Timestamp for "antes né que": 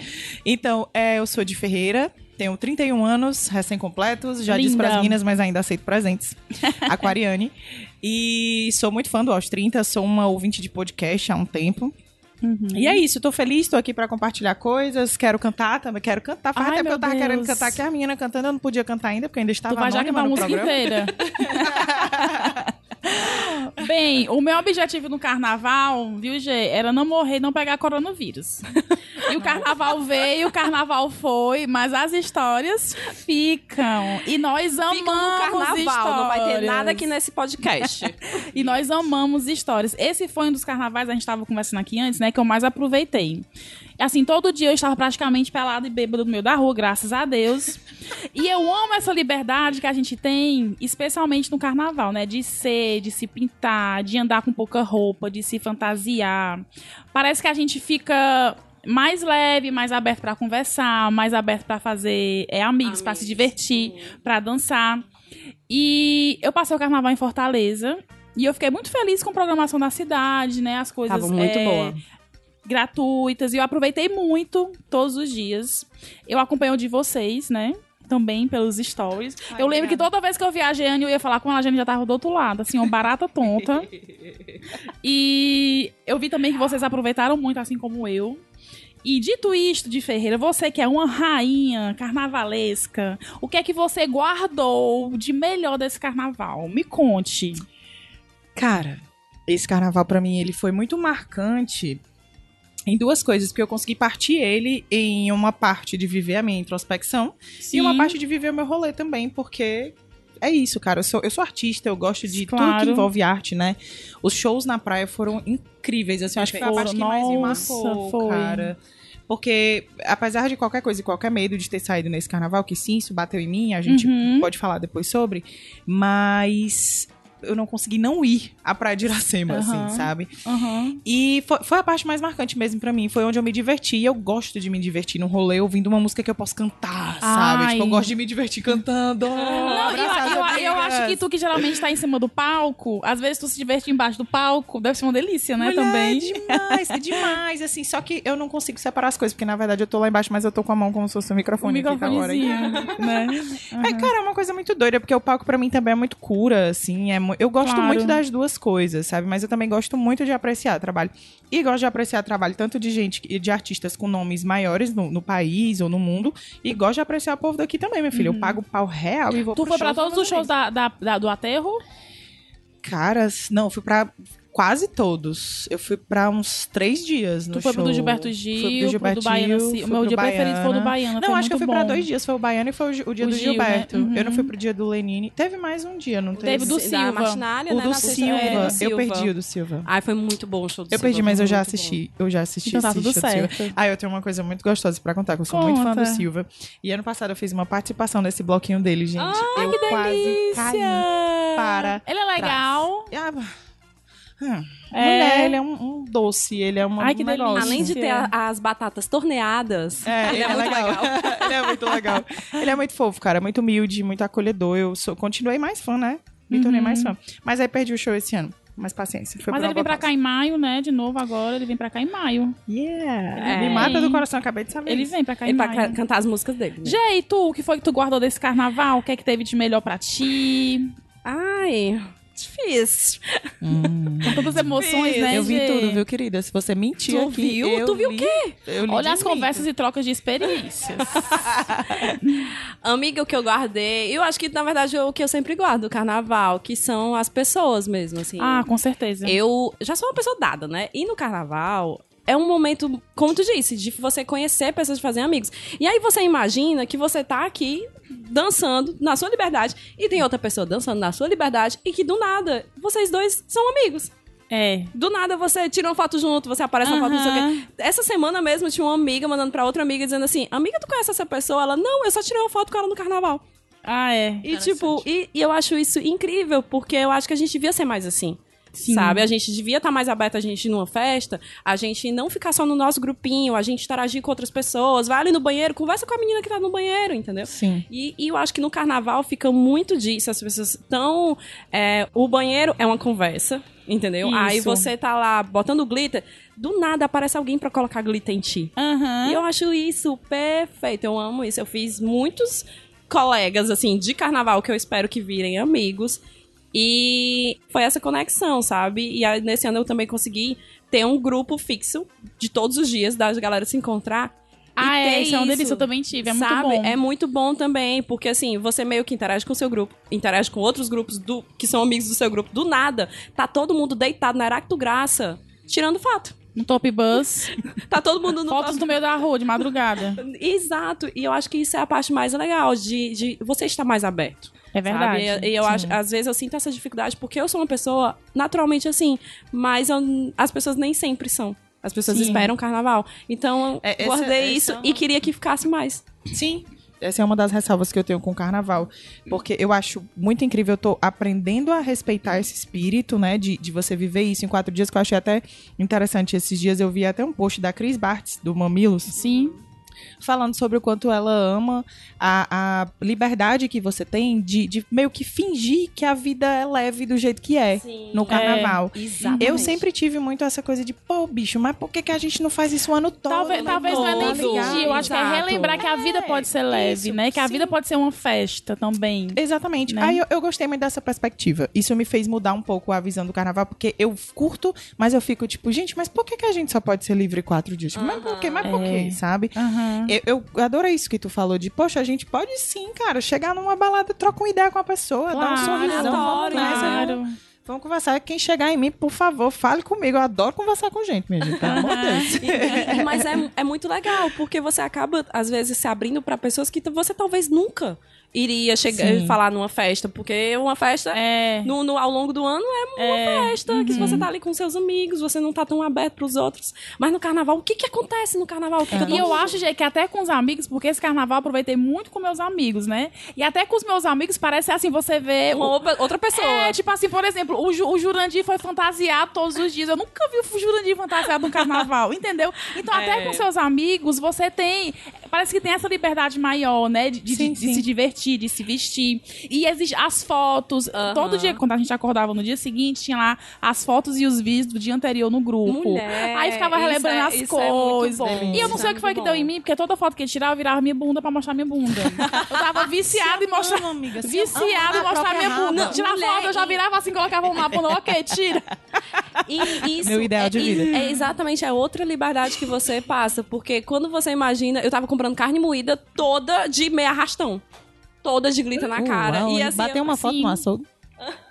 42.01-42.39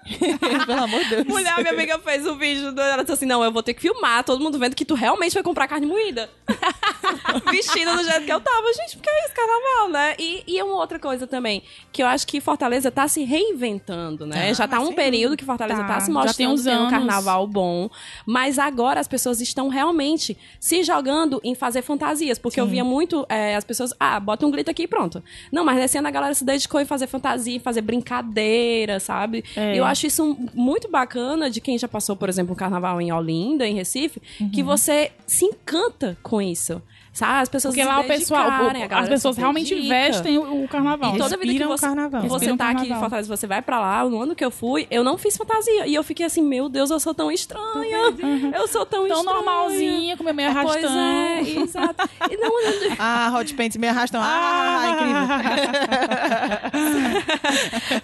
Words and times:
Pelo 0.65 0.83
amor 0.83 1.03
de 1.03 1.09
Deus. 1.09 1.25
Mulher, 1.25 1.55
minha 1.57 1.71
amiga 1.73 1.99
fez 1.99 2.25
o 2.27 2.35
vídeo, 2.35 2.67
ela 2.79 3.01
disse 3.03 3.13
assim, 3.13 3.25
não, 3.25 3.43
eu 3.43 3.51
vou 3.51 3.63
ter 3.63 3.73
que 3.73 3.81
filmar, 3.81 4.23
todo 4.23 4.41
mundo 4.41 4.59
vendo 4.59 4.75
que 4.75 4.85
tu 4.85 4.93
realmente 4.93 5.33
vai 5.33 5.43
comprar 5.43 5.67
carne 5.67 5.85
moída. 5.87 6.29
Vestida 7.51 7.95
do 7.95 8.03
jeito 8.03 8.25
que 8.25 8.31
eu 8.31 8.39
tava. 8.39 8.73
Gente, 8.73 8.97
porque 8.97 9.09
é 9.09 9.25
isso, 9.25 9.33
carnaval, 9.33 9.89
né? 9.89 10.15
E, 10.19 10.43
e 10.47 10.61
uma 10.61 10.75
outra 10.75 10.99
coisa 10.99 11.25
também, 11.27 11.63
que 11.91 12.03
eu 12.03 12.07
acho 12.07 12.25
que 12.27 12.39
Fortaleza 12.39 12.91
tá 12.91 13.07
se 13.07 13.23
reinventando, 13.23 14.25
né? 14.25 14.47
Tá, 14.47 14.53
Já 14.53 14.67
tá 14.67 14.79
um 14.79 14.93
período 14.93 15.35
que 15.35 15.43
Fortaleza 15.45 15.81
Tá, 15.81 15.87
tá, 15.95 15.99
se 15.99 16.07
já 16.07 16.13
mostrando 16.13 16.35
tem 16.37 16.47
uns 16.47 16.63
que 16.63 16.69
é 16.69 16.73
um 16.73 16.79
anos. 16.81 16.89
carnaval 16.91 17.47
bom, 17.47 17.89
mas 18.25 18.59
agora 18.59 18.99
as 18.99 19.07
pessoas 19.07 19.41
estão 19.41 19.67
realmente 19.69 20.37
se 20.59 20.83
jogando 20.83 21.41
em 21.43 21.55
fazer 21.55 21.81
fantasias, 21.81 22.37
porque 22.39 22.59
eu 22.59 22.67
via 22.67 22.83
muito 22.83 23.25
é, 23.29 23.55
as 23.55 23.63
pessoas, 23.63 23.93
ah, 23.99 24.19
bota 24.19 24.45
um 24.45 24.51
glitter 24.51 24.71
aqui 24.71 24.83
e 24.83 24.87
pronto. 24.87 25.23
Não, 25.51 25.65
mas 25.65 25.77
nesse 25.77 25.97
ano 25.97 26.07
a 26.07 26.11
galera 26.11 26.33
se 26.33 26.45
dedicou 26.45 26.79
em 26.79 26.85
fazer 26.85 27.07
fantasia, 27.07 27.55
em 27.55 27.59
fazer 27.59 27.81
brincadeira, 27.81 28.99
sabe? 28.99 29.43
É. 29.55 29.75
Eu 29.75 29.83
acho 29.85 29.94
isso 30.03 30.37
muito 30.53 30.89
bacana 30.89 31.49
de 31.49 31.59
quem 31.61 31.77
já 31.77 31.87
passou, 31.87 32.15
por 32.15 32.29
exemplo, 32.29 32.53
um 32.53 32.55
carnaval 32.55 32.99
em 33.01 33.11
Olinda, 33.11 33.65
em 33.67 33.73
Recife, 33.75 34.21
que 34.53 34.61
Uhum. 34.61 34.67
você 34.67 35.11
se 35.25 35.45
encanta 35.45 36.17
com 36.21 36.41
isso. 36.41 36.81
Sabe? 37.13 37.43
As 37.43 37.47
pessoas 37.47 37.73
Porque 37.73 37.87
lá 37.87 38.01
o 38.01 38.03
pessoal, 38.03 38.49
o- 38.65 38.93
as 38.93 39.07
pessoas 39.07 39.37
realmente 39.37 39.73
vestem 39.87 40.37
o, 40.37 40.65
o 40.65 40.67
carnaval. 40.67 41.15
E 41.15 41.17
toda 41.17 41.37
vida 41.37 41.53
que 41.53 41.63
você, 41.65 41.85
carnaval. 41.85 42.21
você 42.23 42.29
Respiram 42.33 42.57
tá 42.57 42.69
aqui 42.71 42.91
em. 42.91 42.99
Fortaleza, 42.99 43.33
você 43.37 43.47
vai 43.47 43.61
pra 43.61 43.79
lá, 43.79 44.03
no 44.03 44.21
ano 44.21 44.35
que 44.35 44.43
eu 44.43 44.51
fui, 44.51 44.85
eu 44.91 45.01
não 45.01 45.17
fiz 45.17 45.37
fantasia. 45.37 45.87
E 45.87 45.95
eu 45.95 46.03
fiquei 46.03 46.25
assim, 46.25 46.41
meu 46.41 46.67
Deus, 46.67 46.89
eu 46.89 46.99
sou 46.99 47.13
tão 47.13 47.31
estranha. 47.31 47.99
Eu 48.53 48.67
sou 48.67 48.85
tão, 48.85 49.07
Tão 49.07 49.19
estranha. 49.19 49.33
normalzinha, 49.33 50.17
com 50.17 50.25
meu 50.25 50.33
meio 50.33 50.51
Pois 50.53 50.75
arrastão. 50.83 50.99
é, 50.99 51.39
exato. 51.41 52.09
E 52.29 52.35
não, 52.35 52.51
Ah, 52.99 53.31
Hot 53.39 53.53
Pants 53.53 53.77
me 53.77 53.87
arrastam. 53.87 54.19
Ah, 54.21 54.89
incrível. 54.91 55.21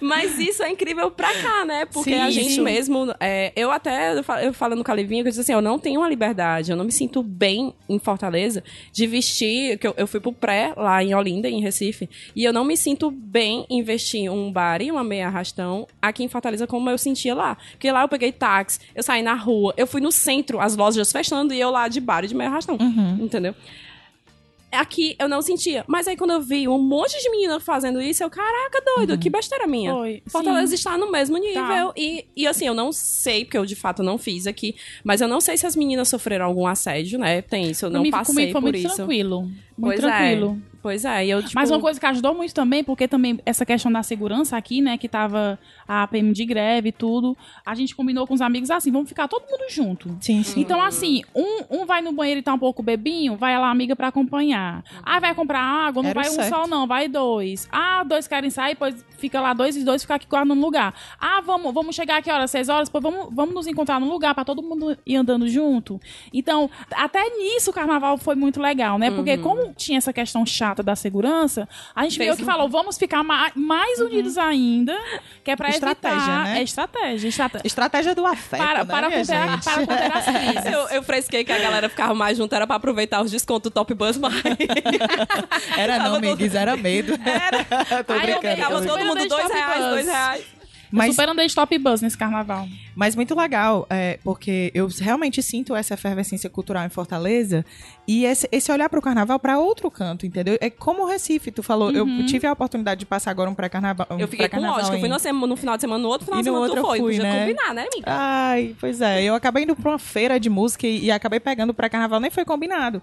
Mas 0.00 0.38
isso 0.38 0.62
é 0.62 0.70
incrível 0.70 1.10
pra 1.10 1.32
cá, 1.34 1.64
né? 1.66 1.81
Porque 1.86 2.10
Sim, 2.10 2.20
a 2.20 2.30
gente 2.30 2.52
sim. 2.54 2.60
mesmo. 2.60 3.14
é, 3.20 3.52
eu 3.56 3.70
até, 3.70 4.16
eu 4.18 4.22
fa- 4.24 4.42
eu 4.42 4.52
falando 4.52 4.82
com 4.84 4.90
a 4.90 4.94
Livinha, 4.94 5.20
eu 5.22 5.24
disse 5.24 5.40
assim: 5.40 5.52
eu 5.52 5.60
não 5.62 5.78
tenho 5.78 6.00
uma 6.00 6.08
liberdade, 6.08 6.70
eu 6.70 6.76
não 6.76 6.84
me 6.84 6.92
sinto 6.92 7.22
bem 7.22 7.74
em 7.88 7.98
Fortaleza 7.98 8.62
de 8.92 9.06
vestir. 9.06 9.78
que 9.78 9.86
eu, 9.86 9.94
eu 9.96 10.06
fui 10.06 10.20
pro 10.20 10.32
pré 10.32 10.72
lá 10.76 11.02
em 11.02 11.14
Olinda, 11.14 11.48
em 11.48 11.60
Recife, 11.60 12.08
e 12.34 12.44
eu 12.44 12.52
não 12.52 12.64
me 12.64 12.76
sinto 12.76 13.10
bem 13.10 13.66
em 13.70 13.82
vestir 13.82 14.28
um 14.30 14.50
bar 14.52 14.80
e 14.82 14.90
uma 14.90 15.04
meia 15.04 15.26
arrastão 15.28 15.86
aqui 16.00 16.22
em 16.24 16.28
Fortaleza 16.28 16.66
como 16.66 16.88
eu 16.90 16.98
sentia 16.98 17.34
lá. 17.34 17.56
Porque 17.72 17.90
lá 17.90 18.02
eu 18.02 18.08
peguei 18.08 18.32
táxi, 18.32 18.80
eu 18.94 19.02
saí 19.02 19.22
na 19.22 19.34
rua, 19.34 19.72
eu 19.76 19.86
fui 19.86 20.00
no 20.00 20.12
centro, 20.12 20.60
as 20.60 20.76
lojas 20.76 21.10
fechando 21.12 21.52
e 21.54 21.60
eu 21.60 21.70
lá 21.70 21.88
de 21.88 22.00
bar 22.00 22.24
e 22.24 22.28
de 22.28 22.34
meia 22.34 22.50
arrastão. 22.50 22.76
Entendeu? 23.20 23.54
Aqui 24.72 25.14
eu 25.18 25.28
não 25.28 25.40
sentia. 25.42 25.84
Mas 25.86 26.08
aí 26.08 26.16
quando 26.16 26.32
eu 26.32 26.40
vi 26.40 26.66
um 26.66 26.78
monte 26.78 27.20
de 27.22 27.30
menina 27.30 27.60
fazendo 27.60 28.00
isso, 28.00 28.22
eu, 28.22 28.30
caraca, 28.30 28.82
doido, 28.96 29.18
que 29.18 29.28
besteira 29.30 29.66
minha. 29.66 29.92
Foi. 29.92 30.22
Fortaleza 30.26 30.68
Sim. 30.68 30.74
está 30.74 30.98
no 30.98 31.10
mesmo 31.12 31.36
nível. 31.38 31.92
E, 31.96 32.24
e 32.36 32.46
assim, 32.46 32.66
eu 32.66 32.74
não 32.74 32.90
sei, 32.92 33.44
porque 33.44 33.58
eu 33.58 33.64
de 33.66 33.76
fato 33.76 34.02
não 34.02 34.18
fiz 34.18 34.46
aqui, 34.46 34.74
mas 35.04 35.20
eu 35.20 35.28
não 35.28 35.40
sei 35.40 35.56
se 35.56 35.66
as 35.66 35.76
meninas 35.76 36.08
sofreram 36.08 36.46
algum 36.46 36.66
assédio, 36.66 37.18
né? 37.18 37.42
Tem 37.42 37.70
isso, 37.70 37.86
eu 37.86 37.90
não 37.90 38.00
Comigo- 38.00 38.16
passei 38.16 38.34
comigo 38.34 38.52
foi 38.52 38.60
por 38.60 38.72
muito 38.72 38.86
isso. 38.86 38.96
tranquilo. 38.96 39.42
Muito 39.42 39.60
Pois 39.80 40.00
tranquilo. 40.00 40.60
é. 40.68 40.71
Pois 40.82 41.04
é, 41.04 41.24
e 41.24 41.30
eu, 41.30 41.40
tipo, 41.40 41.54
Mas 41.54 41.70
uma 41.70 41.80
coisa 41.80 42.00
que 42.00 42.04
ajudou 42.06 42.34
muito 42.34 42.52
também, 42.52 42.82
porque 42.82 43.06
também 43.06 43.38
essa 43.46 43.64
questão 43.64 43.90
da 43.92 44.02
segurança 44.02 44.56
aqui, 44.56 44.80
né, 44.82 44.98
que 44.98 45.08
tava 45.08 45.56
a 45.86 46.06
PM 46.08 46.32
de 46.32 46.44
greve 46.44 46.88
e 46.88 46.92
tudo, 46.92 47.36
a 47.64 47.72
gente 47.74 47.94
combinou 47.94 48.26
com 48.26 48.34
os 48.34 48.40
amigos 48.40 48.68
assim, 48.68 48.90
vamos 48.90 49.08
ficar 49.08 49.28
todo 49.28 49.42
mundo 49.48 49.62
junto. 49.70 50.16
Sim, 50.20 50.42
sim. 50.42 50.60
Então, 50.60 50.82
assim, 50.82 51.22
um, 51.34 51.82
um 51.82 51.86
vai 51.86 52.02
no 52.02 52.10
banheiro 52.10 52.40
e 52.40 52.42
tá 52.42 52.52
um 52.52 52.58
pouco 52.58 52.82
bebinho, 52.82 53.36
vai 53.36 53.56
lá 53.56 53.68
a 53.68 53.70
amiga 53.70 53.94
pra 53.94 54.08
acompanhar. 54.08 54.82
Ah, 55.04 55.20
vai 55.20 55.34
comprar 55.34 55.60
água, 55.60 56.02
não 56.02 56.10
Era 56.10 56.20
vai 56.20 56.30
um 56.30 56.34
certo. 56.34 56.48
só 56.48 56.66
não, 56.66 56.84
vai 56.84 57.06
dois. 57.06 57.68
Ah, 57.70 58.02
dois 58.02 58.26
querem 58.26 58.50
sair, 58.50 58.74
pois 58.74 59.04
fica 59.18 59.40
lá 59.40 59.54
dois 59.54 59.76
e 59.76 59.84
dois 59.84 60.02
ficar 60.02 60.16
aqui 60.16 60.26
guardando 60.28 60.60
lugar. 60.60 60.92
Ah, 61.20 61.40
vamos, 61.40 61.72
vamos 61.72 61.94
chegar 61.94 62.16
aqui, 62.16 62.28
horas, 62.28 62.50
seis 62.50 62.68
horas, 62.68 62.88
pois 62.88 63.02
vamos, 63.02 63.28
vamos 63.32 63.54
nos 63.54 63.66
encontrar 63.68 64.00
num 64.00 64.10
lugar 64.10 64.34
pra 64.34 64.44
todo 64.44 64.60
mundo 64.62 64.98
ir 65.06 65.14
andando 65.14 65.46
junto. 65.46 66.00
Então, 66.32 66.68
até 66.90 67.22
nisso 67.38 67.70
o 67.70 67.72
carnaval 67.72 68.18
foi 68.18 68.34
muito 68.34 68.60
legal, 68.60 68.98
né? 68.98 69.12
Porque 69.12 69.38
como 69.38 69.72
tinha 69.74 69.98
essa 69.98 70.12
questão 70.12 70.44
chata 70.44 70.71
da 70.80 70.94
segurança, 70.94 71.68
a 71.92 72.04
gente 72.04 72.16
Fez 72.18 72.28
meio 72.28 72.36
que 72.36 72.42
um- 72.44 72.46
falou, 72.46 72.68
vamos 72.68 72.96
ficar 72.96 73.24
ma- 73.24 73.50
mais 73.56 73.98
unidos 73.98 74.38
ainda, 74.38 74.96
que 75.42 75.50
é 75.50 75.56
pra 75.56 75.70
Estratégia, 75.70 76.16
evitar... 76.18 76.44
né? 76.44 76.58
É 76.60 76.62
estratégia, 76.62 77.28
estratégia. 77.28 77.66
Estratégia 77.66 78.14
do 78.14 78.24
afeto, 78.24 78.60
Para, 78.64 78.78
né, 78.78 78.84
para, 78.84 79.06
conter, 79.10 79.24
gente? 79.24 79.64
para 79.64 79.74
conter 79.86 80.12
as 80.16 80.24
crises. 80.54 80.72
Eu, 80.72 80.88
eu 80.90 81.02
fresquei 81.02 81.42
que 81.44 81.50
a 81.50 81.58
galera 81.58 81.88
ficava 81.88 82.14
mais 82.14 82.38
junto, 82.38 82.54
era 82.54 82.64
pra 82.68 82.76
aproveitar 82.76 83.20
os 83.22 83.30
descontos 83.32 83.70
do 83.70 83.74
Top 83.74 83.92
Bus 83.94 84.16
mais. 84.16 84.40
Era 85.76 85.98
não, 85.98 86.12
todo- 86.12 86.20
Migues, 86.20 86.54
era 86.54 86.76
medo. 86.76 87.14
Era. 87.24 87.64
Tô 88.04 88.12
Ai, 88.12 88.32
eu. 88.32 88.40
Ficava 88.40 88.74
eu 88.74 88.86
todo 88.86 89.04
mundo 89.04 89.26
dois 89.28 89.50
reais, 89.52 89.84
dois 89.86 90.06
reais. 90.06 90.44
Mas... 90.92 91.06
Mas, 91.08 91.16
super 91.16 91.28
andei 91.30 91.46
de 91.46 91.54
top 91.54 91.78
bus 91.78 92.00
nesse 92.02 92.16
carnaval. 92.18 92.68
mas 92.94 93.16
muito 93.16 93.34
legal, 93.34 93.86
é, 93.88 94.18
porque 94.22 94.70
eu 94.74 94.86
realmente 95.00 95.42
sinto 95.42 95.74
essa 95.74 95.94
efervescência 95.94 96.50
cultural 96.50 96.84
em 96.84 96.88
Fortaleza 96.90 97.64
e 98.06 98.24
esse, 98.26 98.46
esse 98.52 98.70
olhar 98.70 98.88
para 98.90 98.98
o 98.98 99.02
carnaval 99.02 99.38
para 99.38 99.58
outro 99.58 99.90
canto, 99.90 100.26
entendeu? 100.26 100.58
É 100.60 100.68
como 100.68 101.02
o 101.02 101.06
Recife, 101.06 101.50
tu 101.50 101.62
falou, 101.62 101.90
eu 101.90 102.04
tive 102.26 102.46
a 102.46 102.52
oportunidade 102.52 102.98
de 103.00 103.06
passar 103.06 103.30
agora 103.30 103.48
um 103.48 103.54
pré-carnaval. 103.54 104.06
Um 104.10 104.18
Eu 104.18 104.28
fiquei 104.28 104.48
com 104.48 104.60
lógica. 104.60 104.94
Eu 104.96 105.00
fui 105.00 105.08
no, 105.08 105.18
sema- 105.18 105.46
no 105.46 105.56
final 105.56 105.76
de 105.76 105.80
semana, 105.80 106.02
no 106.02 106.08
outro 106.08 106.26
final 106.26 106.40
E 106.40 106.42
de 106.42 106.50
no 106.50 106.56
semana 106.56 106.70
outro 106.72 106.82
tu 106.82 106.86
eu 106.86 106.90
foi. 106.90 106.98
fui, 106.98 107.16
Podia 107.16 107.22
né? 107.32 107.40
combinar, 107.40 107.74
né, 107.74 107.82
amiga? 107.90 108.06
Ai, 108.06 108.76
pois 108.78 109.00
é. 109.00 109.22
Eu 109.22 109.34
acabei 109.34 109.64
indo 109.64 109.74
pra 109.74 109.92
uma 109.92 109.98
feira 109.98 110.38
de 110.38 110.50
música 110.50 110.86
e, 110.86 111.06
e 111.06 111.10
acabei 111.10 111.40
pegando 111.40 111.72
pra 111.72 111.88
carnaval, 111.88 112.20
nem 112.20 112.30
foi 112.30 112.44
combinado. 112.44 113.00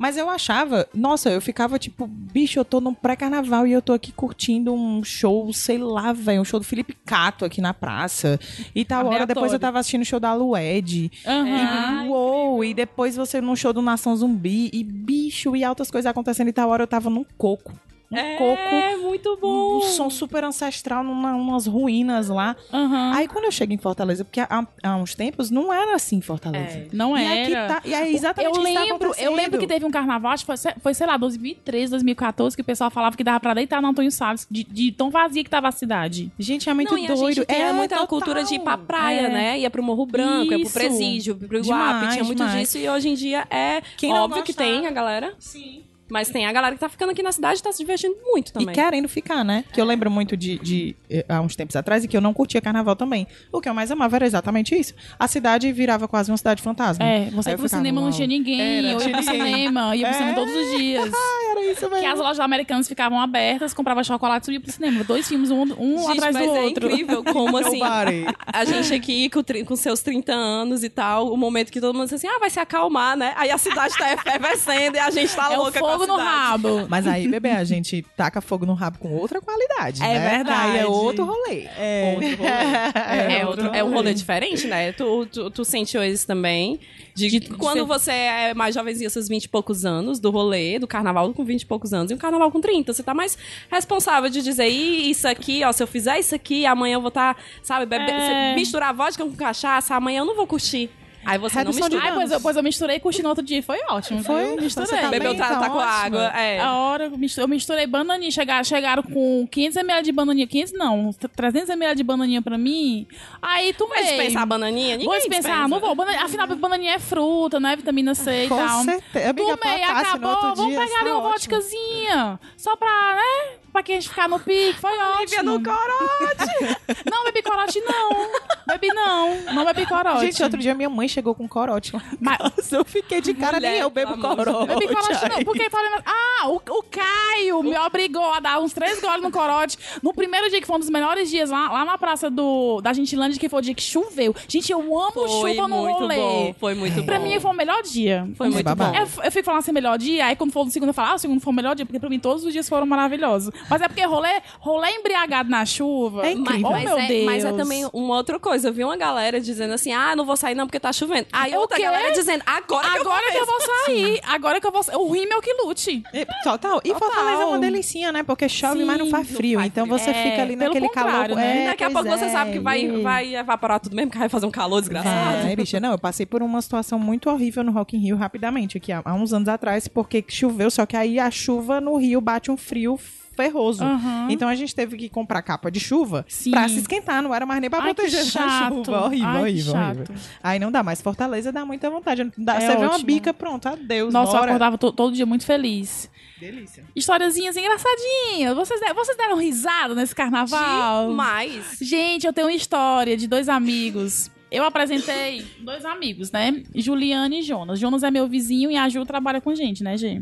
Mas 0.00 0.16
eu 0.16 0.30
achava, 0.30 0.88
nossa, 0.94 1.28
eu 1.28 1.42
ficava 1.42 1.78
tipo, 1.78 2.06
bicho, 2.06 2.58
eu 2.58 2.64
tô 2.64 2.80
num 2.80 2.94
pré-carnaval 2.94 3.66
e 3.66 3.72
eu 3.72 3.82
tô 3.82 3.92
aqui 3.92 4.10
curtindo 4.10 4.72
um 4.72 5.04
show, 5.04 5.52
sei 5.52 5.76
lá, 5.76 6.10
velho, 6.10 6.40
um 6.40 6.44
show 6.44 6.58
do 6.58 6.64
Felipe 6.64 6.96
Cato 7.04 7.44
aqui 7.44 7.60
na 7.60 7.74
praça. 7.74 8.40
E 8.74 8.82
tal 8.82 9.06
hora 9.06 9.26
depois 9.26 9.52
eu 9.52 9.60
tava 9.60 9.78
assistindo 9.78 10.00
o 10.00 10.04
show 10.06 10.18
da 10.18 10.32
Lued. 10.32 11.12
Aham. 11.26 12.06
E, 12.06 12.08
uou, 12.08 12.64
e 12.64 12.72
depois 12.72 13.14
você 13.14 13.42
num 13.42 13.54
show 13.54 13.74
do 13.74 13.82
Nação 13.82 14.16
Zumbi 14.16 14.70
e 14.72 14.82
bicho 14.82 15.54
e 15.54 15.62
altas 15.62 15.90
coisas 15.90 16.10
acontecendo 16.10 16.48
e 16.48 16.52
tal 16.54 16.70
hora 16.70 16.84
eu 16.84 16.88
tava 16.88 17.10
num 17.10 17.24
coco. 17.36 17.70
Um 18.12 18.36
coco. 18.36 18.60
É, 18.74 18.96
muito 18.96 19.36
bom. 19.40 19.78
Um 19.78 19.80
som 19.82 20.10
super 20.10 20.42
ancestral 20.42 21.04
numa, 21.04 21.34
umas 21.36 21.66
ruínas 21.66 22.28
lá. 22.28 22.56
Aham. 22.72 23.12
Aí 23.14 23.28
quando 23.28 23.44
eu 23.44 23.52
chego 23.52 23.72
em 23.72 23.78
Fortaleza, 23.78 24.24
porque 24.24 24.40
há, 24.40 24.66
há 24.82 24.96
uns 24.96 25.14
tempos 25.14 25.50
não 25.50 25.72
era 25.72 25.94
assim 25.94 26.16
em 26.16 26.20
Fortaleza. 26.20 26.88
Não 26.92 27.16
E 27.16 27.22
era. 27.24 27.42
aqui 27.66 27.82
tá, 27.82 27.88
e 27.88 27.94
é 27.94 28.10
exatamente 28.10 28.56
eu 28.58 28.64
isso 28.64 28.74
tá 28.74 28.84
lembro, 28.84 29.14
eu 29.16 29.34
lembro 29.34 29.58
que 29.60 29.66
teve 29.66 29.84
um 29.84 29.90
carnaval, 29.90 30.32
acho 30.32 30.44
que 30.44 30.56
foi, 30.56 30.72
foi, 30.82 30.94
sei 30.94 31.06
lá, 31.06 31.16
2013, 31.16 31.90
2014, 31.92 32.56
que 32.56 32.62
o 32.62 32.64
pessoal 32.64 32.90
falava 32.90 33.16
que 33.16 33.22
dava 33.22 33.38
pra 33.38 33.54
deitar 33.54 33.80
no 33.80 33.88
Antônio 33.88 34.10
Salles, 34.10 34.46
de, 34.50 34.64
de 34.64 34.90
tão 34.92 35.08
vazia 35.10 35.44
que 35.44 35.50
tava 35.50 35.68
a 35.68 35.72
cidade. 35.72 36.32
Gente, 36.38 36.68
é 36.68 36.74
muito 36.74 36.96
Não, 36.96 37.06
doido. 37.14 37.44
tinha 37.46 37.58
é 37.68 37.72
muita 37.72 37.94
total. 37.94 38.08
cultura 38.08 38.42
de 38.44 38.54
ir 38.54 38.60
pra 38.60 38.76
praia, 38.76 39.26
É. 39.26 39.28
né? 39.28 39.58
Ia 39.60 39.70
pro 39.70 39.82
Morro 39.82 40.04
Branco, 40.06 40.50
ia 40.52 40.58
pro 40.58 40.66
Isso. 40.66 40.72
Presídio, 40.74 41.36
pro 41.36 41.58
Iguape, 41.58 41.64
Demais, 41.98 42.12
tinha 42.14 42.24
muito 42.24 42.38
demais. 42.38 42.58
disso. 42.60 42.78
E 42.78 42.88
hoje 42.88 43.08
em 43.08 43.14
dia 43.14 43.46
é 43.50 43.82
Quem 43.96 44.12
não 44.12 44.24
óbvio 44.24 44.42
que 44.42 44.52
tem 44.52 44.86
a 44.86 44.90
galera. 44.90 45.32
Sim. 45.38 45.84
Mas 46.10 46.28
tem 46.28 46.46
a 46.46 46.52
galera 46.52 46.74
que 46.74 46.80
tá 46.80 46.88
ficando 46.88 47.10
aqui 47.10 47.22
na 47.22 47.32
cidade 47.32 47.60
e 47.60 47.62
tá 47.62 47.72
se 47.72 47.78
divertindo 47.78 48.16
muito 48.24 48.48
E 48.50 48.52
também. 48.52 48.74
querendo 48.74 49.08
ficar, 49.08 49.44
né? 49.44 49.64
Que 49.72 49.80
eu 49.80 49.84
lembro 49.84 50.10
muito 50.10 50.36
de, 50.36 50.58
de, 50.58 50.96
eh, 51.08 51.24
há 51.28 51.40
uns 51.40 51.54
tempos 51.56 51.76
atrás 51.76 52.04
e 52.04 52.08
que 52.08 52.16
eu 52.16 52.20
não 52.20 52.32
curtia 52.34 52.60
carnaval 52.60 52.96
também. 52.96 53.26
O 53.52 53.60
que 53.60 53.68
eu 53.68 53.74
mais 53.74 53.90
amava 53.90 54.16
era 54.16 54.26
exatamente 54.26 54.74
isso. 54.78 54.94
A 55.18 55.26
cidade 55.28 55.70
virava 55.72 56.06
quase 56.08 56.30
uma 56.30 56.36
cidade 56.36 56.62
fantasma. 56.62 57.04
É, 57.04 57.30
você 57.30 57.50
Aí 57.50 57.54
ia 57.54 57.58
pro 57.58 57.68
cinema 57.68 58.00
não 58.00 58.10
tinha 58.10 58.26
ninguém, 58.26 58.60
Era, 58.78 58.88
eu 58.88 59.00
ia 59.00 59.10
pro 59.10 59.22
cinema, 59.22 59.96
ia 59.96 60.06
pro 60.06 60.14
É. 60.14 60.18
cinema 60.18 60.34
todos 60.34 60.54
os 60.54 60.78
dias. 60.78 61.10
Era 61.50 61.64
isso 61.72 61.88
Que 61.88 61.94
as 61.96 62.02
mesmo. 62.02 62.22
lojas 62.22 62.40
americanas 62.40 62.86
ficavam 62.88 63.20
abertas, 63.20 63.74
comprava 63.74 64.02
chocolate 64.04 64.50
e 64.50 64.54
ia 64.54 64.60
pro 64.60 64.70
cinema. 64.72 65.02
Dois 65.04 65.26
filmes, 65.28 65.50
um, 65.50 65.62
um 65.62 65.98
Gente, 65.98 66.10
atrás 66.12 66.34
mas 66.34 66.46
do 66.46 66.56
é 66.56 66.60
outro. 66.62 66.86
incrível 66.90 67.24
como 67.24 67.56
assim. 67.58 67.80
A 68.46 68.64
gente 68.64 68.94
aqui 68.94 69.28
com, 69.30 69.42
com 69.66 69.76
seus 69.76 70.00
30 70.00 70.32
anos 70.32 70.84
e 70.84 70.88
tal, 70.88 71.32
o 71.32 71.36
momento 71.36 71.70
que 71.72 71.80
todo 71.80 71.94
mundo 71.94 72.04
diz 72.04 72.14
assim, 72.14 72.28
ah, 72.28 72.38
vai 72.38 72.50
se 72.50 72.60
acalmar, 72.60 73.16
né? 73.16 73.32
Aí 73.36 73.50
a 73.50 73.58
cidade 73.58 73.96
tá 73.96 74.12
efervescendo 74.12 74.96
e 74.96 75.00
a 75.00 75.10
gente 75.10 75.34
tá 75.34 75.52
É 75.52 75.56
o 75.58 75.62
louca 75.62 75.80
com 75.80 75.86
a 75.86 75.96
fogo 76.06 76.18
no 76.18 76.22
rabo. 76.22 76.86
Mas 76.88 77.06
aí, 77.06 77.28
bebê, 77.28 77.50
a 77.50 77.64
gente 77.64 78.04
taca 78.16 78.40
fogo 78.40 78.64
no 78.66 78.74
rabo 78.74 78.98
com 78.98 79.12
outra 79.12 79.40
qualidade, 79.40 80.02
É 80.02 80.18
né? 80.18 80.30
verdade. 80.36 80.70
Aí 80.72 80.78
é 80.78 80.86
outro 80.86 81.24
rolê. 81.24 81.66
É, 81.78 82.12
Outro 82.14 82.36
rolê. 82.36 82.50
É, 83.40 83.46
outro- 83.46 83.70
é 83.74 83.84
um 83.84 83.92
rolê 83.92 84.14
diferente, 84.14 84.66
né? 84.66 84.92
Tu, 84.92 85.26
tu, 85.26 85.50
tu 85.50 85.64
sentiu 85.64 86.02
isso 86.04 86.26
também. 86.26 86.78
De, 87.14 87.28
De- 87.28 87.48
quando 87.50 87.84
você 87.86 88.12
é 88.12 88.54
mais 88.54 88.74
jovenzinho, 88.74 89.10
seus 89.10 89.28
20 89.28 89.44
e 89.44 89.48
poucos 89.48 89.84
anos, 89.84 90.18
do 90.18 90.30
rolê, 90.30 90.78
do 90.78 90.86
carnaval 90.86 91.32
com 91.34 91.44
20 91.44 91.62
e 91.62 91.66
poucos 91.66 91.92
anos, 91.92 92.10
e 92.10 92.14
um 92.14 92.18
carnaval 92.18 92.50
com 92.50 92.60
30. 92.60 92.92
Você 92.92 93.02
tá 93.02 93.12
mais 93.12 93.36
responsável 93.70 94.30
de 94.30 94.42
dizer, 94.42 94.68
"Ih, 94.68 95.10
isso 95.10 95.26
aqui, 95.28 95.62
ó, 95.64 95.72
se 95.72 95.82
eu 95.82 95.86
fizer 95.86 96.18
isso 96.18 96.34
aqui, 96.34 96.64
amanhã 96.66 96.94
eu 96.94 97.00
vou 97.00 97.08
estar, 97.08 97.36
sabe, 97.62 97.84
bebe, 97.86 98.10
É. 98.10 98.54
misturar 98.54 98.94
vodka 98.94 99.24
com 99.24 99.32
cachaça, 99.32 99.94
amanhã 99.94 100.20
eu 100.20 100.24
não 100.24 100.36
vou 100.36 100.46
curtir. 100.46 100.88
Aí 101.24 101.38
você 101.38 101.58
Redução 101.58 101.80
não 101.88 101.88
mistura. 101.88 102.10
Ai, 102.12 102.14
pois 102.18 102.32
eu, 102.32 102.40
pois 102.40 102.56
eu 102.56 102.62
misturei 102.62 102.96
e 102.96 103.00
curti 103.00 103.22
no 103.22 103.28
outro 103.28 103.44
dia 103.44 103.58
e 103.58 103.62
foi 103.62 103.78
ótimo. 103.88 104.22
Foi? 104.24 104.52
Eu 104.52 104.56
misturei. 104.62 104.88
Você 104.88 104.96
tá 104.96 105.08
Bebeu 105.10 105.30
bem, 105.32 105.36
tratar 105.36 105.60
tá 105.60 105.70
com 105.70 105.78
água. 105.78 106.22
É. 106.38 106.60
A 106.60 106.72
hora 106.74 107.04
eu 107.04 107.18
mistu- 107.18 107.40
eu 107.40 107.48
misturei 107.48 107.86
bananinha. 107.86 108.30
Chegaram, 108.30 108.64
chegaram 108.64 109.02
com 109.02 109.46
500ml 109.50 110.02
de 110.02 110.12
bananinha. 110.12 110.46
500 110.46 110.72
não, 110.72 111.10
300ml 111.36 111.94
de 111.94 112.02
bananinha 112.02 112.40
pra 112.42 112.56
mim. 112.56 113.06
Aí 113.42 113.72
tu 113.74 113.86
Vai 113.86 114.02
dispensar 114.02 114.42
a 114.42 114.46
bananinha? 114.46 114.92
Ninguém 114.96 115.06
Vou 115.06 115.16
dispensar, 115.18 115.64
dispensa. 115.66 115.68
não 115.68 115.94
vou. 115.94 116.04
Afinal, 116.24 116.46
bananinha 116.56 116.94
é 116.94 116.98
fruta, 116.98 117.60
né? 117.60 117.76
Vitamina 117.76 118.14
C 118.14 118.44
e 118.44 118.48
Com 118.48 118.56
tal. 118.56 118.82
certeza. 118.84 119.34
Tomei, 119.34 119.82
acabou. 119.84 120.36
Vamos 120.40 120.66
dia, 120.66 120.80
pegar 120.80 121.00
ali 121.00 121.10
tá 121.10 121.18
uma 121.18 121.28
ótimo. 121.28 121.30
vodkazinha. 121.56 122.40
Só 122.56 122.76
pra, 122.76 122.88
né? 123.16 123.59
Pra 123.72 123.82
que 123.82 123.92
a 123.92 123.94
gente 123.94 124.08
ficar 124.08 124.28
no 124.28 124.38
pique. 124.40 124.74
Foi 124.80 124.90
Lívia 124.90 125.38
ótimo. 125.40 125.58
no 125.58 125.62
corote. 125.62 126.76
Não 127.10 127.24
bebi 127.24 127.42
corote, 127.42 127.80
não. 127.80 128.30
Bebi 128.66 128.88
não. 128.88 129.42
Não 129.52 129.64
bebi 129.64 129.86
corote. 129.86 130.20
Gente, 130.26 130.42
outro 130.42 130.58
dia 130.58 130.74
minha 130.74 130.88
mãe 130.90 131.06
chegou 131.08 131.34
com 131.34 131.46
corote. 131.48 131.92
Mas- 132.20 132.38
casa. 132.38 132.76
eu 132.76 132.84
fiquei 132.84 133.20
de 133.20 133.34
cara, 133.34 133.56
Mulher, 133.58 133.70
nem 133.72 133.80
eu 133.80 133.90
bebo 133.90 134.16
corote. 134.18 134.66
Bebi 134.74 134.88
corote 134.88 135.28
não, 135.28 135.44
porque 135.44 135.70
falei, 135.70 135.90
ah, 136.04 136.48
o, 136.48 136.56
o 136.56 136.82
Caio 136.82 137.62
me 137.62 137.76
obrigou 137.78 138.32
a 138.32 138.40
dar 138.40 138.60
uns 138.60 138.72
três 138.72 139.00
goles 139.00 139.22
no 139.22 139.30
corote. 139.30 139.78
No 140.02 140.12
primeiro 140.12 140.48
dia, 140.50 140.60
que 140.60 140.66
foi 140.66 140.76
um 140.76 140.80
dos 140.80 140.90
melhores 140.90 141.30
dias, 141.30 141.50
lá, 141.50 141.70
lá 141.70 141.84
na 141.84 141.96
praça 141.98 142.28
do, 142.30 142.80
da 142.80 142.92
Gentilândia, 142.92 143.38
que 143.38 143.48
foi 143.48 143.58
o 143.60 143.62
dia 143.62 143.74
que 143.74 143.82
choveu. 143.82 144.34
Gente, 144.48 144.70
eu 144.72 144.80
amo 144.80 145.12
Foi 145.12 145.54
chuva 145.54 145.68
no 145.68 145.76
muito 145.82 145.98
rolê. 146.00 146.16
bom. 146.16 146.54
Foi 146.58 146.74
muito 146.74 147.02
Pra 147.04 147.18
bom. 147.18 147.24
mim 147.26 147.40
foi 147.40 147.50
o 147.50 147.54
melhor 147.54 147.82
dia. 147.82 148.28
Foi 148.36 148.48
muito 148.48 148.64
babado. 148.64 148.92
bom. 148.92 148.98
Eu, 148.98 149.24
eu 149.24 149.32
fico 149.32 149.44
falando 149.44 149.60
assim, 149.60 149.72
melhor 149.72 149.98
dia, 149.98 150.26
aí 150.26 150.36
quando 150.36 150.52
for 150.52 150.64
no 150.64 150.70
segundo 150.70 150.88
eu 150.90 150.94
falo, 150.94 151.12
ah, 151.12 151.14
o 151.14 151.18
segundo 151.18 151.40
foi 151.40 151.52
o 151.52 151.56
melhor 151.56 151.74
dia, 151.76 151.84
porque 151.86 151.98
pra 152.00 152.08
mim 152.10 152.18
todos 152.18 152.44
os 152.44 152.52
dias 152.52 152.68
foram 152.68 152.86
maravilhosos. 152.86 153.52
Mas 153.68 153.82
é 153.82 153.88
porque 153.88 154.04
rolê, 154.04 154.40
rolê 154.60 154.90
embriagado 154.92 155.48
na 155.50 155.64
chuva. 155.64 156.26
É 156.26 156.32
incrível. 156.32 156.68
Oh, 156.68 156.72
Mas, 156.72 156.84
meu 156.84 156.98
é, 156.98 157.06
Deus. 157.06 157.24
mas 157.26 157.44
é 157.44 157.52
também 157.52 157.88
uma 157.92 158.16
outra 158.16 158.38
coisa. 158.38 158.68
Eu 158.68 158.72
vi 158.72 158.84
uma 158.84 158.96
galera 158.96 159.40
dizendo 159.40 159.74
assim: 159.74 159.92
ah, 159.92 160.14
não 160.16 160.24
vou 160.24 160.36
sair 160.36 160.54
não 160.54 160.66
porque 160.66 160.80
tá 160.80 160.92
chovendo. 160.92 161.26
Aí 161.32 161.52
É 161.52 161.56
o 161.56 161.60
outra 161.60 161.76
quê? 161.76 161.82
galera 161.82 162.12
dizendo: 162.12 162.42
agora, 162.46 162.86
Agora 162.88 163.30
que 163.32 163.38
eu 163.38 163.46
vou 163.46 163.60
sair, 163.60 164.20
agora 164.24 164.60
que 164.60 164.66
eu 164.66 164.72
vou 164.72 164.82
sair. 164.82 164.96
O 164.96 165.10
rímel 165.12 165.40
que 165.40 165.52
lute. 165.64 166.02
E- 166.12 166.26
Total. 166.42 166.80
E 166.84 166.92
Total. 166.92 167.08
Fortaleza 167.08 167.42
é 167.42 167.46
uma 167.46 167.58
delicinha, 167.58 168.12
né? 168.12 168.22
Porque 168.22 168.48
chove, 168.48 168.78
Sim, 168.80 168.84
mas 168.84 168.98
não 168.98 169.10
faz 169.10 169.28
não 169.28 169.36
frio. 169.36 169.58
faz 169.58 169.70
então 169.70 169.86
frio. 169.86 169.98
você 169.98 170.10
É, 170.10 170.30
fica 170.30 170.42
ali 170.42 170.56
naquele 170.56 170.88
calor. 170.88 171.28
né? 171.36 171.64
E 171.64 171.66
daqui 171.66 171.84
a 171.84 171.90
pouco 171.90 172.08
você 172.08 172.24
é, 172.26 172.28
sabe 172.30 172.52
que 172.52 172.58
vai, 172.60 172.82
e- 172.84 173.02
vai 173.02 173.34
evaporar 173.36 173.80
tudo 173.80 173.94
mesmo, 173.96 174.10
que 174.10 174.18
vai 174.18 174.28
fazer 174.28 174.46
um 174.46 174.50
calor 174.50 174.80
desgraçado. 174.80 175.46
É, 175.48 175.56
bicha, 175.56 175.80
não, 175.80 175.92
eu 175.92 175.98
passei 175.98 176.26
por 176.26 176.42
uma 176.42 176.60
situação 176.62 176.98
muito 176.98 177.28
horrível 177.30 177.62
no 177.64 177.72
Rock 177.72 177.96
in 177.96 178.00
Rio 178.00 178.16
rapidamente, 178.16 178.76
aqui 178.78 178.92
há, 178.92 179.02
há 179.04 179.14
uns 179.14 179.32
anos 179.32 179.48
atrás, 179.48 179.88
porque 179.88 180.24
choveu, 180.28 180.70
só 180.70 180.84
que 180.86 180.96
aí 180.96 181.18
a 181.18 181.30
chuva 181.30 181.80
no 181.80 181.96
Rio 181.96 182.20
bate 182.20 182.50
um 182.50 182.56
frio 182.56 182.98
ferroso. 183.36 183.82
Aham. 183.84 184.28
Então 184.30 184.48
a 184.48 184.54
gente 184.54 184.74
teve 184.74 184.96
que 184.96 185.08
comprar 185.08 185.40
capa 185.42 185.70
de 185.70 185.80
chuva 185.80 186.24
Sim. 186.28 186.50
pra 186.50 186.68
se 186.68 186.78
esquentar, 186.78 187.22
não 187.22 187.34
era 187.34 187.46
mais 187.46 187.60
nem 187.60 187.70
pra 187.70 187.80
Ai, 187.80 187.94
proteger 187.94 188.24
da 188.24 188.30
chato. 188.30 188.74
chuva. 188.84 189.04
Horrível, 189.06 189.28
Ai, 189.28 189.40
horrível, 189.40 189.72
chato. 189.72 189.96
horrível. 189.98 190.16
Aí 190.42 190.58
não 190.58 190.70
dá, 190.72 190.82
mas 190.82 191.00
Fortaleza 191.00 191.50
dá 191.52 191.64
muita 191.64 191.88
vontade. 191.90 192.30
Dá, 192.36 192.56
É 192.56 192.60
você 192.60 192.66
vê 192.76 192.84
uma 192.84 192.94
ótimo. 192.94 193.06
bica, 193.06 193.32
pronto, 193.34 193.66
adeus, 193.68 194.12
Nossa, 194.12 194.32
eu 194.32 194.38
bora. 194.40 194.50
acordava 194.50 194.78
to- 194.78 194.92
todo 194.92 195.14
dia 195.14 195.26
muito 195.26 195.44
feliz. 195.46 196.10
Delícia. 196.38 196.84
Historiazinhas 196.96 197.56
engraçadinhas. 197.56 198.54
Vocês, 198.56 198.80
de- 198.80 198.94
vocês 198.94 199.16
deram 199.16 199.36
risada 199.36 199.94
nesse 199.94 200.14
carnaval? 200.14 201.08
Demais. 201.10 201.76
Gente, 201.80 202.26
eu 202.26 202.32
tenho 202.32 202.46
uma 202.46 202.52
história 202.54 203.16
de 203.16 203.26
dois 203.26 203.48
amigos. 203.48 204.30
Eu 204.50 204.64
apresentei 204.64 205.44
dois 205.60 205.84
amigos, 205.84 206.32
né? 206.32 206.62
Juliane 206.74 207.38
e 207.38 207.42
Jonas. 207.42 207.78
Jonas 207.78 208.02
é 208.02 208.10
meu 208.10 208.26
vizinho 208.26 208.70
e 208.70 208.76
a 208.76 208.88
Ju 208.88 209.04
trabalha 209.06 209.40
com 209.40 209.54
gente, 209.54 209.84
né, 209.84 209.96
Gê? 209.96 210.20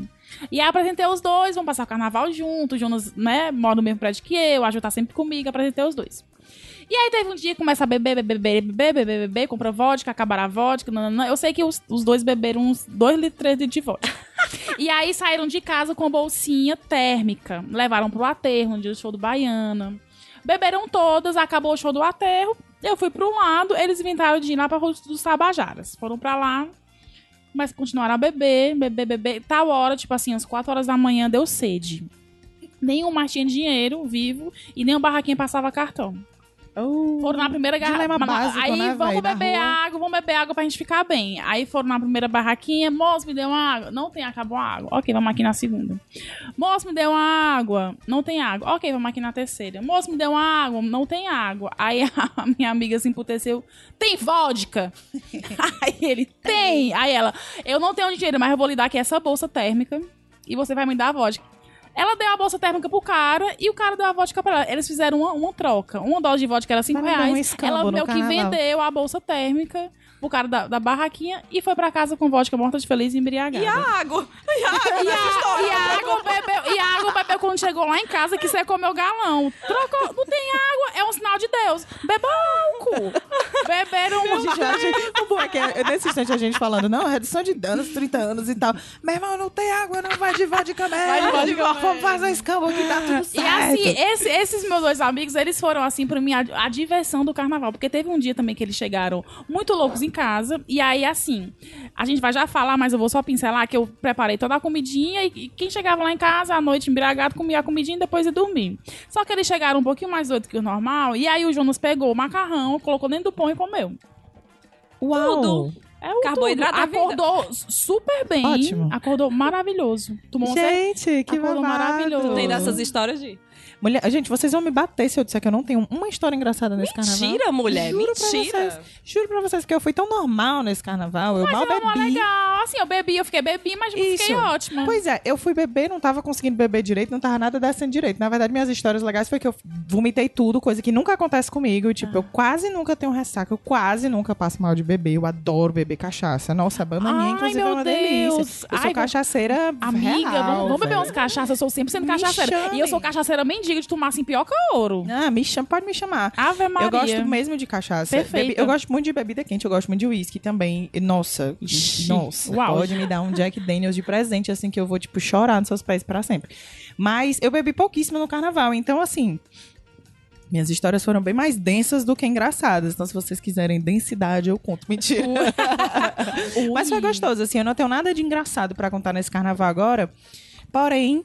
E 0.51 0.61
aí 0.61 0.69
apresentei 0.69 1.07
os 1.07 1.21
dois, 1.21 1.55
vamos 1.55 1.67
passar 1.67 1.85
o 1.85 1.87
carnaval 1.87 2.31
junto. 2.33 2.75
O 2.75 2.79
Jonas, 2.79 3.15
né, 3.15 3.51
mora 3.51 3.75
no 3.75 3.83
mesmo 3.83 3.99
prédio 3.99 4.23
que 4.23 4.35
eu, 4.35 4.65
a 4.65 4.71
Ju 4.71 4.81
tá 4.81 4.91
sempre 4.91 5.15
comigo, 5.15 5.49
apresentei 5.49 5.85
os 5.85 5.95
dois. 5.95 6.25
E 6.91 6.97
aí 6.97 7.11
teve 7.11 7.31
um 7.31 7.35
dia 7.35 7.55
que 7.55 7.59
começa 7.59 7.85
a 7.85 7.87
beber, 7.87 8.15
beber, 8.15 8.39
beber, 8.39 8.63
beber, 8.63 8.95
beber, 8.95 9.29
beber, 9.29 9.47
compra 9.47 9.71
vodka, 9.71 10.11
acabar 10.11 10.39
a 10.39 10.49
vodka. 10.49 10.91
Não. 10.91 11.25
Eu 11.25 11.37
sei 11.37 11.53
que 11.53 11.63
os, 11.63 11.83
os 11.89 12.03
dois 12.03 12.23
beberam 12.23 12.63
uns 12.63 12.87
2 12.87 13.19
litros, 13.19 13.39
3 13.39 13.59
litros 13.59 13.75
de 13.75 13.81
vodka. 13.83 14.09
e 14.79 14.89
aí 14.89 15.13
saíram 15.13 15.47
de 15.47 15.61
casa 15.61 15.95
com 15.95 16.11
bolsinha 16.11 16.77
térmica. 16.77 17.63
Levaram 17.71 18.09
pro 18.09 18.25
aterro, 18.25 18.77
no 18.77 18.81
dia 18.81 18.91
do 18.91 18.97
show 18.97 19.13
do 19.13 19.19
Baiana. 19.19 20.01
Beberam 20.43 20.89
todas, 20.89 21.37
acabou 21.37 21.75
o 21.75 21.77
show 21.77 21.93
do 21.93 22.03
aterro. 22.03 22.57
Eu 22.83 22.97
fui 22.97 23.11
pro 23.11 23.35
lado, 23.35 23.77
eles 23.77 24.01
inventaram 24.01 24.41
de 24.41 24.53
ir 24.53 24.57
lá 24.57 24.67
pra 24.67 24.79
Rua 24.79 24.95
dos 25.07 25.23
Tabajaras. 25.23 25.95
Foram 25.97 26.19
pra 26.19 26.37
lá, 26.37 26.67
mas 27.59 27.73
continuaram 27.73 28.15
a 28.15 28.17
beber, 28.17 28.77
beber, 28.77 29.05
beber. 29.05 29.43
Tal 29.43 29.69
hora, 29.69 29.97
tipo 29.97 30.15
assim, 30.15 30.33
às 30.33 30.45
4 30.45 30.71
horas 30.71 30.87
da 30.87 30.97
manhã 30.97 31.29
deu 31.29 31.45
sede. 31.45 32.05
Nenhum 32.81 33.11
mais 33.11 33.33
tinha 33.33 33.45
dinheiro 33.45 34.07
vivo 34.07 34.53
e 34.77 34.85
nem 34.85 34.95
o 34.95 35.01
barraquinho 35.01 35.37
passava 35.37 35.73
cartão. 35.73 36.17
Oh, 36.81 37.19
Foram 37.21 37.39
na 37.39 37.49
primeira 37.51 37.79
garrafa. 37.79 38.19
básico, 38.19 38.59
Aí 38.61 38.77
né, 38.77 38.95
vamos 38.95 39.23
véi, 39.23 39.35
beber 39.35 39.55
água, 39.57 39.99
vamos 39.99 40.19
beber 40.21 40.35
água 40.35 40.55
pra 40.55 40.63
gente 40.63 40.79
ficar 40.79 41.05
bem. 41.05 41.41
Aí 41.41 41.67
foram 41.67 41.89
na 41.89 41.99
primeira 41.99 42.29
barraquinha, 42.29 42.91
moço, 42.91 43.27
me 43.27 43.35
deu 43.35 43.49
uma 43.49 43.75
água. 43.75 43.91
Não 43.91 44.11
tem, 44.11 44.25
acabou 44.25 44.57
a 44.57 44.63
água. 44.63 44.89
Ok, 44.93 45.13
vamos 45.13 45.31
aqui 45.31 45.43
na 45.43 45.53
segunda. 45.53 46.01
Moço, 46.57 46.87
me 46.87 46.95
deu 46.95 47.11
uma 47.11 47.21
água. 47.21 47.95
Não 48.07 48.23
tem 48.23 48.41
água. 48.41 48.75
Ok, 48.75 48.93
vamos 48.93 49.09
aqui 49.09 49.21
na 49.21 49.33
terceira. 49.33 49.81
Moço, 49.83 50.11
me 50.11 50.17
deu 50.17 50.33
uma 50.33 50.43
água. 50.43 50.83
Não 50.83 51.07
tem 51.07 51.29
água. 51.29 51.71
Aí 51.79 52.03
a 52.03 52.47
minha 52.59 52.71
amiga 52.71 52.99
se 52.99 53.09
emputeceu. 53.09 53.65
Tem 53.99 54.17
vodka? 54.17 54.93
Aí 55.83 55.97
ele, 56.01 56.25
tem. 56.25 56.93
Aí 56.95 57.13
ela, 57.13 57.33
eu 57.65 57.79
não 57.81 57.95
tenho 57.95 58.15
dinheiro, 58.15 58.39
mas 58.39 58.51
eu 58.51 58.57
vou 58.57 58.67
lhe 58.67 58.77
dar 58.77 58.85
aqui 58.85 58.99
essa 58.99 59.19
bolsa 59.21 59.49
térmica 59.49 60.01
e 60.47 60.57
você 60.57 60.75
vai 60.75 60.87
me 60.87 60.95
dar 60.95 61.09
a 61.09 61.13
vodka. 61.13 61.45
Ela 61.99 62.15
deu 62.17 62.29
a 62.33 62.37
bolsa 62.37 62.59
térmica 62.59 62.89
pro 62.89 63.01
cara 63.01 63.57
e 63.59 63.69
o 63.69 63.75
cara 63.75 63.97
deu 63.97 64.07
a 64.07 64.13
vodka 64.13 64.43
pra 64.43 64.63
ela. 64.63 64.73
Eles 64.73 64.87
fizeram 64.87 65.21
uma, 65.21 65.33
uma 65.33 65.53
troca. 65.53 66.01
Uma 66.01 66.21
dose 66.21 66.39
de 66.39 66.47
vodka 66.47 66.73
era 66.73 66.83
5 66.83 67.01
Mas 67.01 67.05
não 67.05 67.17
deu 67.17 67.25
um 67.25 67.33
reais. 67.33 67.47
escambo 67.47 67.75
ela 67.75 67.93
meio 67.93 68.07
que 68.07 68.23
vendeu 68.23 68.81
a 68.81 68.91
bolsa 68.91 69.21
térmica 69.21 69.91
pro 70.21 70.29
cara 70.29 70.49
da, 70.49 70.67
da 70.69 70.81
barraquinha 70.81 71.43
e 71.51 71.61
foi 71.63 71.75
pra 71.75 71.91
casa 71.93 72.17
com 72.17 72.29
vodka 72.31 72.57
morta 72.57 72.79
de 72.79 72.87
feliz 72.87 73.15
e 73.15 73.19
embriagada. 73.19 73.65
E 73.65 73.67
a 73.69 73.75
água? 74.01 74.27
E 74.49 74.51
E 74.51 75.09
e 75.09 75.71
água 75.71 76.23
bebeu, 76.23 76.75
e 76.75 76.79
a 76.79 76.85
água 76.99 77.13
bebeu 77.13 77.39
quando 77.39 77.59
chegou 77.59 77.87
lá 77.87 77.99
em 77.99 78.07
casa 78.07 78.37
que 78.37 78.49
secou 78.49 78.79
meu 78.79 78.93
galão. 78.95 79.53
Trocou, 79.67 80.15
não 80.17 80.25
tem 80.27 80.51
água, 80.51 81.01
é 81.01 81.05
um 81.05 81.13
sinal 81.13 81.39
de 81.39 81.49
Deus. 81.49 81.87
Beba 82.05 82.29
álcool. 82.75 83.13
Beberam 83.67 84.23
um 84.25 84.41
Gente, 84.41 84.63
acho- 84.63 85.23
o 85.23 85.27
bom 85.27 85.41
é 85.41 85.49
que 85.49 85.59
é- 85.59 85.85
nesse 85.85 86.09
instante 86.09 86.33
a 86.33 86.37
gente 86.37 86.59
falando, 86.59 86.89
não, 86.89 87.07
redução 87.07 87.43
de 87.43 87.55
danos, 87.55 87.89
30 87.89 88.19
anos 88.19 88.49
e 88.49 88.55
tal. 88.55 88.75
Meu 89.03 89.15
irmão, 89.15 89.37
não 89.37 89.51
tem 89.51 89.71
água, 89.73 90.01
não 90.03 90.11
vai 90.17 90.35
de 90.35 90.47
vodka 90.47 90.89
mesmo. 90.89 91.07
Vai 91.07 91.47
de 91.47 91.55
vodka 91.55 91.81
Vamos 91.81 92.03
fazer 92.03 92.31
escambo 92.31 92.69
que 92.73 92.85
tá 92.89 93.01
tudo 93.01 93.21
E 93.21 93.25
certo. 93.25 93.49
assim, 93.73 93.89
esse- 93.99 94.29
esses 94.29 94.69
meus 94.69 94.81
dois 94.83 95.01
amigos, 95.01 95.35
eles 95.35 95.59
foram 95.61 95.83
assim 95.83 96.07
pra 96.07 96.21
mim 96.21 96.33
a, 96.35 96.45
a 96.65 96.69
diversão 96.69 97.25
do 97.25 97.33
carnaval. 97.35 97.73
Porque 97.73 97.89
teve 97.91 98.09
um 98.09 98.19
dia 98.19 98.35
também 98.35 98.55
que 98.55 98.63
eles 98.65 98.77
chegaram 98.77 99.25
muito 99.49 99.73
loucos 99.75 100.03
em 100.09 100.11
casa. 100.11 100.61
E 100.69 100.81
aí, 100.81 101.05
assim, 101.05 101.53
a 101.95 102.05
gente 102.05 102.21
vai 102.21 102.33
já 102.33 102.47
falar, 102.47 102.77
mas 102.77 102.93
eu 102.93 102.99
vou 102.99 103.09
só 103.09 103.23
pincelar 103.23 103.69
que 103.69 103.77
eu 103.77 103.87
preparei 103.87 104.37
toda 104.37 104.55
a 104.55 104.61
comidinha. 104.61 105.25
E, 105.25 105.33
e 105.35 105.49
quem 105.51 105.71
chegava 105.71 106.03
lá 106.03 106.13
em 106.13 106.19
casa 106.19 106.55
à 106.55 106.61
noite 106.61 106.91
embriagado 106.91 107.35
comia 107.35 107.61
a 107.61 107.63
comidinha 107.63 107.97
e 107.97 108.01
depois 108.01 108.27
ia 108.27 108.33
dormir. 108.33 108.79
Só 109.09 109.25
que 109.25 109.33
eles 109.33 109.47
chegaram 109.47 109.81
um 109.81 109.85
pouquinho 109.85 110.11
mais 110.11 110.29
doidos 110.29 110.49
que 110.49 110.59
o 110.59 110.63
normal. 110.63 111.15
E 111.15 111.29
aí 111.29 111.45
o 111.45 111.53
Jonas 111.53 111.79
pegou 111.79 112.11
o 112.11 112.17
macarrão, 112.17 112.79
colocou 112.81 113.09
dentro 113.09 113.25
do 113.25 113.33
pão 113.33 113.51
e 113.51 113.55
comeu. 113.55 113.93
Uau. 115.01 115.41
Tudo. 115.41 115.88
É 116.01 116.13
o 116.13 116.21
Carboidrato 116.21 116.75
tudo. 116.81 116.97
Acordou 116.97 117.47
super 117.53 118.27
bem. 118.29 118.47
Ótimo. 118.47 118.89
Acordou 118.93 119.31
maravilhoso. 119.31 120.17
Tomou 120.31 120.51
um 120.51 120.55
Gente, 120.55 121.25
que 121.25 121.37
Acordou 121.37 121.63
babado. 121.63 121.79
maravilhoso. 121.85 122.35
Tem 122.35 122.47
dessas 122.49 122.79
histórias 122.79 123.21
de. 123.21 123.39
Mulher, 123.81 124.03
gente, 124.11 124.29
vocês 124.29 124.51
vão 124.51 124.61
me 124.61 124.73
bater 124.73 125.09
se 125.09 125.21
eu 125.21 125.25
disser 125.25 125.41
que 125.41 125.47
eu 125.47 125.53
não 125.53 125.63
tenho 125.63 125.87
uma 125.89 126.09
história 126.09 126.35
engraçada 126.35 126.77
nesse 126.77 126.93
carnaval. 126.93 127.21
Mentira, 127.29 127.53
mulher. 127.53 127.93
Juro 127.93 128.13
pra 128.13 128.25
mentira. 128.33 128.71
vocês. 128.71 128.81
Juro 129.05 129.29
pra 129.29 129.41
vocês 129.41 129.65
que 129.65 129.73
eu 129.73 129.79
fui 129.81 129.93
tão 129.93 130.09
normal 130.09 130.65
nesse 130.65 130.83
carnaval. 130.83 131.39
Eu 131.39 131.45
mal 131.45 131.65
Mas 131.65 131.71
é 131.71 131.81
bebi. 131.95 132.15
legal. 132.15 132.63
Assim, 132.65 132.77
eu 132.81 132.87
bebi, 132.87 133.17
eu 133.19 133.25
fiquei 133.25 133.41
bebi, 133.41 133.77
mas 133.77 133.95
Isso. 133.95 134.19
fiquei 134.19 134.35
ótima. 134.35 134.85
Pois 134.85 135.07
é, 135.07 135.21
eu 135.25 135.37
fui 135.37 135.55
beber, 135.55 135.89
não 135.89 136.01
tava 136.01 136.21
conseguindo 136.25 136.57
beber 136.57 136.83
direito, 136.83 137.11
não 137.13 137.21
tava 137.21 137.39
nada 137.39 137.61
descendo 137.61 137.93
direito. 137.93 138.19
Na 138.19 138.29
verdade, 138.29 138.53
minhas 138.53 138.69
histórias 138.69 139.01
legais 139.01 139.29
foi 139.29 139.39
que 139.39 139.47
eu 139.47 139.55
vomitei 139.87 140.29
tudo, 140.29 140.61
coisa 140.61 140.83
que 140.83 140.91
nunca 140.91 141.13
acontece 141.13 141.49
comigo. 141.49 141.95
Tipo, 141.95 142.13
Ah. 142.15 142.19
eu 142.19 142.23
quase 142.33 142.71
nunca 142.71 142.97
tenho 142.97 143.13
ressaca, 143.13 143.55
eu 143.55 143.59
quase 143.59 144.09
nunca 144.09 144.35
passo 144.35 144.61
mal 144.61 144.75
de 144.75 144.83
beber. 144.83 145.13
Eu 145.15 145.25
adoro 145.25 145.73
beber 145.73 145.88
cachaça. 145.97 146.53
Nossa, 146.55 146.83
a 146.83 146.87
banda 146.87 147.13
minha, 147.13 147.25
Ai, 147.25 147.31
inclusive, 147.33 147.59
meu 147.59 147.69
é 147.69 147.73
uma 147.73 147.85
Deus. 147.85 147.97
delícia. 147.97 148.67
Eu 148.71 148.79
Ai, 148.79 148.83
sou 148.83 148.93
cachaceira 148.93 149.75
Amiga, 149.81 150.31
real, 150.31 150.45
vamos, 150.45 150.63
vamos 150.65 150.81
beber 150.81 150.99
uns 150.99 151.11
cachaças. 151.11 151.51
Eu 151.51 151.57
sou 151.57 151.69
100% 151.69 152.01
Me 152.01 152.07
cachaceira. 152.07 152.51
chame. 152.65 152.77
E 152.77 152.81
eu 152.81 152.89
sou 152.89 153.01
cachaceira 153.01 153.45
mendiga 153.45 153.81
de 153.81 153.89
tomar 153.89 154.09
assim 154.09 154.25
que 154.25 154.33
ouro. 154.75 155.07
Ah, 155.11 155.31
me 155.31 155.45
chama, 155.45 155.67
pode 155.69 155.87
me 155.87 155.95
chamar. 155.95 156.33
Ave 156.37 156.69
Maria. 156.69 156.87
Eu 156.87 156.91
gosto 156.91 157.25
mesmo 157.29 157.57
de 157.57 157.67
cachaça. 157.67 158.17
Perfeita. 158.17 158.49
Bebi- 158.49 158.61
eu 158.61 158.67
gosto 158.67 158.91
muito 158.93 159.05
de 159.05 159.13
bebida 159.13 159.45
quente, 159.45 159.65
eu 159.65 159.71
gosto 159.71 159.89
muito 159.89 160.01
de 160.01 160.07
uísque 160.07 160.39
também. 160.39 160.91
Nossa, 161.01 161.57
Ixi, 161.61 162.09
nossa. 162.09 162.53
uau. 162.55 162.77
Pode 162.77 162.95
me 162.95 163.07
dar 163.07 163.21
um 163.23 163.33
Jack 163.33 163.59
Daniels 163.61 163.95
de 163.95 164.03
presente, 164.03 164.51
assim, 164.51 164.71
que 164.71 164.79
eu 164.81 164.87
vou, 164.87 164.99
tipo, 164.99 165.19
chorar 165.21 165.61
nos 165.61 165.69
seus 165.69 165.83
pés 165.83 166.03
pra 166.03 166.23
sempre. 166.23 166.55
Mas 166.97 167.39
eu 167.43 167.51
bebi 167.51 167.73
pouquíssimo 167.73 168.19
no 168.19 168.27
carnaval, 168.29 168.75
então, 168.75 169.01
assim. 169.01 169.39
Minhas 170.51 170.71
histórias 170.71 171.05
foram 171.05 171.21
bem 171.21 171.35
mais 171.35 171.57
densas 171.57 172.05
do 172.05 172.17
que 172.17 172.27
engraçadas. 172.27 172.95
Então, 172.95 173.07
se 173.07 173.13
vocês 173.13 173.41
quiserem 173.41 173.81
densidade, 173.81 174.49
eu 174.49 174.59
conto. 174.59 174.87
Mentira. 174.89 175.27
Mas 176.73 176.89
foi 176.89 177.01
gostoso, 177.01 177.43
assim. 177.43 177.59
Eu 177.59 177.65
não 177.65 177.75
tenho 177.75 177.89
nada 177.89 178.15
de 178.15 178.23
engraçado 178.23 178.75
pra 178.75 178.91
contar 178.91 179.13
nesse 179.13 179.31
carnaval 179.31 179.69
agora. 179.69 180.11
Porém, 180.73 181.25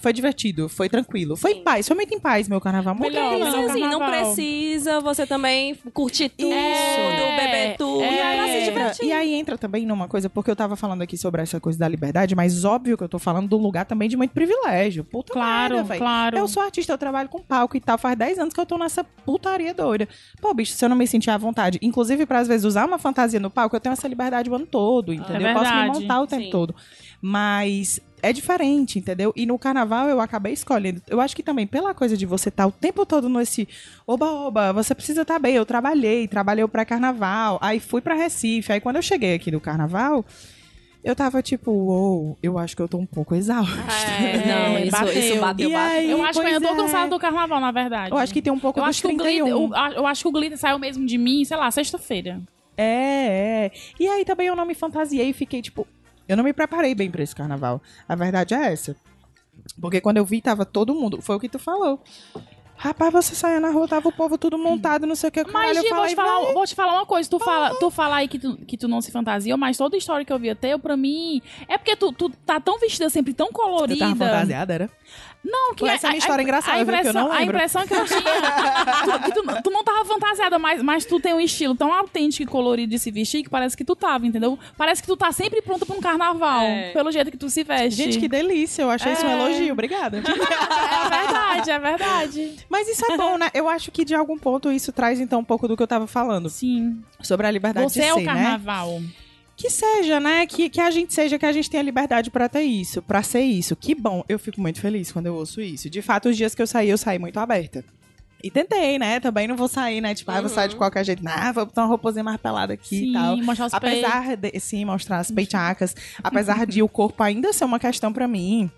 foi 0.00 0.12
divertido, 0.12 0.68
foi 0.68 0.88
tranquilo. 0.88 1.36
Foi 1.36 1.52
em 1.52 1.62
paz, 1.62 1.86
foi 1.86 1.94
muito 1.96 2.14
em 2.14 2.18
paz 2.20 2.48
meu 2.48 2.60
carnaval. 2.60 2.94
Muito 2.94 3.12
Melhor, 3.12 3.38
Não, 3.38 3.66
assim, 3.70 3.80
não 3.80 3.98
carnaval. 3.98 4.34
precisa 4.34 5.00
você 5.00 5.26
também 5.26 5.74
curtir 5.92 6.28
tudo, 6.30 6.52
É, 6.52 7.36
beber 7.36 7.76
tudo. 7.76 8.02
é. 8.02 8.12
E 8.12 8.20
aí, 8.20 8.50
se 8.50 8.56
Entra- 8.56 8.72
divertir. 8.72 9.06
e 9.06 9.12
aí 9.12 9.34
entra 9.34 9.58
também 9.58 9.86
numa 9.86 10.08
coisa, 10.08 10.28
porque 10.30 10.50
eu 10.50 10.56
tava 10.56 10.76
falando 10.76 11.02
aqui 11.02 11.16
sobre 11.16 11.42
essa 11.42 11.60
coisa 11.60 11.78
da 11.78 11.88
liberdade, 11.88 12.34
mas 12.34 12.64
óbvio 12.64 12.96
que 12.96 13.04
eu 13.04 13.08
tô 13.08 13.18
falando 13.18 13.48
de 13.48 13.54
um 13.54 13.58
lugar 13.58 13.84
também 13.84 14.08
de 14.08 14.16
muito 14.16 14.32
privilégio. 14.32 15.04
Puta 15.04 15.32
Claro, 15.32 15.74
merda, 15.76 15.88
véi. 15.88 15.98
claro. 15.98 16.38
Eu 16.38 16.48
sou 16.48 16.62
artista, 16.62 16.92
eu 16.92 16.98
trabalho 16.98 17.28
com 17.28 17.40
palco 17.40 17.76
e 17.76 17.80
tal. 17.80 17.98
Faz 17.98 18.16
10 18.16 18.38
anos 18.38 18.54
que 18.54 18.60
eu 18.60 18.66
tô 18.66 18.78
nessa 18.78 19.04
putaria 19.04 19.74
doida. 19.74 20.08
Pô, 20.40 20.52
bicho, 20.54 20.72
se 20.72 20.84
eu 20.84 20.88
não 20.88 20.96
me 20.96 21.06
sentir 21.06 21.30
à 21.30 21.36
vontade, 21.38 21.78
inclusive 21.82 22.24
pra 22.26 22.38
às 22.40 22.48
vezes 22.48 22.64
usar 22.64 22.86
uma 22.86 22.98
fantasia 22.98 23.38
no 23.40 23.50
palco, 23.50 23.76
eu 23.76 23.80
tenho 23.80 23.92
essa 23.92 24.08
liberdade 24.08 24.48
o 24.50 24.54
ano 24.54 24.66
todo, 24.66 25.12
entendeu? 25.12 25.48
eu 25.48 25.54
posso 25.54 25.72
me 25.74 25.80
É 25.80 25.86
montar 25.86 26.20
o 26.22 26.26
tempo 26.26 26.44
Sim. 26.44 26.50
todo. 26.50 26.74
Mas 27.22 28.00
é 28.22 28.32
diferente, 28.32 28.98
entendeu? 28.98 29.32
E 29.36 29.46
no 29.46 29.58
carnaval 29.58 30.08
eu 30.08 30.20
acabei 30.20 30.52
escolhendo. 30.52 31.02
Eu 31.08 31.20
acho 31.20 31.34
que 31.34 31.42
também 31.42 31.66
pela 31.66 31.94
coisa 31.94 32.16
de 32.16 32.26
você 32.26 32.48
estar 32.48 32.66
o 32.66 32.72
tempo 32.72 33.04
todo 33.06 33.28
nesse 33.28 33.68
oba-oba, 34.06 34.72
você 34.72 34.94
precisa 34.94 35.22
estar 35.22 35.38
bem. 35.38 35.54
Eu 35.54 35.66
trabalhei, 35.66 36.26
trabalhei 36.28 36.66
para 36.68 36.84
carnaval, 36.84 37.58
aí 37.60 37.80
fui 37.80 38.00
pra 38.00 38.14
Recife. 38.14 38.72
Aí 38.72 38.80
quando 38.80 38.96
eu 38.96 39.02
cheguei 39.02 39.34
aqui 39.34 39.50
no 39.50 39.60
carnaval, 39.60 40.24
eu 41.02 41.16
tava 41.16 41.42
tipo, 41.42 41.70
uou, 41.70 42.38
eu 42.42 42.58
acho 42.58 42.76
que 42.76 42.82
eu 42.82 42.88
tô 42.88 42.98
um 42.98 43.06
pouco 43.06 43.34
exausta. 43.34 43.74
É, 44.22 44.46
não, 44.46 44.78
isso, 44.78 44.90
bateu. 44.90 45.18
isso 45.18 45.40
bateu, 45.40 45.70
bateu. 45.70 45.78
aí, 45.78 46.10
Eu 46.10 46.22
acho 46.22 46.40
que 46.40 46.46
eu 46.46 46.60
tô 46.60 46.68
é. 46.68 46.76
cansada 46.76 47.08
do 47.08 47.18
carnaval, 47.18 47.60
na 47.60 47.72
verdade. 47.72 48.10
Eu 48.10 48.18
acho 48.18 48.32
que 48.32 48.42
tem 48.42 48.52
um 48.52 48.58
pouco 48.58 48.78
eu 48.78 48.84
dos 48.84 48.90
acho 48.90 49.02
que 49.02 49.14
o 49.14 49.16
31. 49.16 49.44
glitter, 49.44 49.88
eu, 49.88 49.94
eu 49.94 50.06
acho 50.06 50.22
que 50.22 50.28
o 50.28 50.32
glitter 50.32 50.58
saiu 50.58 50.78
mesmo 50.78 51.06
de 51.06 51.16
mim, 51.16 51.44
sei 51.44 51.56
lá, 51.56 51.70
sexta-feira. 51.70 52.40
É, 52.76 53.66
é. 53.66 53.72
E 53.98 54.08
aí 54.08 54.24
também 54.24 54.46
eu 54.46 54.56
não 54.56 54.64
me 54.64 54.74
fantasiei 54.74 55.30
e 55.30 55.32
fiquei, 55.32 55.60
tipo, 55.62 55.86
eu 56.30 56.36
não 56.36 56.44
me 56.44 56.52
preparei 56.52 56.94
bem 56.94 57.10
pra 57.10 57.22
esse 57.22 57.34
carnaval. 57.34 57.82
A 58.08 58.14
verdade 58.14 58.54
é 58.54 58.72
essa. 58.72 58.94
Porque 59.80 60.00
quando 60.00 60.16
eu 60.18 60.24
vi, 60.24 60.40
tava 60.40 60.64
todo 60.64 60.94
mundo. 60.94 61.20
Foi 61.20 61.36
o 61.36 61.40
que 61.40 61.48
tu 61.48 61.58
falou. 61.58 62.02
Rapaz, 62.76 63.12
você 63.12 63.34
saia 63.34 63.60
na 63.60 63.68
rua, 63.70 63.86
tava 63.86 64.08
o 64.08 64.12
povo 64.12 64.38
tudo 64.38 64.56
montado, 64.56 65.06
não 65.06 65.14
sei 65.14 65.28
o 65.28 65.32
que. 65.32 65.44
Mas, 65.52 65.76
eu 65.76 65.82
Gi, 65.82 65.90
vou 65.90 66.06
te, 66.06 66.14
falar, 66.14 66.40
"Véi, 66.40 66.52
vou 66.54 66.66
te 66.66 66.74
falar 66.74 66.94
uma 66.94 67.04
coisa. 67.04 67.28
Tu 67.28 67.38
fala, 67.38 67.74
tu 67.74 67.90
fala 67.90 68.16
aí 68.16 68.26
que 68.28 68.38
tu, 68.38 68.56
que 68.56 68.78
tu 68.78 68.88
não 68.88 69.02
se 69.02 69.10
fantasiou, 69.12 69.58
mas 69.58 69.76
toda 69.76 69.98
história 69.98 70.24
que 70.24 70.32
eu 70.32 70.38
via 70.38 70.54
teu, 70.56 70.78
pra 70.78 70.96
mim... 70.96 71.42
É 71.68 71.76
porque 71.76 71.94
tu, 71.94 72.10
tu 72.10 72.30
tá 72.30 72.58
tão 72.58 72.78
vestida 72.78 73.10
sempre, 73.10 73.34
tão 73.34 73.48
Eu 73.48 73.52
colorida. 73.52 73.98
tava 73.98 74.16
fantasiada, 74.16 74.72
era? 74.72 74.90
Não, 75.42 75.74
que 75.74 75.86
Essa 75.88 76.06
é 76.06 76.08
a 76.08 76.10
minha 76.12 76.18
história 76.18 76.42
engraçada, 76.42 76.72
a 76.80 76.84
viu, 76.84 76.86
que 76.86 76.90
eu 76.92 76.98
impressão, 77.00 77.24
não 77.24 77.32
A 77.32 77.38
lembro. 77.38 77.56
impressão 77.56 77.86
que 77.86 77.94
eu 77.94 78.04
tinha... 78.04 78.20
tu, 78.20 79.20
que 79.24 79.32
tu, 79.32 79.62
tu 79.64 79.70
não 79.70 79.82
tava 79.82 80.04
fantasiada, 80.04 80.58
mas, 80.58 80.82
mas 80.82 81.04
tu 81.06 81.18
tem 81.18 81.32
um 81.32 81.40
estilo 81.40 81.74
tão 81.74 81.92
autêntico 81.92 82.42
e 82.42 82.46
colorido 82.46 82.90
de 82.90 82.98
se 82.98 83.10
vestir 83.10 83.42
que 83.42 83.48
parece 83.48 83.74
que 83.74 83.82
tu 83.84 83.96
tava, 83.96 84.26
entendeu? 84.26 84.58
Parece 84.76 85.00
que 85.00 85.08
tu 85.08 85.16
tá 85.16 85.32
sempre 85.32 85.62
pronta 85.62 85.86
pra 85.86 85.96
um 85.96 86.00
carnaval, 86.00 86.60
É. 86.62 86.90
pelo 86.92 87.10
jeito 87.10 87.30
que 87.30 87.38
tu 87.38 87.48
se 87.48 87.64
veste. 87.64 87.90
Gente, 87.96 88.18
que 88.18 88.28
delícia. 88.28 88.82
Eu 88.82 88.90
achei 88.90 89.12
isso 89.12 89.24
um 89.24 89.30
É. 89.30 89.32
elogio. 89.32 89.72
Obrigada. 89.72 90.22
É 91.00 91.08
verdade, 91.22 91.70
é 91.70 91.78
verdade. 91.78 92.56
Mas 92.68 92.88
isso 92.88 93.04
é 93.10 93.16
bom, 93.16 93.36
né? 93.38 93.48
Eu 93.54 93.68
acho 93.68 93.90
que 93.90 94.04
de 94.04 94.14
algum 94.14 94.38
ponto 94.38 94.70
isso 94.70 94.92
traz, 94.92 95.18
então, 95.20 95.40
um 95.40 95.44
pouco 95.44 95.66
do 95.66 95.76
que 95.76 95.82
eu 95.82 95.86
tava 95.86 96.06
falando. 96.06 96.48
Sim. 96.48 97.02
Sobre 97.22 97.46
a 97.46 97.50
liberdade 97.50 97.90
Você 97.90 98.00
de 98.00 98.06
é 98.06 98.12
o 98.12 98.16
ser, 98.18 98.24
né? 98.26 98.60
Que 99.60 99.68
seja, 99.68 100.18
né? 100.18 100.46
Que, 100.46 100.70
que 100.70 100.80
a 100.80 100.90
gente 100.90 101.12
seja, 101.12 101.38
que 101.38 101.44
a 101.44 101.52
gente 101.52 101.68
tenha 101.68 101.82
liberdade 101.82 102.30
pra 102.30 102.48
ter 102.48 102.62
isso, 102.62 103.02
pra 103.02 103.22
ser 103.22 103.42
isso. 103.42 103.76
Que 103.76 103.94
bom. 103.94 104.24
Eu 104.26 104.38
fico 104.38 104.58
muito 104.58 104.80
feliz 104.80 105.12
quando 105.12 105.26
eu 105.26 105.34
ouço 105.34 105.60
isso. 105.60 105.90
De 105.90 106.00
fato, 106.00 106.30
os 106.30 106.36
dias 106.38 106.54
que 106.54 106.62
eu 106.62 106.66
saí, 106.66 106.88
eu 106.88 106.96
saí 106.96 107.18
muito 107.18 107.38
aberta. 107.38 107.84
E 108.42 108.50
tentei, 108.50 108.98
né? 108.98 109.20
Também 109.20 109.46
não 109.46 109.54
vou 109.54 109.68
sair, 109.68 110.00
né? 110.00 110.14
Tipo, 110.14 110.30
uhum. 110.30 110.38
ah, 110.38 110.40
vou 110.40 110.48
sair 110.48 110.68
de 110.68 110.74
uhum. 110.74 110.78
qualquer 110.78 111.04
jeito. 111.04 111.22
Ah, 111.26 111.52
vou 111.52 111.66
botar 111.66 111.82
uma 111.82 111.88
roupazinha 111.88 112.24
mais 112.24 112.40
pelada 112.40 112.72
aqui 112.72 113.00
sim, 113.00 113.10
e 113.10 113.12
tal. 113.12 113.36
Mostrar 113.36 113.66
os 113.66 113.74
Apesar 113.74 114.26
peitos. 114.28 114.50
de. 114.50 114.60
Sim, 114.60 114.84
mostrar 114.86 115.18
as 115.18 115.30
peitacas. 115.30 115.94
Apesar 116.24 116.64
de 116.64 116.82
o 116.82 116.88
corpo 116.88 117.22
ainda 117.22 117.52
ser 117.52 117.66
uma 117.66 117.78
questão 117.78 118.14
para 118.14 118.26
mim. 118.26 118.70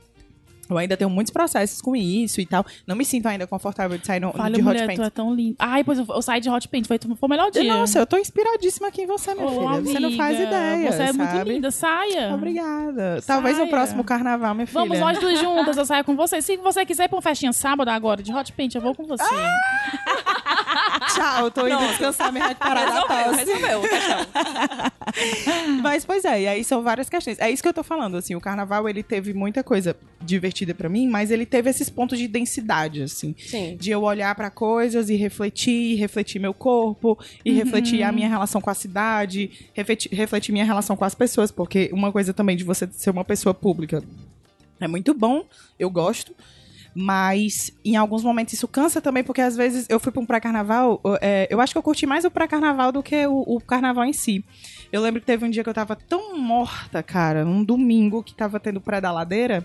Eu 0.70 0.79
ainda 0.79 0.96
tenho 0.96 1.11
muitos 1.11 1.33
processos 1.33 1.81
com 1.81 1.94
isso 1.94 2.40
e 2.40 2.46
tal. 2.46 2.64
Não 2.87 2.96
me 2.96 3.05
sinto 3.05 3.27
ainda 3.27 3.46
confortável 3.46 3.98
de 3.98 4.07
sair 4.07 4.20
no, 4.20 4.33
Fala, 4.33 4.51
de 4.51 4.62
mulher, 4.62 4.83
hot 4.83 4.87
paint. 4.87 5.01
tu 5.01 5.05
é 5.05 5.11
tão 5.11 5.35
linda. 5.35 5.57
Ai, 5.59 5.85
pois 5.85 5.98
eu, 5.98 6.07
eu 6.09 6.22
saí 6.22 6.40
de 6.40 6.48
hot 6.48 6.66
paint, 6.68 6.87
foi, 6.87 6.98
foi 6.98 7.16
o 7.20 7.29
melhor 7.29 7.51
dia. 7.51 7.64
Nossa, 7.64 7.98
eu 7.98 8.07
tô 8.07 8.16
inspiradíssima 8.16 8.88
aqui 8.88 9.03
em 9.03 9.07
você, 9.07 9.35
minha 9.35 9.46
oh, 9.46 9.51
filha. 9.51 9.68
Amiga, 9.68 9.92
você 9.92 10.01
não 10.01 10.16
faz 10.16 10.40
ideia, 10.40 10.92
Você 10.92 11.03
é 11.03 11.12
sabe? 11.12 11.18
muito 11.18 11.48
linda, 11.48 11.70
saia. 11.70 12.35
Obrigada. 12.35 13.20
Saia. 13.20 13.22
Talvez 13.27 13.59
no 13.59 13.68
próximo 13.68 14.05
carnaval, 14.05 14.55
minha 14.55 14.66
filha. 14.66 14.81
Vamos 14.81 14.98
nós 14.98 15.18
duas 15.18 15.38
juntas, 15.38 15.77
eu 15.77 15.85
saio 15.85 16.05
com 16.05 16.16
você. 16.16 16.40
Se 16.40 16.57
você 16.57 16.87
quiser 16.87 17.05
ir 17.05 17.09
pra 17.09 17.16
uma 17.16 17.22
festinha 17.22 17.53
sábado 17.53 17.88
agora 17.88 18.22
de 18.22 18.33
hot 18.33 18.53
paint, 18.53 18.75
eu 18.75 18.81
vou 18.81 18.94
com 18.94 19.05
você. 19.05 19.22
Ah! 19.22 21.03
Tchau, 21.14 21.51
tô 21.51 21.66
indo 21.66 21.77
Pronto. 21.77 21.88
descansar, 21.88 22.33
me 22.33 22.40
recuperar 22.40 22.87
da 22.87 23.03
tosse. 23.03 23.44
Resolveu, 23.44 23.83
Mas, 25.83 26.05
pois 26.05 26.25
é, 26.25 26.42
e 26.42 26.48
aí 26.48 26.64
são 26.64 26.83
várias 26.83 27.09
questões. 27.09 27.38
É 27.38 27.51
isso 27.51 27.62
que 27.62 27.68
eu 27.68 27.75
tô 27.75 27.83
falando, 27.83 28.16
assim, 28.16 28.35
o 28.35 28.40
carnaval, 28.40 28.88
ele 28.88 29.03
teve 29.03 29.35
muita 29.35 29.62
coisa 29.62 29.96
divertida 30.20 30.52
para 30.75 30.88
mim, 30.88 31.09
mas 31.09 31.31
ele 31.31 31.47
teve 31.47 31.71
esses 31.71 31.88
pontos 31.88 32.19
de 32.19 32.29
densidade, 32.29 33.03
assim. 33.03 33.35
Sim. 33.38 33.77
De 33.77 33.91
eu 33.91 34.03
olhar 34.03 34.35
para 34.35 34.51
coisas 34.51 35.11
e 35.11 35.17
refletir, 35.17 35.97
refletir 35.97 36.38
meu 36.38 36.55
corpo, 36.55 37.19
e 37.45 37.51
uhum. 37.51 37.57
refletir 37.57 38.03
a 38.03 38.12
minha 38.12 38.29
relação 38.29 38.61
com 38.61 38.71
a 38.71 38.75
cidade, 38.75 39.51
refletir, 39.75 40.12
refletir 40.12 40.53
minha 40.53 40.65
relação 40.65 40.97
com 40.97 41.05
as 41.05 41.15
pessoas, 41.15 41.51
porque 41.51 41.91
uma 41.93 42.12
coisa 42.12 42.33
também 42.33 42.57
de 42.57 42.65
você 42.65 42.88
ser 42.93 43.11
uma 43.11 43.25
pessoa 43.25 43.55
pública 43.55 44.03
é 44.81 44.88
muito 44.88 45.15
bom, 45.15 45.45
eu 45.79 45.88
gosto, 45.88 46.35
mas 46.95 47.73
em 47.85 47.97
alguns 47.97 48.23
momentos 48.23 48.55
isso 48.55 48.69
cansa 48.69 49.01
também, 49.01 49.25
porque 49.25 49.41
às 49.41 49.57
vezes 49.57 49.87
eu 49.88 49.99
fui 49.99 50.12
para 50.12 50.21
um 50.21 50.27
pré-carnaval, 50.27 51.01
é, 51.21 51.47
eu 51.51 51.61
acho 51.61 51.73
que 51.73 51.79
eu 51.79 51.83
curti 51.83 52.07
mais 52.07 52.25
o 52.25 52.31
pré-carnaval 52.31 52.93
do 52.93 53.03
que 53.03 53.27
o, 53.27 53.43
o, 53.47 53.61
carnaval 53.61 54.05
em 54.05 54.12
si. 54.12 54.45
Eu 54.91 55.01
lembro 55.01 55.21
que 55.21 55.27
teve 55.27 55.45
um 55.45 55.51
dia 55.51 55.62
que 55.62 55.71
eu 55.71 55.75
tava 55.75 55.97
tão 55.97 56.37
morta, 56.38 57.03
cara, 57.03 57.47
um 57.47 57.65
domingo 57.65 58.23
que 58.23 58.35
tava 58.35 58.61
tendo 58.61 58.81
pré 58.81 59.01
da 59.01 59.12
ladeira, 59.12 59.65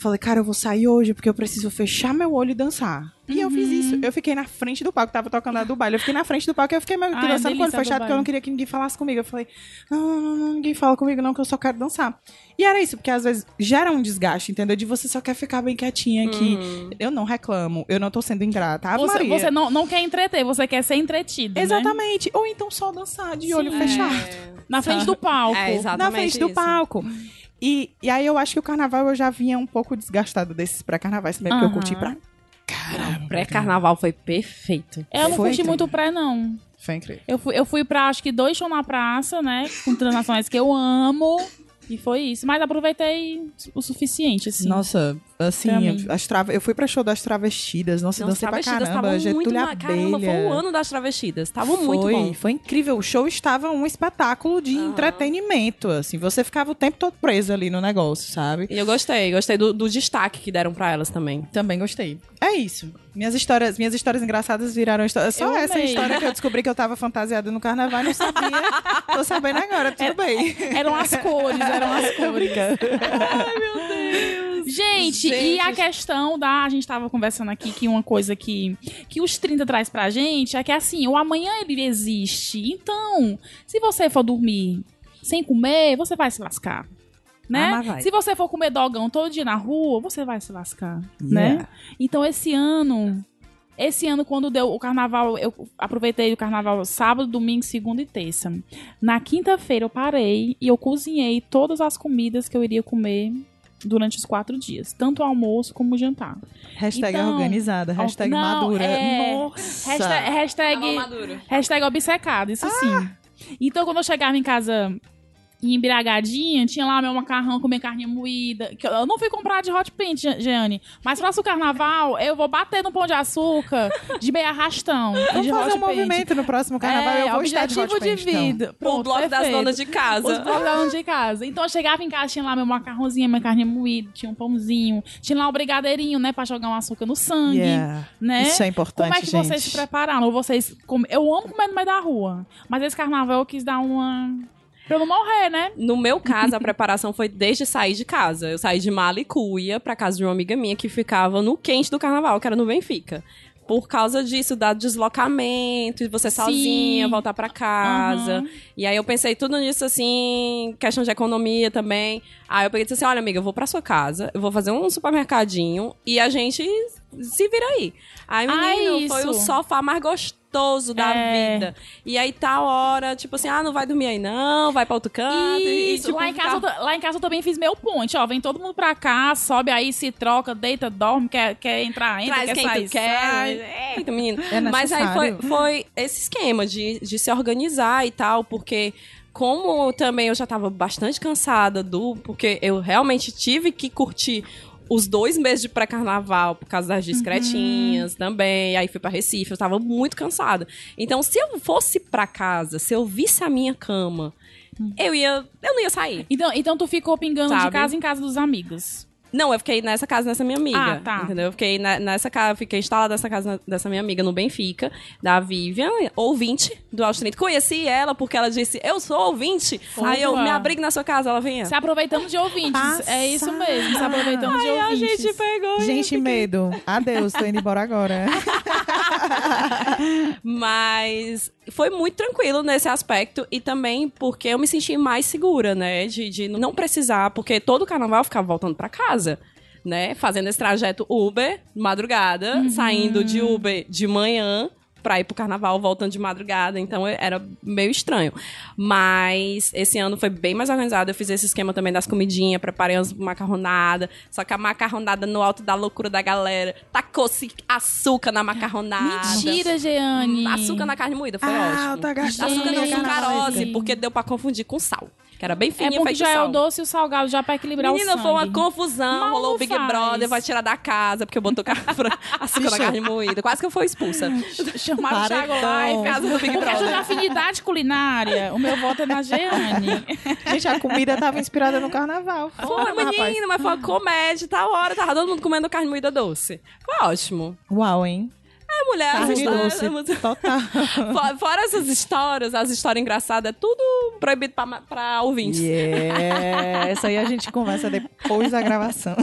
Falei, 0.00 0.18
cara, 0.18 0.40
eu 0.40 0.44
vou 0.44 0.54
sair 0.54 0.88
hoje 0.88 1.12
porque 1.12 1.28
eu 1.28 1.34
preciso 1.34 1.70
fechar 1.70 2.14
meu 2.14 2.32
olho 2.32 2.52
e 2.52 2.54
dançar. 2.54 3.12
E 3.28 3.34
uhum. 3.34 3.40
eu 3.42 3.50
fiz 3.50 3.68
isso. 3.68 3.98
Eu 4.02 4.10
fiquei 4.10 4.34
na 4.34 4.46
frente 4.46 4.82
do 4.82 4.90
palco, 4.90 5.12
tava 5.12 5.28
tocando 5.28 5.58
a 5.58 5.64
do 5.64 5.76
baile. 5.76 5.96
Eu 5.96 6.00
fiquei 6.00 6.14
na 6.14 6.24
frente 6.24 6.46
do 6.46 6.54
palco 6.54 6.72
e 6.72 6.76
eu 6.76 6.80
fiquei 6.80 6.96
meio 6.96 7.20
que 7.20 7.28
dançando 7.28 7.54
com 7.54 7.60
o 7.60 7.64
olho 7.64 7.70
fechado 7.70 7.98
porque 8.00 8.12
eu 8.12 8.16
não 8.16 8.24
queria 8.24 8.40
que 8.40 8.50
ninguém 8.50 8.64
falasse 8.64 8.96
comigo. 8.96 9.20
Eu 9.20 9.24
falei, 9.24 9.46
não, 9.90 10.20
não, 10.20 10.36
não, 10.36 10.52
ninguém 10.54 10.72
fala 10.72 10.96
comigo 10.96 11.20
não, 11.20 11.34
que 11.34 11.40
eu 11.40 11.44
só 11.44 11.58
quero 11.58 11.78
dançar. 11.78 12.18
E 12.58 12.64
era 12.64 12.80
isso, 12.80 12.96
porque 12.96 13.10
às 13.10 13.24
vezes 13.24 13.46
gera 13.58 13.92
um 13.92 14.00
desgaste, 14.00 14.52
entendeu? 14.52 14.74
De 14.74 14.86
você 14.86 15.06
só 15.06 15.20
quer 15.20 15.34
ficar 15.34 15.60
bem 15.60 15.76
quietinha 15.76 16.28
aqui. 16.28 16.56
Uhum. 16.56 16.90
Eu 16.98 17.10
não 17.10 17.24
reclamo, 17.24 17.84
eu 17.86 18.00
não 18.00 18.10
tô 18.10 18.22
sendo 18.22 18.42
ingrata. 18.42 18.96
você, 18.96 19.12
Maria. 19.12 19.38
você 19.38 19.50
não, 19.50 19.70
não 19.70 19.86
quer 19.86 20.00
entreter, 20.00 20.42
você 20.44 20.66
quer 20.66 20.82
ser 20.82 20.94
entretida. 20.94 21.60
Né? 21.60 21.64
Exatamente. 21.64 22.30
Né? 22.32 22.40
Ou 22.40 22.46
então 22.46 22.70
só 22.70 22.90
dançar 22.90 23.36
de 23.36 23.48
Sim. 23.48 23.54
olho 23.54 23.72
fechado. 23.72 24.14
É. 24.14 24.50
Na 24.66 24.80
frente 24.80 25.04
do 25.04 25.14
palco. 25.14 25.58
É, 25.58 25.96
na 25.98 26.10
frente 26.10 26.30
isso. 26.30 26.38
do 26.38 26.50
palco. 26.50 27.04
E, 27.60 27.90
e 28.02 28.08
aí 28.08 28.24
eu 28.24 28.38
acho 28.38 28.54
que 28.54 28.58
o 28.58 28.62
carnaval 28.62 29.08
eu 29.08 29.14
já 29.14 29.30
vinha 29.30 29.58
um 29.58 29.66
pouco 29.66 29.96
desgastado 29.96 30.54
desses 30.54 30.82
pré-carnavais 30.82 31.38
também, 31.38 31.52
porque 31.52 31.66
eu 31.66 31.70
curti 31.70 31.96
pra 31.96 32.16
caramba. 32.66 33.26
Pré-carnaval 33.28 33.96
foi 33.96 34.12
perfeito. 34.12 35.06
Eu 35.12 35.28
não 35.28 35.36
foi 35.36 35.50
curti 35.50 35.64
muito 35.64 35.86
pré, 35.88 36.10
não. 36.10 36.58
Foi 36.78 36.94
incrível. 36.94 37.22
Eu 37.28 37.38
fui, 37.38 37.58
eu 37.58 37.66
fui 37.66 37.84
pra 37.84 38.08
acho 38.08 38.22
que 38.22 38.32
dois 38.32 38.56
shows 38.56 38.70
na 38.70 38.82
praça, 38.82 39.42
né? 39.42 39.68
Com 39.84 39.94
transnacionais 39.94 40.48
que 40.48 40.58
eu 40.58 40.72
amo. 40.72 41.38
E 41.90 41.98
foi 41.98 42.20
isso. 42.20 42.46
Mas 42.46 42.62
aproveitei 42.62 43.50
o 43.74 43.82
suficiente, 43.82 44.48
assim. 44.48 44.68
Nossa, 44.68 45.20
assim, 45.40 46.06
as 46.08 46.26
trave... 46.26 46.54
eu 46.54 46.60
fui 46.60 46.74
pra 46.74 46.86
show 46.86 47.02
das 47.02 47.22
travestidas. 47.22 48.02
Nossa, 48.02 48.22
Não, 48.22 48.28
dancei 48.28 48.48
pra 48.48 48.62
caramba. 48.62 49.18
Getúlio 49.18 49.60
Abelha. 49.60 49.76
Caramba, 49.76 50.20
foi 50.20 50.28
o 50.28 50.52
ano 50.52 50.72
das 50.72 50.88
travestidas. 50.88 51.50
Tava 51.50 51.76
foi, 51.76 51.86
muito 51.86 52.08
bom. 52.08 52.32
Foi 52.34 52.52
incrível. 52.52 52.96
O 52.96 53.02
show 53.02 53.26
estava 53.26 53.70
um 53.70 53.86
espetáculo 53.86 54.60
de 54.60 54.76
uhum. 54.76 54.90
entretenimento, 54.90 55.88
assim. 55.88 56.18
Você 56.18 56.44
ficava 56.44 56.70
o 56.70 56.74
tempo 56.74 56.96
todo 56.98 57.14
preso 57.20 57.52
ali 57.52 57.70
no 57.70 57.80
negócio, 57.80 58.32
sabe? 58.32 58.66
E 58.70 58.78
eu 58.78 58.86
gostei. 58.86 59.32
Gostei 59.32 59.56
do, 59.56 59.72
do 59.72 59.88
destaque 59.88 60.40
que 60.40 60.52
deram 60.52 60.72
pra 60.72 60.90
elas 60.90 61.10
também. 61.10 61.42
Também 61.52 61.78
gostei. 61.78 62.18
É 62.40 62.52
isso. 62.52 62.92
Minhas 63.14 63.34
histórias, 63.34 63.76
minhas 63.76 63.92
histórias 63.92 64.22
engraçadas 64.22 64.74
viraram 64.74 65.04
histórias. 65.04 65.34
Só 65.34 65.46
eu 65.46 65.56
essa 65.56 65.74
amei. 65.74 65.86
história 65.86 66.18
que 66.18 66.24
eu 66.24 66.32
descobri 66.32 66.62
que 66.62 66.68
eu 66.68 66.74
tava 66.74 66.96
fantasiada 66.96 67.50
no 67.50 67.60
carnaval 67.60 68.00
e 68.00 68.04
não 68.04 68.14
sabia. 68.14 68.62
Tô 69.12 69.24
sabendo 69.24 69.58
agora, 69.58 69.90
tudo 69.92 70.04
era, 70.04 70.14
bem. 70.14 70.56
Eram 70.74 70.94
as 70.94 71.14
cores, 71.16 71.60
eram 71.60 71.92
as 71.92 72.10
cores. 72.12 72.50
Ai, 72.56 73.58
meu 73.58 73.88
Deus. 73.88 74.49
Gente, 74.64 75.28
gente, 75.28 75.34
e 75.34 75.60
a 75.60 75.72
questão 75.72 76.38
da. 76.38 76.64
A 76.64 76.68
gente 76.68 76.86
tava 76.86 77.08
conversando 77.08 77.50
aqui 77.50 77.72
que 77.72 77.88
uma 77.88 78.02
coisa 78.02 78.36
que, 78.36 78.76
que 79.08 79.20
os 79.20 79.38
30 79.38 79.64
traz 79.66 79.88
pra 79.88 80.10
gente 80.10 80.56
é 80.56 80.62
que 80.62 80.72
assim, 80.72 81.06
o 81.06 81.16
amanhã 81.16 81.52
ele 81.60 81.82
existe. 81.82 82.70
Então, 82.70 83.38
se 83.66 83.78
você 83.80 84.10
for 84.10 84.22
dormir 84.22 84.84
sem 85.22 85.42
comer, 85.42 85.96
você 85.96 86.16
vai 86.16 86.30
se 86.30 86.40
lascar 86.40 86.86
né? 87.50 87.82
Ah, 87.88 88.00
se 88.00 88.12
você 88.12 88.36
for 88.36 88.48
comer 88.48 88.70
dogão 88.70 89.10
todo 89.10 89.28
dia 89.28 89.44
na 89.44 89.56
rua, 89.56 90.00
você 90.00 90.24
vai 90.24 90.40
se 90.40 90.52
lascar, 90.52 91.02
yeah. 91.20 91.58
né? 91.58 91.68
Então 91.98 92.24
esse 92.24 92.54
ano, 92.54 93.24
esse 93.76 94.06
ano 94.06 94.24
quando 94.24 94.50
deu 94.50 94.72
o 94.72 94.78
carnaval, 94.78 95.36
eu 95.36 95.52
aproveitei 95.76 96.32
o 96.32 96.36
carnaval 96.36 96.84
sábado, 96.84 97.28
domingo, 97.28 97.64
segunda 97.64 98.00
e 98.00 98.06
terça. 98.06 98.56
Na 99.02 99.18
quinta-feira 99.18 99.84
eu 99.84 99.90
parei 99.90 100.56
e 100.60 100.68
eu 100.68 100.78
cozinhei 100.78 101.40
todas 101.40 101.80
as 101.80 101.96
comidas 101.96 102.48
que 102.48 102.56
eu 102.56 102.62
iria 102.62 102.84
comer 102.84 103.32
durante 103.84 104.18
os 104.18 104.24
quatro 104.24 104.58
dias, 104.58 104.92
tanto 104.92 105.20
o 105.20 105.24
almoço 105.24 105.72
como 105.74 105.94
o 105.94 105.98
jantar. 105.98 106.38
Hashtag 106.76 107.16
então, 107.16 107.32
organizada, 107.32 107.92
hashtag 107.92 108.30
não, 108.30 108.38
madura. 108.38 108.84
É, 108.84 109.32
Nossa! 109.34 109.90
Hashtag, 109.90 110.30
hashtag, 110.30 110.80
hashtag 111.48 111.84
obcecado, 111.84 112.52
isso 112.52 112.66
ah. 112.66 112.70
sim. 112.70 113.56
Então, 113.60 113.84
quando 113.84 113.98
eu 113.98 114.04
chegava 114.04 114.36
em 114.36 114.42
casa 114.42 114.94
embriagadinha, 115.62 116.64
tinha 116.66 116.86
lá 116.86 117.02
meu 117.02 117.12
macarrão 117.12 117.60
com 117.60 117.68
minha 117.68 117.80
carne 117.80 118.06
moída. 118.06 118.74
Que 118.78 118.86
eu 118.86 119.06
não 119.06 119.18
fui 119.18 119.28
comprar 119.28 119.62
de 119.62 119.70
hot 119.70 119.90
paint, 119.92 120.22
Jeane. 120.38 120.80
Mas 121.04 121.20
próximo 121.20 121.44
carnaval, 121.44 122.18
eu 122.18 122.34
vou 122.34 122.48
bater 122.48 122.82
no 122.82 122.90
pão 122.90 123.06
de 123.06 123.12
açúcar 123.12 123.90
de 124.18 124.32
meia 124.32 124.50
arrastão. 124.50 125.14
Vamos 125.32 125.46
de 125.46 125.50
fazer 125.50 125.74
um 125.74 125.80
paint. 125.80 125.96
movimento 125.96 126.34
no 126.34 126.44
próximo 126.44 126.78
carnaval. 126.78 127.14
É, 127.14 127.22
eu 127.22 127.30
vou 127.30 127.40
objetivo 127.40 127.82
estar 127.82 127.86
de, 127.86 127.94
hot 127.94 128.16
de 128.16 128.24
vida. 128.24 128.64
Então. 128.64 128.74
Pronto, 128.78 129.00
o 129.00 129.02
bloco 129.02 129.20
perfeito. 129.20 129.42
das 129.42 129.52
donas 129.52 129.76
de 129.76 129.86
casa. 129.86 130.28
Os 130.28 130.38
blocos 130.38 130.64
das 130.64 130.76
donas 130.76 130.92
de 130.92 131.04
casa. 131.04 131.46
Então 131.46 131.64
eu 131.64 131.68
chegava 131.68 132.02
em 132.02 132.08
casa, 132.08 132.32
tinha 132.32 132.44
lá 132.44 132.56
meu 132.56 132.66
macarrãozinho, 132.66 133.28
minha 133.28 133.40
carne 133.40 133.64
moída, 133.64 134.10
tinha 134.14 134.30
um 134.30 134.34
pãozinho, 134.34 135.02
tinha 135.20 135.38
lá 135.38 135.48
o 135.48 135.52
brigadeirinho, 135.52 136.18
né, 136.18 136.32
pra 136.32 136.44
jogar 136.44 136.68
um 136.68 136.74
açúcar 136.74 137.06
no 137.06 137.16
sangue. 137.16 137.58
Yeah. 137.58 138.08
Né? 138.20 138.42
Isso 138.42 138.62
é 138.62 138.66
importante, 138.66 139.08
Como 139.08 139.18
é 139.18 139.20
que 139.20 139.26
gente. 139.26 139.46
vocês 139.46 139.62
se 139.64 139.70
prepararam? 139.70 140.30
Vocês... 140.30 140.76
Eu 141.08 141.34
amo 141.34 141.48
comer 141.48 141.68
no 141.68 141.74
meio 141.74 141.86
da 141.86 142.00
rua. 142.00 142.46
Mas 142.68 142.82
esse 142.82 142.96
carnaval 142.96 143.40
eu 143.40 143.46
quis 143.46 143.62
dar 143.62 143.78
uma 143.78 144.30
Pra 144.86 144.98
não 144.98 145.06
morrer, 145.06 145.50
né? 145.50 145.72
No 145.76 145.96
meu 145.96 146.18
caso, 146.20 146.56
a 146.56 146.60
preparação 146.60 147.12
foi 147.12 147.28
desde 147.28 147.64
sair 147.64 147.94
de 147.94 148.04
casa. 148.04 148.50
Eu 148.50 148.58
saí 148.58 148.80
de 148.80 148.90
Malicuia 148.90 149.78
pra 149.78 149.94
casa 149.94 150.16
de 150.16 150.24
uma 150.24 150.32
amiga 150.32 150.56
minha 150.56 150.74
que 150.74 150.88
ficava 150.88 151.40
no 151.40 151.56
quente 151.56 151.90
do 151.90 151.98
carnaval, 151.98 152.40
que 152.40 152.46
era 152.46 152.56
no 152.56 152.66
Benfica 152.66 153.22
por 153.70 153.86
causa 153.86 154.24
disso, 154.24 154.56
da 154.56 154.72
deslocamento, 154.72 156.02
de 156.02 156.10
você 156.10 156.28
Sim. 156.28 156.36
sozinha, 156.42 157.06
voltar 157.06 157.32
para 157.32 157.48
casa. 157.48 158.40
Uhum. 158.40 158.48
E 158.76 158.84
aí 158.84 158.96
eu 158.96 159.04
pensei 159.04 159.36
tudo 159.36 159.56
nisso, 159.58 159.84
assim, 159.84 160.74
questão 160.76 161.04
de 161.04 161.10
economia 161.12 161.70
também. 161.70 162.20
Aí 162.48 162.66
eu 162.66 162.70
peguei 162.72 162.82
e 162.82 162.84
disse 162.84 162.94
assim: 162.94 163.04
olha, 163.04 163.20
amiga, 163.20 163.38
eu 163.38 163.44
vou 163.44 163.52
pra 163.52 163.68
sua 163.68 163.80
casa, 163.80 164.28
eu 164.34 164.40
vou 164.40 164.50
fazer 164.50 164.72
um 164.72 164.90
supermercadinho 164.90 165.94
e 166.04 166.18
a 166.18 166.28
gente 166.28 166.68
se 167.22 167.48
vira 167.48 167.64
aí. 167.66 167.94
Aí, 168.26 168.44
menino, 168.48 169.06
foi 169.06 169.24
o 169.26 169.34
sofá 169.34 169.80
mais 169.80 170.02
gostoso 170.02 170.39
da 170.94 171.14
é. 171.14 171.54
vida. 171.54 171.74
E 172.04 172.18
aí, 172.18 172.32
tal 172.32 172.64
hora, 172.64 173.14
tipo 173.14 173.36
assim, 173.36 173.48
ah, 173.48 173.62
não 173.62 173.72
vai 173.72 173.86
dormir 173.86 174.06
aí 174.06 174.18
não, 174.18 174.72
vai 174.72 174.84
pra 174.84 174.94
outro 174.94 175.10
canto. 175.10 175.62
Isso, 175.62 176.06
tipo, 176.06 176.18
lá, 176.18 176.28
em 176.28 176.34
casa, 176.34 176.56
eu, 176.56 176.84
lá 176.84 176.96
em 176.96 177.00
casa 177.00 177.18
eu 177.18 177.20
também 177.20 177.40
fiz 177.42 177.56
meu 177.56 177.76
ponte, 177.76 178.16
ó, 178.16 178.26
vem 178.26 178.40
todo 178.40 178.58
mundo 178.58 178.74
pra 178.74 178.94
cá, 178.94 179.34
sobe 179.34 179.70
aí, 179.70 179.92
se 179.92 180.10
troca, 180.10 180.54
deita, 180.54 180.90
dorme, 180.90 181.28
quer, 181.28 181.54
quer 181.54 181.82
entrar, 181.82 182.22
entra, 182.22 182.34
Traz 182.34 182.48
quer 182.48 182.54
quem 182.54 182.64
sair, 182.64 182.84
tu 182.84 182.92
quer. 182.92 183.30
Sai. 183.30 183.94
Eita, 183.96 184.12
menino. 184.12 184.42
É 184.50 184.60
Mas 184.60 184.92
aí 184.92 185.12
foi, 185.12 185.36
foi 185.48 185.86
esse 185.96 186.22
esquema 186.22 186.66
de, 186.66 186.98
de 187.00 187.18
se 187.18 187.30
organizar 187.30 188.06
e 188.06 188.10
tal, 188.10 188.42
porque 188.42 188.92
como 189.32 189.92
também 189.92 190.28
eu 190.28 190.34
já 190.34 190.44
estava 190.44 190.68
bastante 190.68 191.20
cansada 191.20 191.82
do. 191.82 192.16
Porque 192.16 192.58
eu 192.60 192.80
realmente 192.80 193.30
tive 193.32 193.70
que 193.70 193.88
curtir 193.88 194.44
os 194.90 195.06
dois 195.06 195.38
meses 195.38 195.62
de 195.62 195.68
pré-carnaval, 195.68 196.56
por 196.56 196.66
causa 196.66 196.88
das 196.88 197.04
discretinhas 197.04 198.12
uhum. 198.12 198.18
também. 198.18 198.76
Aí 198.76 198.88
fui 198.88 198.98
para 198.98 199.08
Recife, 199.08 199.52
eu 199.52 199.56
tava 199.56 199.78
muito 199.78 200.16
cansada. 200.16 200.66
Então, 200.98 201.22
se 201.22 201.38
eu 201.38 201.60
fosse 201.60 202.00
para 202.00 202.26
casa, 202.26 202.80
se 202.80 202.92
eu 202.92 203.06
visse 203.06 203.44
a 203.44 203.48
minha 203.48 203.72
cama, 203.72 204.34
uhum. 204.78 204.92
eu 204.98 205.14
ia. 205.14 205.46
Eu 205.62 205.74
não 205.74 205.80
ia 205.80 205.90
sair. 205.90 206.26
Então, 206.28 206.50
então 206.52 206.76
tu 206.76 206.88
ficou 206.88 207.16
pingando 207.16 207.50
Sabe? 207.50 207.66
de 207.66 207.70
casa 207.70 207.94
em 207.94 208.00
casa 208.00 208.20
dos 208.20 208.36
amigos. 208.36 209.06
Não, 209.32 209.52
eu 209.52 209.58
fiquei 209.58 209.82
nessa 209.82 210.06
casa 210.06 210.28
dessa 210.28 210.44
minha 210.44 210.58
amiga. 210.58 210.78
Ah, 210.78 211.00
tá. 211.02 211.20
Entendeu? 211.24 211.46
Eu 211.46 211.52
fiquei 211.52 211.78
nessa 211.78 212.30
casa, 212.30 212.56
fiquei 212.56 212.78
instalada 212.78 213.14
nessa 213.14 213.28
casa 213.28 213.60
dessa 213.66 213.88
minha 213.88 214.00
amiga 214.00 214.22
no 214.22 214.32
Benfica, 214.32 214.90
da 215.22 215.40
Vivian, 215.40 215.90
ouvinte 216.16 216.72
do 216.92 217.04
Austríaco. 217.04 217.38
Conheci 217.38 217.86
ela 217.86 218.14
porque 218.14 218.36
ela 218.36 218.50
disse: 218.50 218.80
Eu 218.82 219.00
sou 219.00 219.18
ouvinte. 219.18 219.80
Aí 220.02 220.22
eu 220.22 220.36
me 220.36 220.50
abrigo 220.50 220.80
na 220.80 220.90
sua 220.90 221.04
casa, 221.04 221.30
ela 221.30 221.40
vinha. 221.40 221.66
Se 221.66 221.74
aproveitando 221.74 222.26
de 222.26 222.36
ouvintes. 222.36 222.72
Passa. 222.72 223.10
É 223.10 223.26
isso 223.26 223.52
mesmo, 223.52 223.96
se 223.96 224.04
aproveitando 224.04 224.60
de 224.60 224.68
ouvintes. 224.68 225.02
a 225.02 225.04
gente 225.24 225.34
pegou. 225.34 225.80
Gente, 225.80 226.04
fiquei... 226.04 226.20
medo. 226.20 226.70
Adeus, 226.86 227.32
tô 227.32 227.44
indo 227.44 227.58
embora 227.58 227.82
agora. 227.82 228.26
Mas 230.42 231.52
foi 231.70 231.90
muito 231.90 232.14
tranquilo 232.14 232.62
nesse 232.62 232.88
aspecto 232.88 233.46
e 233.50 233.60
também 233.60 234.08
porque 234.08 234.48
eu 234.48 234.58
me 234.58 234.66
senti 234.66 234.96
mais 234.96 235.26
segura, 235.26 235.74
né? 235.74 236.06
De, 236.06 236.28
de 236.28 236.48
não 236.48 236.74
precisar, 236.74 237.30
porque 237.30 237.60
todo 237.60 237.86
carnaval 237.86 238.20
eu 238.20 238.24
ficava 238.24 238.46
voltando 238.46 238.74
para 238.74 238.88
casa. 238.88 239.38
Né, 239.82 240.14
fazendo 240.14 240.46
esse 240.46 240.58
trajeto 240.58 241.06
Uber, 241.08 241.58
madrugada, 241.74 242.56
uhum. 242.56 242.68
saindo 242.68 243.24
de 243.24 243.40
Uber 243.40 243.86
de 243.88 244.06
manhã, 244.06 244.68
pra 245.02 245.20
ir 245.20 245.24
pro 245.24 245.34
carnaval 245.34 245.80
voltando 245.80 246.12
de 246.12 246.18
madrugada, 246.18 246.78
então 246.78 247.06
era 247.06 247.42
meio 247.62 247.90
estranho. 247.90 248.32
Mas 248.76 249.70
esse 249.74 249.98
ano 249.98 250.16
foi 250.16 250.30
bem 250.30 250.54
mais 250.54 250.70
organizado. 250.70 251.10
Eu 251.10 251.14
fiz 251.14 251.30
esse 251.30 251.46
esquema 251.46 251.72
também 251.72 251.92
das 251.92 252.06
comidinhas, 252.06 252.60
preparei 252.60 252.96
umas 252.96 253.12
macarronada, 253.12 254.08
só 254.30 254.44
que 254.44 254.52
a 254.52 254.58
macarronada 254.58 255.26
no 255.26 255.42
alto 255.42 255.62
da 255.62 255.74
loucura 255.74 256.10
da 256.10 256.22
galera. 256.22 256.74
Tacou-se 256.92 257.50
açúcar 257.68 258.32
na 258.32 258.42
macarronada. 258.42 259.28
Mentira, 259.34 259.78
Jeane! 259.78 260.46
Açúcar 260.46 260.86
na 260.86 260.96
carne 260.96 261.14
moída, 261.14 261.38
foi 261.38 261.48
ah, 261.48 261.96
ótimo. 261.96 262.14
Tá 262.14 262.22
açúcar 262.22 262.72
não 262.72 262.86
sucarose, 262.86 263.66
porque 263.66 263.94
deu 263.94 264.10
pra 264.10 264.22
confundir 264.22 264.64
com 264.64 264.78
sal. 264.78 265.08
Que 265.40 265.46
era 265.46 265.54
bem 265.54 265.70
fininho, 265.70 266.02
é 266.02 266.04
porque 266.04 266.14
já 266.16 266.28
é 266.28 266.42
o 266.42 266.48
doce 266.48 266.82
e 266.82 266.84
o 266.84 266.86
salgado, 266.86 267.26
já 267.26 267.42
pra 267.42 267.54
equilibrar 267.54 267.90
Menina, 267.90 268.10
o 268.10 268.18
sangue. 268.18 268.22
foi 268.24 268.30
uma 268.30 268.52
confusão. 268.52 269.20
Mal 269.20 269.32
rolou 269.32 269.54
o 269.54 269.58
Big 269.58 269.74
faz. 269.74 269.86
Brother, 269.86 270.28
vai 270.28 270.42
tirar 270.42 270.60
da 270.60 270.76
casa, 270.76 271.24
porque 271.24 271.40
botou 271.40 271.64
açúcar 272.38 272.70
na 272.70 272.76
carne 272.76 273.00
moída. 273.00 273.40
Quase 273.40 273.58
que 273.58 273.64
eu 273.64 273.70
fui 273.70 273.86
expulsa. 273.86 274.30
Chamaram 274.76 275.24
o 275.24 275.28
Thiago 275.28 275.52
Live, 275.54 276.04
casa 276.04 276.28
do 276.28 276.38
Big 276.38 276.58
Brother. 276.58 276.76
Por 276.76 276.92
afinidade 276.92 277.62
culinária, 277.62 278.52
o 278.52 278.58
meu 278.58 278.76
voto 278.76 279.00
é 279.00 279.06
na 279.06 279.22
Jeane. 279.22 280.04
Gente, 280.52 280.68
a 280.68 280.78
comida 280.78 281.16
tava 281.16 281.40
inspirada 281.40 281.80
no 281.80 281.88
carnaval. 281.88 282.50
Foi, 282.50 282.92
menina, 282.92 283.46
mas 283.46 283.62
foi 283.62 283.70
uma 283.72 283.78
comédia, 283.80 284.46
tal 284.46 284.70
hora, 284.70 284.94
tava 284.94 285.14
todo 285.14 285.26
mundo 285.26 285.40
comendo 285.40 285.70
carne 285.70 285.88
moída 285.88 286.10
doce. 286.10 286.60
Foi 286.84 287.08
ótimo. 287.08 287.56
Uau, 287.70 288.04
hein? 288.04 288.30
É, 288.72 288.84
mulher, 288.84 289.12
Carne 289.12 289.44
doce, 289.44 290.16
total. 290.16 290.60
Fora 291.38 291.62
essas 291.62 291.88
histórias, 291.88 292.54
as 292.54 292.70
histórias 292.70 293.02
engraçadas, 293.02 293.50
é 293.50 293.52
tudo 293.52 293.82
proibido 294.20 294.54
pra, 294.54 294.66
pra 294.82 295.22
ouvintes. 295.22 295.60
Yeah. 295.60 296.88
Essa 296.88 297.08
aí 297.08 297.18
a 297.18 297.24
gente 297.24 297.50
conversa 297.50 297.90
depois 297.90 298.52
da 298.52 298.62
gravação. 298.62 299.16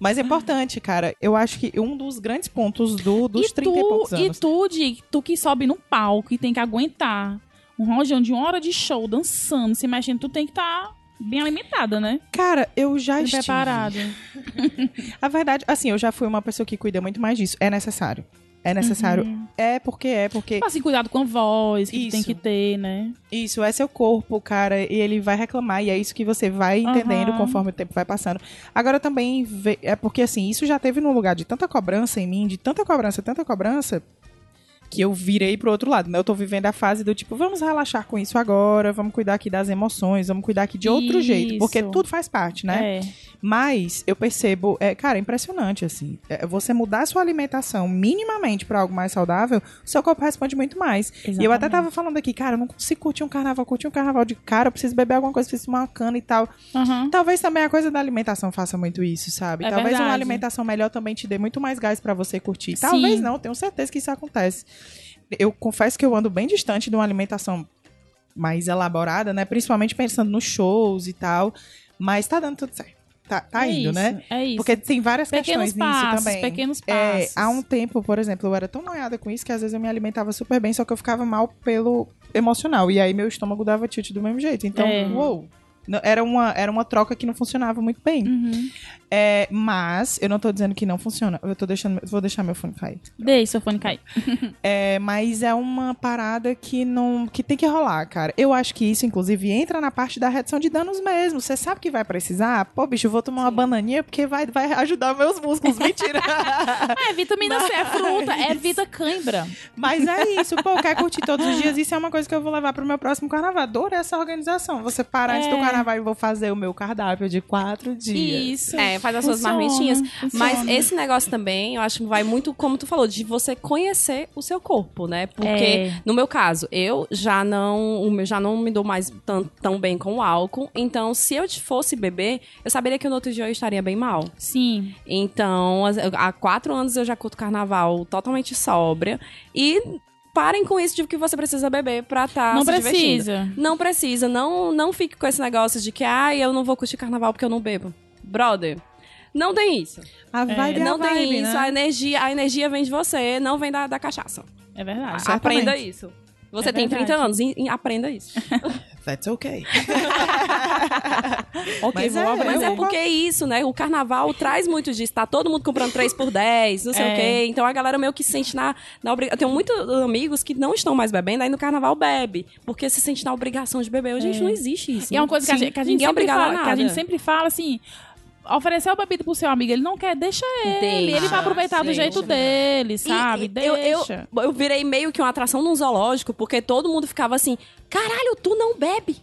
Mas 0.00 0.18
é 0.18 0.22
importante, 0.22 0.80
cara. 0.80 1.14
Eu 1.20 1.36
acho 1.36 1.58
que 1.58 1.72
um 1.78 1.96
dos 1.96 2.18
grandes 2.18 2.48
pontos 2.48 2.96
do, 2.96 3.28
dos 3.28 3.50
e 3.50 3.54
30 3.54 3.70
tu, 3.70 3.78
e 3.78 3.82
poucos 3.82 4.12
anos. 4.12 4.36
E 4.36 4.40
tu, 4.40 4.68
de, 4.68 4.98
tu 5.10 5.22
que 5.22 5.36
sobe 5.36 5.66
no 5.66 5.76
palco 5.76 6.34
e 6.34 6.38
tem 6.38 6.52
que 6.52 6.60
aguentar 6.60 7.40
um 7.78 7.94
rojão 7.96 8.20
de 8.20 8.32
uma 8.32 8.46
hora 8.46 8.60
de 8.60 8.72
show, 8.72 9.06
dançando, 9.08 9.74
se 9.74 9.86
mexendo, 9.86 10.20
tu 10.20 10.28
tem 10.28 10.46
que 10.46 10.52
estar... 10.52 10.88
Tá 10.88 11.03
bem 11.20 11.40
alimentada, 11.40 12.00
né? 12.00 12.20
Cara, 12.32 12.68
eu 12.76 12.98
já 12.98 13.16
bem 13.16 13.24
estive. 13.24 13.42
preparado. 13.42 13.96
a 15.20 15.28
verdade, 15.28 15.64
assim, 15.66 15.90
eu 15.90 15.98
já 15.98 16.12
fui 16.12 16.26
uma 16.26 16.42
pessoa 16.42 16.66
que 16.66 16.76
cuida 16.76 17.00
muito 17.00 17.20
mais 17.20 17.38
disso. 17.38 17.56
É 17.60 17.70
necessário. 17.70 18.24
É 18.64 18.72
necessário. 18.72 19.24
Uhum. 19.24 19.46
É 19.58 19.78
porque 19.78 20.08
é, 20.08 20.28
porque. 20.30 20.54
Tipo 20.54 20.66
assim, 20.66 20.80
cuidado 20.80 21.10
com 21.10 21.18
a 21.18 21.24
voz, 21.24 21.90
que 21.90 22.08
tem 22.08 22.22
que 22.22 22.34
ter, 22.34 22.78
né? 22.78 23.12
Isso, 23.30 23.62
é 23.62 23.70
seu 23.70 23.86
corpo, 23.86 24.40
cara, 24.40 24.80
e 24.80 24.94
ele 24.94 25.20
vai 25.20 25.36
reclamar, 25.36 25.84
e 25.84 25.90
é 25.90 25.98
isso 25.98 26.14
que 26.14 26.24
você 26.24 26.48
vai 26.48 26.78
entendendo 26.78 27.32
uhum. 27.32 27.36
conforme 27.36 27.68
o 27.68 27.72
tempo 27.74 27.92
vai 27.92 28.06
passando. 28.06 28.40
Agora 28.74 28.98
também, 28.98 29.46
é 29.82 29.94
porque 29.94 30.22
assim, 30.22 30.48
isso 30.48 30.64
já 30.64 30.78
teve 30.78 30.98
num 30.98 31.12
lugar 31.12 31.34
de 31.34 31.44
tanta 31.44 31.68
cobrança 31.68 32.22
em 32.22 32.26
mim, 32.26 32.46
de 32.46 32.56
tanta 32.56 32.86
cobrança, 32.86 33.20
tanta 33.20 33.44
cobrança, 33.44 34.02
que 34.90 35.00
eu 35.00 35.12
virei 35.12 35.56
pro 35.56 35.70
outro 35.70 35.90
lado, 35.90 36.10
né? 36.10 36.18
Eu 36.18 36.24
tô 36.24 36.34
vivendo 36.34 36.66
a 36.66 36.72
fase 36.72 37.02
do 37.02 37.14
tipo, 37.14 37.36
vamos 37.36 37.60
relaxar 37.60 38.06
com 38.06 38.18
isso 38.18 38.38
agora, 38.38 38.92
vamos 38.92 39.12
cuidar 39.12 39.34
aqui 39.34 39.50
das 39.50 39.68
emoções, 39.68 40.28
vamos 40.28 40.44
cuidar 40.44 40.62
aqui 40.62 40.78
de 40.78 40.88
outro 40.88 41.18
isso. 41.18 41.22
jeito, 41.22 41.58
porque 41.58 41.82
tudo 41.82 42.08
faz 42.08 42.28
parte, 42.28 42.66
né? 42.66 42.98
É. 42.98 43.00
Mas 43.40 44.02
eu 44.06 44.16
percebo, 44.16 44.78
é, 44.80 44.94
cara, 44.94 45.18
é 45.18 45.20
impressionante, 45.20 45.84
assim. 45.84 46.18
É, 46.30 46.46
você 46.46 46.72
mudar 46.72 47.02
a 47.02 47.06
sua 47.06 47.20
alimentação 47.20 47.86
minimamente 47.86 48.64
para 48.64 48.80
algo 48.80 48.94
mais 48.94 49.12
saudável, 49.12 49.58
o 49.58 49.88
seu 49.88 50.02
corpo 50.02 50.24
responde 50.24 50.56
muito 50.56 50.78
mais. 50.78 51.08
Exatamente. 51.10 51.42
E 51.42 51.44
eu 51.44 51.52
até 51.52 51.68
tava 51.68 51.90
falando 51.90 52.16
aqui, 52.16 52.32
cara, 52.32 52.54
eu 52.54 52.58
não 52.58 52.66
consigo 52.66 53.00
curtir 53.02 53.22
um 53.22 53.28
carnaval, 53.28 53.66
curtir 53.66 53.86
um 53.86 53.90
carnaval 53.90 54.24
de 54.24 54.34
cara, 54.34 54.68
eu 54.68 54.72
preciso 54.72 54.94
beber 54.94 55.14
alguma 55.14 55.32
coisa, 55.32 55.46
preciso 55.46 55.66
tomar 55.66 55.80
uma 55.80 55.88
cana 55.88 56.16
e 56.16 56.22
tal. 56.22 56.48
Uhum. 56.74 57.10
Talvez 57.10 57.40
também 57.40 57.64
a 57.64 57.68
coisa 57.68 57.90
da 57.90 58.00
alimentação 58.00 58.50
faça 58.50 58.78
muito 58.78 59.02
isso, 59.02 59.30
sabe? 59.30 59.64
É 59.66 59.68
Talvez 59.68 59.90
verdade. 59.90 60.08
uma 60.08 60.14
alimentação 60.14 60.64
melhor 60.64 60.88
também 60.88 61.14
te 61.14 61.26
dê 61.26 61.36
muito 61.36 61.60
mais 61.60 61.78
gás 61.78 62.00
para 62.00 62.14
você 62.14 62.40
curtir. 62.40 62.78
Talvez 62.78 63.16
Sim. 63.16 63.20
não, 63.22 63.38
tenho 63.38 63.54
certeza 63.54 63.92
que 63.92 63.98
isso 63.98 64.10
acontece. 64.10 64.64
Eu 65.38 65.52
confesso 65.52 65.98
que 65.98 66.04
eu 66.04 66.14
ando 66.14 66.30
bem 66.30 66.46
distante 66.46 66.90
de 66.90 66.96
uma 66.96 67.04
alimentação 67.04 67.66
mais 68.34 68.68
elaborada, 68.68 69.32
né? 69.32 69.44
Principalmente 69.44 69.94
pensando 69.94 70.30
nos 70.30 70.44
shows 70.44 71.06
e 71.06 71.12
tal. 71.12 71.54
Mas 71.98 72.26
tá 72.26 72.40
dando 72.40 72.56
tudo 72.56 72.74
certo 72.74 73.04
tá, 73.28 73.40
tá 73.40 73.66
é 73.66 73.70
indo, 73.70 73.90
isso, 73.90 73.92
né? 73.92 74.22
É 74.30 74.44
isso. 74.44 74.56
Porque 74.56 74.76
tem 74.76 75.00
várias 75.00 75.30
pequenos 75.30 75.72
questões 75.72 75.72
passos, 75.72 76.12
nisso 76.12 76.24
também. 76.24 76.42
Pequenos 76.42 76.80
passos. 76.80 77.36
É, 77.36 77.40
há 77.40 77.48
um 77.48 77.62
tempo, 77.62 78.02
por 78.02 78.18
exemplo, 78.18 78.48
eu 78.48 78.54
era 78.54 78.68
tão 78.68 78.82
noiada 78.82 79.18
com 79.18 79.30
isso 79.30 79.44
que 79.44 79.52
às 79.52 79.60
vezes 79.60 79.74
eu 79.74 79.80
me 79.80 79.88
alimentava 79.88 80.32
super 80.32 80.60
bem, 80.60 80.72
só 80.72 80.84
que 80.84 80.92
eu 80.92 80.96
ficava 80.96 81.24
mal 81.24 81.48
pelo 81.48 82.08
emocional. 82.32 82.90
E 82.90 83.00
aí 83.00 83.14
meu 83.14 83.28
estômago 83.28 83.64
dava 83.64 83.88
tilt 83.88 84.12
do 84.12 84.22
mesmo 84.22 84.40
jeito. 84.40 84.66
Então, 84.66 84.86
é. 84.86 85.06
uou. 85.06 85.48
Era 86.02 86.22
uma, 86.22 86.50
era 86.52 86.70
uma 86.70 86.84
troca 86.84 87.14
que 87.14 87.26
não 87.26 87.34
funcionava 87.34 87.80
muito 87.80 88.00
bem. 88.04 88.26
Uhum. 88.26 88.70
É, 89.10 89.46
mas, 89.50 90.18
eu 90.20 90.28
não 90.28 90.40
tô 90.40 90.50
dizendo 90.50 90.74
que 90.74 90.84
não 90.84 90.98
funciona. 90.98 91.38
Eu 91.42 91.54
tô 91.54 91.66
deixando, 91.66 92.00
vou 92.04 92.20
deixar 92.20 92.42
meu 92.42 92.54
fone 92.54 92.72
cair. 92.72 92.98
Deixe 93.16 93.52
seu 93.52 93.60
fone 93.60 93.78
cair. 93.78 94.00
é, 94.60 94.98
mas 94.98 95.42
é 95.42 95.54
uma 95.54 95.94
parada 95.94 96.52
que 96.54 96.84
não 96.84 97.26
que 97.26 97.42
tem 97.42 97.56
que 97.56 97.66
rolar, 97.66 98.04
cara. 98.06 98.34
Eu 98.36 98.52
acho 98.52 98.74
que 98.74 98.84
isso, 98.84 99.06
inclusive, 99.06 99.50
entra 99.50 99.80
na 99.80 99.90
parte 99.90 100.18
da 100.18 100.28
redução 100.28 100.58
de 100.58 100.68
danos 100.68 101.00
mesmo. 101.00 101.40
Você 101.40 101.56
sabe 101.56 101.80
que 101.80 101.92
vai 101.92 102.04
precisar? 102.04 102.64
Pô, 102.64 102.86
bicho, 102.86 103.06
eu 103.06 103.10
vou 103.10 103.22
tomar 103.22 103.42
Sim. 103.42 103.44
uma 103.44 103.50
bananinha 103.52 104.02
porque 104.02 104.26
vai, 104.26 104.46
vai 104.46 104.72
ajudar 104.72 105.14
meus 105.14 105.40
músculos. 105.40 105.78
Mentira. 105.78 106.20
é, 107.08 107.12
vitamina 107.12 107.56
mas... 107.56 107.68
C 107.68 107.72
é 107.72 107.84
fruta, 107.84 108.32
é 108.32 108.54
vida 108.58 108.84
cãibra. 108.84 109.46
Mas 109.76 110.06
é 110.08 110.40
isso. 110.40 110.56
Pô, 110.56 110.74
quer 110.82 110.96
curtir 110.96 111.20
todos 111.20 111.46
os 111.46 111.62
dias? 111.62 111.78
Isso 111.78 111.94
é 111.94 111.98
uma 111.98 112.10
coisa 112.10 112.28
que 112.28 112.34
eu 112.34 112.42
vou 112.42 112.52
levar 112.52 112.72
pro 112.72 112.84
meu 112.84 112.98
próximo 112.98 113.28
carnaval. 113.28 113.62
Adoro 113.62 113.94
essa 113.94 114.18
organização. 114.18 114.82
Você 114.82 115.04
parar 115.04 115.34
é. 115.34 115.36
antes 115.36 115.50
do 115.50 115.58
carnaval 115.58 115.73
e 115.74 116.00
vou 116.00 116.14
fazer 116.14 116.50
o 116.52 116.56
meu 116.56 116.72
cardápio 116.72 117.28
de 117.28 117.40
quatro 117.40 117.94
dias. 117.94 118.60
Isso. 118.60 118.76
É, 118.76 118.98
faz 118.98 119.16
as 119.16 119.24
suas 119.24 119.40
marmitinhas. 119.40 120.00
Mas 120.32 120.66
esse 120.68 120.94
negócio 120.94 121.30
também, 121.30 121.76
eu 121.76 121.82
acho 121.82 121.98
que 121.98 122.04
vai 122.04 122.22
muito, 122.22 122.52
como 122.54 122.76
tu 122.78 122.86
falou, 122.86 123.06
de 123.06 123.24
você 123.24 123.56
conhecer 123.56 124.28
o 124.34 124.42
seu 124.42 124.60
corpo, 124.60 125.06
né? 125.06 125.26
Porque, 125.26 125.48
é. 125.48 126.02
no 126.04 126.14
meu 126.14 126.26
caso, 126.26 126.68
eu 126.70 127.06
já 127.10 127.44
não, 127.44 128.10
já 128.24 128.38
não 128.38 128.56
me 128.56 128.70
dou 128.70 128.84
mais 128.84 129.12
tão, 129.24 129.44
tão 129.60 129.78
bem 129.78 129.98
com 129.98 130.16
o 130.16 130.22
álcool. 130.22 130.70
Então, 130.74 131.14
se 131.14 131.34
eu 131.34 131.48
fosse 131.48 131.96
beber, 131.96 132.40
eu 132.64 132.70
saberia 132.70 132.98
que 132.98 133.08
no 133.08 133.14
outro 133.14 133.32
dia 133.32 133.46
eu 133.46 133.52
estaria 133.52 133.82
bem 133.82 133.96
mal. 133.96 134.24
Sim. 134.36 134.94
Então, 135.06 135.84
há 136.14 136.32
quatro 136.32 136.74
anos 136.74 136.96
eu 136.96 137.04
já 137.04 137.16
curto 137.16 137.36
carnaval 137.36 138.04
totalmente 138.04 138.54
sóbria. 138.54 139.20
E 139.54 139.80
parem 140.34 140.64
com 140.64 140.78
isso 140.78 140.96
de 140.96 141.06
que 141.06 141.16
você 141.16 141.36
precisa 141.36 141.70
beber 141.70 142.02
pra 142.02 142.24
estar 142.24 142.50
tá 142.50 142.54
Não 142.54 142.64
se 142.64 142.72
precisa. 142.72 143.32
Divertindo. 143.32 143.62
Não 143.62 143.78
precisa. 143.78 144.28
Não, 144.28 144.72
não 144.72 144.92
fique 144.92 145.16
com 145.16 145.26
esse 145.26 145.40
negócio 145.40 145.80
de 145.80 145.92
que, 145.92 146.02
ah, 146.02 146.34
eu 146.34 146.52
não 146.52 146.64
vou 146.64 146.76
curtir 146.76 146.96
carnaval 146.96 147.32
porque 147.32 147.44
eu 147.44 147.48
não 147.48 147.60
bebo. 147.60 147.94
Brother, 148.22 148.78
não 149.32 149.54
tem 149.54 149.80
isso. 149.80 150.00
A 150.32 150.44
vibe 150.44 150.80
é, 150.80 150.84
não 150.84 150.96
a 150.96 150.98
tem 150.98 151.40
isso. 151.40 151.52
Né? 151.52 151.58
A, 151.58 151.68
energia, 151.68 152.22
a 152.24 152.32
energia 152.32 152.68
vem 152.68 152.82
de 152.82 152.90
você, 152.90 153.38
não 153.38 153.56
vem 153.56 153.70
da, 153.70 153.86
da 153.86 153.98
cachaça. 153.98 154.44
É 154.74 154.82
verdade. 154.82 155.22
Aprenda 155.26 155.76
isso. 155.76 156.12
Você 156.54 156.68
é 156.68 156.72
tem 156.72 156.86
verdade. 156.86 157.06
30 157.06 157.24
anos, 157.24 157.40
e, 157.40 157.52
e 157.56 157.68
aprenda 157.68 158.08
isso. 158.08 158.40
That's 159.04 159.26
okay. 159.26 159.66
ok, 161.82 161.92
mas 161.94 162.16
é, 162.16 162.36
mas 162.36 162.62
é 162.62 162.70
porque 162.70 162.96
é 162.96 163.08
isso, 163.08 163.44
né? 163.44 163.64
O 163.64 163.74
carnaval 163.74 164.32
traz 164.32 164.68
muito 164.68 164.92
disso. 164.92 165.12
Tá 165.12 165.26
todo 165.26 165.50
mundo 165.50 165.64
comprando 165.64 165.92
3 165.92 166.14
por 166.14 166.30
10, 166.30 166.84
não 166.84 166.92
sei 166.92 167.04
é. 167.04 167.12
o 167.12 167.16
quê. 167.16 167.46
Então 167.48 167.66
a 167.66 167.72
galera 167.72 167.98
meio 167.98 168.12
que 168.12 168.22
se 168.22 168.30
sente 168.30 168.54
na, 168.54 168.76
na 169.02 169.12
obrigação. 169.12 169.36
Tenho 169.36 169.50
muitos 169.50 169.76
amigos 170.02 170.44
que 170.44 170.54
não 170.54 170.72
estão 170.72 170.94
mais 170.94 171.10
bebendo, 171.10 171.42
aí 171.42 171.50
no 171.50 171.58
carnaval 171.58 171.96
bebe. 171.96 172.46
Porque 172.64 172.88
se 172.88 173.00
sente 173.00 173.24
na 173.24 173.32
obrigação 173.32 173.82
de 173.82 173.90
beber. 173.90 174.20
Gente, 174.20 174.38
é. 174.38 174.40
não 174.40 174.48
existe 174.48 174.96
isso. 174.96 175.12
E 175.12 175.16
é 175.16 175.20
uma 175.20 175.28
coisa 175.28 175.44
que 175.44 175.52
a 175.52 175.56
gente, 175.56 175.72
que 175.72 175.80
a 175.80 175.84
gente 175.84 176.04
sempre 176.04 176.26
fala, 176.26 176.62
que 176.62 176.70
a 176.70 176.76
gente 176.76 176.92
sempre 176.92 177.18
fala 177.18 177.48
assim 177.48 177.80
oferecer 178.50 178.90
o 178.90 178.96
bebida 178.96 179.24
pro 179.24 179.34
seu 179.34 179.48
amigo, 179.48 179.72
ele 179.72 179.82
não 179.82 179.96
quer, 179.96 180.14
deixa 180.16 180.44
ele. 180.64 180.80
Deixa, 180.80 181.16
ele 181.16 181.28
vai 181.28 181.40
aproveitar 181.40 181.82
do 181.82 181.92
jeito 181.92 182.22
dele, 182.22 182.98
sabe? 182.98 183.44
E, 183.44 183.48
deixa. 183.48 184.28
Eu, 184.32 184.42
eu, 184.42 184.42
eu 184.44 184.52
virei 184.52 184.84
meio 184.84 185.12
que 185.12 185.20
uma 185.20 185.28
atração 185.28 185.62
num 185.62 185.74
zoológico, 185.74 186.32
porque 186.32 186.60
todo 186.60 186.88
mundo 186.88 187.06
ficava 187.06 187.34
assim: 187.34 187.56
caralho, 187.88 188.36
tu 188.42 188.54
não 188.54 188.76
bebe. 188.76 189.16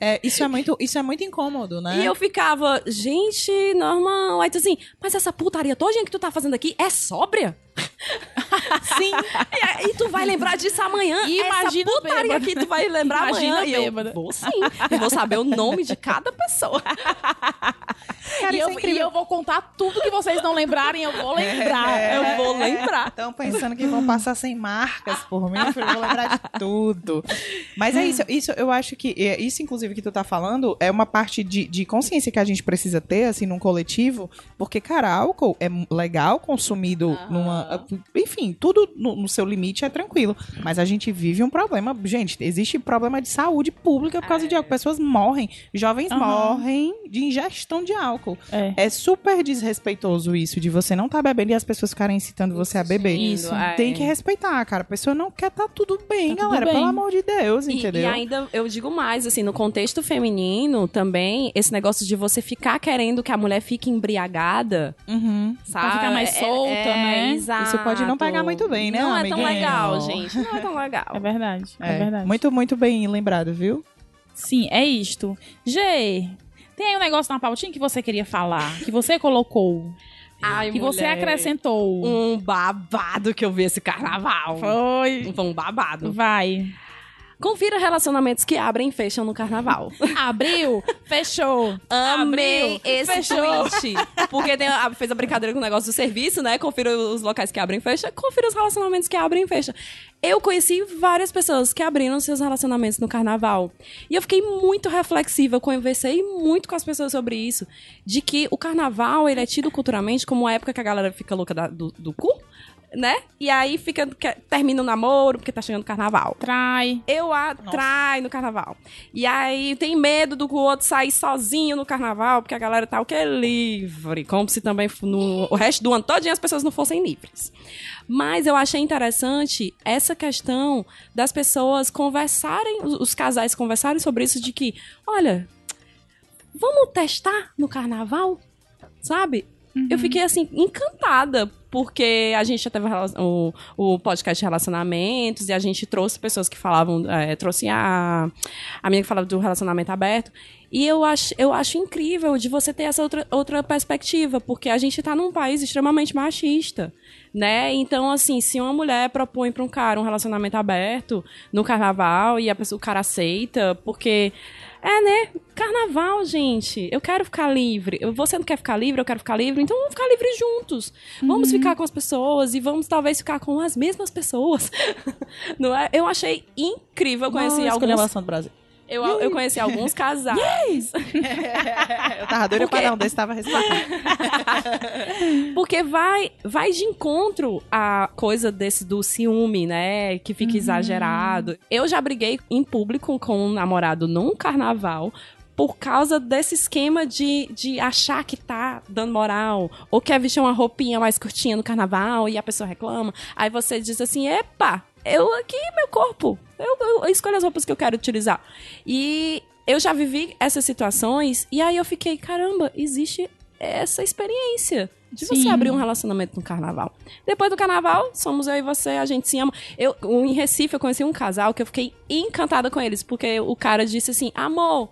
É, 0.00 0.20
isso 0.22 0.42
é 0.42 0.48
muito, 0.48 0.76
isso 0.80 0.98
é 0.98 1.02
muito 1.02 1.22
incômodo, 1.22 1.80
né? 1.80 2.00
E 2.00 2.04
eu 2.04 2.14
ficava, 2.14 2.82
gente, 2.86 3.50
normal. 3.74 4.40
Aí 4.40 4.50
tu 4.50 4.58
assim, 4.58 4.76
mas 5.00 5.14
essa 5.14 5.32
putaria 5.32 5.76
toda 5.76 6.04
que 6.04 6.10
tu 6.10 6.18
tá 6.18 6.30
fazendo 6.30 6.52
aqui 6.52 6.74
é 6.76 6.90
sóbria? 6.90 7.56
Sim. 8.98 9.12
E, 9.82 9.90
e, 9.90 9.94
tu 9.94 10.08
vai 10.08 10.24
lembrar 10.24 10.56
disso 10.56 10.82
amanhã. 10.82 11.26
Imagina 11.26 11.90
essa 11.90 12.00
putaria 12.02 12.22
bêbada. 12.38 12.44
que 12.44 12.54
tu 12.54 12.66
vai 12.66 12.88
lembrar 12.88 13.28
Imagina 13.28 13.56
amanhã. 13.58 13.80
Bêbada. 13.80 14.10
E 14.10 14.12
eu 14.12 14.14
vou 14.14 14.32
sim. 14.32 14.60
Eu 14.90 14.98
vou 14.98 15.10
saber 15.10 15.38
o 15.38 15.44
nome 15.44 15.84
de 15.84 15.96
cada 15.96 16.30
pessoa. 16.32 16.82
cara, 18.40 18.56
e, 18.56 18.58
eu, 18.58 18.68
é 18.68 18.86
e 18.86 18.98
eu 18.98 19.10
vou 19.10 19.26
contar 19.26 19.74
tudo 19.76 20.00
que 20.00 20.10
vocês 20.10 20.42
não 20.42 20.54
lembrarem, 20.54 21.02
eu 21.02 21.12
vou 21.12 21.34
lembrar. 21.34 21.98
É. 21.98 22.16
Eu 22.16 22.36
vou 22.36 22.58
lembrar. 22.58 23.08
Estão 23.08 23.32
pensando 23.32 23.76
que 23.76 23.86
vão 23.86 24.04
passar 24.06 24.34
sem 24.34 24.54
marcas 24.54 25.18
por 25.20 25.50
mim, 25.50 25.58
eu 25.58 25.72
vou 25.72 26.02
lembrar 26.02 26.28
de 26.28 26.58
tudo. 26.58 27.24
Mas 27.76 27.96
é 27.96 28.04
isso, 28.04 28.22
isso 28.28 28.52
eu 28.52 28.70
acho 28.70 28.96
que, 28.96 29.14
é, 29.16 29.40
isso 29.40 29.62
inclusive 29.62 29.94
que 29.94 30.02
tu 30.02 30.12
tá 30.12 30.24
falando, 30.24 30.76
é 30.80 30.90
uma 30.90 31.06
parte 31.06 31.42
de, 31.42 31.66
de 31.66 31.84
consciência 31.84 32.30
que 32.30 32.38
a 32.38 32.44
gente 32.44 32.62
precisa 32.62 33.00
ter, 33.00 33.24
assim, 33.24 33.46
num 33.46 33.58
coletivo, 33.58 34.30
porque, 34.58 34.80
cara, 34.80 35.12
álcool 35.12 35.56
é 35.60 35.68
legal 35.90 36.38
consumido 36.38 37.18
numa... 37.30 37.84
Enfim, 38.14 38.56
tudo 38.58 38.88
no, 38.96 39.16
no 39.16 39.28
seu 39.28 39.44
limite 39.44 39.84
é 39.84 39.88
tranquilo, 39.88 40.36
mas 40.62 40.78
a 40.78 40.84
gente 40.84 41.10
vive 41.10 41.42
um 41.42 41.50
problema, 41.50 41.96
gente, 42.04 42.36
existe 42.40 42.78
problema 42.78 43.20
de 43.20 43.28
saúde 43.28 43.70
pública 43.70 44.20
por 44.20 44.28
causa 44.28 44.46
de 44.46 44.54
álcool, 44.54 44.68
pessoas 44.68 44.98
morrem, 44.98 45.48
jovens 45.72 46.10
morrem 46.10 46.94
de 47.08 47.24
ingestão 47.24 47.82
de 47.82 47.93
álcool. 47.94 48.36
É. 48.52 48.72
É 48.76 48.88
super 48.90 49.42
desrespeitoso 49.42 50.34
isso, 50.36 50.60
de 50.60 50.68
você 50.70 50.94
não 50.96 51.06
estar 51.06 51.22
bebendo 51.22 51.52
e 51.52 51.54
as 51.54 51.64
pessoas 51.64 51.90
ficarem 51.90 52.16
incitando 52.16 52.54
você 52.54 52.78
a 52.78 52.84
beber. 52.84 53.16
Isso, 53.16 53.54
é. 53.54 53.74
Tem 53.74 53.92
que 53.94 54.02
respeitar, 54.02 54.64
cara. 54.64 54.82
A 54.82 54.86
pessoa 54.86 55.14
não 55.14 55.30
quer 55.30 55.50
tá 55.50 55.68
tudo 55.68 55.98
bem, 56.08 56.30
Tá 56.30 56.42
tudo 56.42 56.48
galera. 56.50 56.66
bem. 56.66 56.74
Pelo 56.74 56.86
amor 56.86 57.10
de 57.10 57.22
Deus, 57.22 57.66
E, 57.66 57.72
entendeu? 57.74 58.02
e 58.02 58.06
ainda, 58.06 58.48
eu 58.52 58.66
digo 58.68 58.90
mais, 58.90 59.26
assim, 59.26 59.42
no 59.42 59.52
contexto 59.52 60.02
feminino 60.02 60.86
também, 60.88 61.50
esse 61.54 61.72
negócio 61.72 62.06
de 62.06 62.14
você 62.16 62.40
ficar 62.42 62.78
querendo 62.78 63.22
que 63.22 63.32
a 63.32 63.36
mulher 63.36 63.60
fique 63.60 63.90
embriagada, 63.90 64.94
Uhum. 65.08 65.56
sabe? 65.64 65.92
ficar 65.94 66.10
mais 66.10 66.30
É- 66.36 66.40
solta, 66.40 66.70
é, 66.72 66.84
né? 66.94 67.30
Exato. 67.34 67.64
Isso 67.68 67.78
pode 67.78 68.04
não 68.04 68.16
pegar 68.16 68.42
muito 68.42 68.68
bem, 68.68 68.90
né, 68.90 69.00
Não 69.00 69.16
é 69.16 69.22
tão 69.28 69.38
amiguinho? 69.38 69.46
legal, 69.46 70.00
gente. 70.00 70.38
Não 70.38 70.56
é 70.56 70.60
tão 70.60 70.74
legal. 70.74 71.04
É 71.14 71.20
verdade, 71.20 71.72
é, 71.80 71.94
É, 71.94 71.98
verdade. 71.98 72.26
Muito, 72.26 72.50
muito 72.50 72.76
bem 72.76 73.06
lembrado, 73.06 73.52
viu? 73.52 73.84
Sim, 74.34 74.66
é 74.70 74.84
isto. 74.84 75.36
G, 75.64 76.28
tem 76.76 76.86
aí 76.88 76.96
um 76.96 77.00
negócio 77.00 77.32
na 77.32 77.40
pautinha 77.40 77.72
que 77.72 77.78
você 77.78 78.02
queria 78.02 78.24
falar, 78.24 78.78
que 78.80 78.90
você 78.90 79.18
colocou, 79.18 79.92
Ai, 80.42 80.70
que 80.72 80.78
você 80.78 81.02
mulher. 81.02 81.18
acrescentou. 81.18 82.04
Um 82.06 82.36
babado 82.38 83.34
que 83.34 83.44
eu 83.44 83.50
vi 83.52 83.64
esse 83.64 83.80
carnaval. 83.80 84.58
Foi. 84.58 85.32
Foi 85.34 85.44
um 85.44 85.52
babado. 85.54 86.12
Vai. 86.12 86.66
Confira 87.40 87.78
relacionamentos 87.78 88.44
que 88.44 88.56
abrem 88.56 88.88
e 88.88 88.92
fecham 88.92 89.24
no 89.24 89.34
carnaval. 89.34 89.90
Abriu, 90.16 90.82
fechou. 91.04 91.78
Amei 91.90 92.76
Abriu, 92.76 92.80
esse 92.84 93.12
fechou. 93.12 93.68
tweet. 93.68 93.94
Porque 94.30 94.56
tem 94.56 94.68
a- 94.68 94.92
fez 94.94 95.10
a 95.10 95.14
brincadeira 95.14 95.52
com 95.52 95.58
o 95.58 95.62
negócio 95.62 95.90
do 95.90 95.94
serviço, 95.94 96.42
né? 96.42 96.58
Confira 96.58 96.96
os 96.96 97.22
locais 97.22 97.50
que 97.52 97.60
abrem 97.60 97.78
e 97.78 97.82
fecham. 97.82 98.10
Confira 98.14 98.48
os 98.48 98.54
relacionamentos 98.54 99.08
que 99.08 99.16
abrem 99.16 99.44
e 99.44 99.46
fecham. 99.48 99.74
Eu 100.22 100.40
conheci 100.40 100.82
várias 100.98 101.30
pessoas 101.30 101.72
que 101.74 101.82
abriram 101.82 102.18
seus 102.18 102.40
relacionamentos 102.40 102.98
no 102.98 103.06
carnaval. 103.08 103.70
E 104.08 104.14
eu 104.14 104.22
fiquei 104.22 104.40
muito 104.40 104.88
reflexiva, 104.88 105.60
conversei 105.60 106.22
muito 106.22 106.66
com 106.68 106.74
as 106.74 106.82
pessoas 106.84 107.12
sobre 107.12 107.36
isso. 107.36 107.66
De 108.06 108.22
que 108.22 108.48
o 108.50 108.56
carnaval, 108.56 109.28
ele 109.28 109.40
é 109.40 109.44
tido 109.46 109.70
culturalmente 109.70 110.24
como 110.24 110.42
uma 110.42 110.52
época 110.52 110.72
que 110.72 110.80
a 110.80 110.84
galera 110.84 111.12
fica 111.12 111.34
louca 111.34 111.52
da- 111.52 111.66
do, 111.68 111.92
do 111.98 112.12
cu, 112.14 112.28
né? 112.96 113.16
E 113.40 113.50
aí 113.50 113.76
fica, 113.78 114.06
que- 114.06 114.36
termina 114.48 114.80
o 114.82 114.84
namoro 114.84 115.38
porque 115.38 115.52
tá 115.52 115.60
chegando 115.60 115.82
o 115.82 115.84
carnaval. 115.84 116.36
Trai. 116.38 117.02
Eu 117.06 117.32
atrai 117.32 118.20
no 118.20 118.30
carnaval. 118.30 118.76
E 119.12 119.26
aí 119.26 119.76
tem 119.76 119.96
medo 119.96 120.36
do 120.36 120.52
outro 120.54 120.86
sair 120.86 121.10
sozinho 121.10 121.76
no 121.76 121.84
carnaval, 121.84 122.42
porque 122.42 122.54
a 122.54 122.58
galera 122.58 122.86
tá 122.86 123.00
o 123.00 123.04
quê? 123.04 123.24
Livre. 123.24 124.24
Como 124.24 124.48
se 124.48 124.60
também 124.60 124.88
no, 125.02 125.48
o 125.50 125.54
resto 125.54 125.82
do 125.82 125.92
ano 125.92 126.04
todinho 126.04 126.32
as 126.32 126.38
pessoas 126.38 126.62
não 126.62 126.70
fossem 126.70 127.02
livres. 127.02 127.52
Mas 128.06 128.46
eu 128.46 128.54
achei 128.54 128.80
interessante 128.80 129.74
essa 129.84 130.14
questão 130.14 130.84
das 131.14 131.32
pessoas 131.32 131.88
conversarem, 131.90 132.80
os, 132.82 132.94
os 132.94 133.14
casais 133.14 133.54
conversarem 133.54 133.98
sobre 133.98 134.24
isso, 134.24 134.40
de 134.40 134.52
que, 134.52 134.74
olha, 135.06 135.48
vamos 136.54 136.90
testar 136.92 137.52
no 137.58 137.66
carnaval? 137.68 138.38
Sabe? 139.00 139.46
Eu 139.90 139.98
fiquei 139.98 140.22
assim, 140.22 140.48
encantada, 140.52 141.50
porque 141.74 142.32
a 142.38 142.44
gente 142.44 142.62
já 142.62 142.70
teve 142.70 142.86
o, 143.18 143.52
o 143.76 143.98
podcast 143.98 144.44
relacionamentos 144.44 145.48
e 145.48 145.52
a 145.52 145.58
gente 145.58 145.84
trouxe 145.86 146.20
pessoas 146.20 146.48
que 146.48 146.56
falavam, 146.56 147.10
é, 147.10 147.34
trouxe 147.34 147.68
a, 147.68 148.30
a 148.80 148.90
minha 148.90 149.02
que 149.02 149.08
falava 149.08 149.26
do 149.26 149.40
relacionamento 149.40 149.90
aberto. 149.90 150.30
E 150.70 150.86
eu 150.86 151.02
acho, 151.02 151.34
eu 151.36 151.52
acho 151.52 151.76
incrível 151.76 152.38
de 152.38 152.48
você 152.48 152.72
ter 152.72 152.84
essa 152.84 153.02
outra, 153.02 153.26
outra 153.28 153.60
perspectiva, 153.60 154.40
porque 154.40 154.68
a 154.68 154.78
gente 154.78 155.02
tá 155.02 155.16
num 155.16 155.32
país 155.32 155.62
extremamente 155.62 156.14
machista, 156.14 156.94
né? 157.34 157.72
Então, 157.72 158.08
assim, 158.08 158.40
se 158.40 158.60
uma 158.60 158.72
mulher 158.72 159.10
propõe 159.10 159.50
pra 159.50 159.64
um 159.64 159.68
cara 159.68 159.98
um 160.00 160.04
relacionamento 160.04 160.56
aberto 160.56 161.24
no 161.52 161.64
carnaval 161.64 162.38
e 162.38 162.48
a 162.48 162.54
pessoa, 162.54 162.76
o 162.76 162.80
cara 162.80 163.00
aceita, 163.00 163.74
porque. 163.84 164.32
É, 164.84 165.00
né? 165.00 165.30
Carnaval, 165.54 166.22
gente. 166.26 166.90
Eu 166.92 167.00
quero 167.00 167.24
ficar 167.24 167.50
livre. 167.50 167.98
Você 168.12 168.36
não 168.36 168.44
quer 168.44 168.58
ficar 168.58 168.76
livre, 168.76 169.00
eu 169.00 169.04
quero 169.04 169.18
ficar 169.18 169.34
livre. 169.34 169.62
Então 169.62 169.74
vamos 169.74 169.94
ficar 169.94 170.06
livres 170.08 170.38
juntos. 170.38 170.92
Vamos 171.22 171.50
ficar 171.50 171.74
com 171.74 171.82
as 171.82 171.90
pessoas 171.90 172.54
e 172.54 172.60
vamos 172.60 172.86
talvez 172.86 173.16
ficar 173.16 173.40
com 173.40 173.60
as 173.60 173.74
mesmas 173.74 174.10
pessoas. 174.10 174.70
Não 175.58 175.74
é? 175.74 175.88
Eu 175.90 176.06
achei 176.06 176.44
incrível. 176.54 177.28
Eu 177.28 177.32
conheci 177.32 177.66
alguns. 177.66 178.12
do 178.12 178.22
Brasil. 178.22 178.50
Eu, 178.88 179.02
eu 179.20 179.30
conheci 179.30 179.58
alguns 179.58 179.92
casais. 179.94 180.92
Eu 182.20 182.26
tava 182.26 182.48
doida 182.48 182.64
Porque- 182.66 182.76
pra 182.76 182.80
dar 182.88 182.92
um 182.94 182.96
desse, 182.96 183.16
tava 183.16 183.32
respirando. 183.32 183.64
Porque 185.54 185.82
vai, 185.82 186.30
vai 186.44 186.70
de 186.70 186.84
encontro 186.84 187.62
a 187.70 188.08
coisa 188.14 188.50
desse 188.52 188.84
do 188.84 189.02
ciúme, 189.02 189.66
né? 189.66 190.18
Que 190.18 190.34
fica 190.34 190.56
exagerado. 190.56 191.58
Eu 191.70 191.86
já 191.88 192.00
briguei 192.00 192.38
em 192.50 192.62
público 192.62 193.18
com 193.18 193.46
um 193.46 193.52
namorado 193.52 194.06
num 194.06 194.34
carnaval. 194.34 195.12
Por 195.56 195.76
causa 195.76 196.18
desse 196.18 196.56
esquema 196.56 197.06
de, 197.06 197.48
de 197.52 197.78
achar 197.78 198.24
que 198.24 198.36
tá 198.36 198.82
dando 198.88 199.12
moral, 199.12 199.70
ou 199.88 200.00
quer 200.00 200.18
vestir 200.18 200.40
uma 200.40 200.50
roupinha 200.50 200.98
mais 200.98 201.16
curtinha 201.16 201.56
no 201.56 201.62
carnaval 201.62 202.28
e 202.28 202.36
a 202.36 202.42
pessoa 202.42 202.66
reclama. 202.66 203.14
Aí 203.36 203.48
você 203.50 203.80
diz 203.80 204.00
assim: 204.00 204.26
epa, 204.26 204.82
eu 205.04 205.32
aqui, 205.34 205.56
meu 205.76 205.86
corpo, 205.86 206.36
eu, 206.64 207.04
eu 207.04 207.10
escolho 207.10 207.36
as 207.36 207.42
roupas 207.42 207.64
que 207.64 207.72
eu 207.72 207.76
quero 207.76 207.96
utilizar. 207.96 208.42
E 208.86 209.42
eu 209.66 209.78
já 209.78 209.92
vivi 209.92 210.36
essas 210.38 210.64
situações, 210.64 211.46
e 211.50 211.60
aí 211.60 211.76
eu 211.76 211.84
fiquei: 211.84 212.16
caramba, 212.16 212.72
existe 212.74 213.30
essa 213.58 214.02
experiência 214.02 214.90
de 215.12 215.26
você 215.26 215.42
Sim. 215.42 215.50
abrir 215.50 215.70
um 215.70 215.76
relacionamento 215.76 216.36
no 216.36 216.42
carnaval. 216.42 216.92
Depois 217.24 217.48
do 217.48 217.56
carnaval, 217.56 218.10
somos 218.12 218.46
eu 218.46 218.56
e 218.56 218.62
você, 218.62 218.90
a 218.90 219.06
gente 219.06 219.28
se 219.28 219.38
ama. 219.38 219.52
Eu, 219.78 219.94
em 220.02 220.32
Recife, 220.32 220.74
eu 220.74 220.80
conheci 220.80 221.04
um 221.04 221.12
casal 221.12 221.54
que 221.54 221.62
eu 221.62 221.66
fiquei 221.66 221.94
encantada 222.10 222.70
com 222.70 222.80
eles, 222.80 223.02
porque 223.02 223.38
o 223.40 223.54
cara 223.54 223.86
disse 223.86 224.10
assim: 224.10 224.32
amor. 224.34 224.90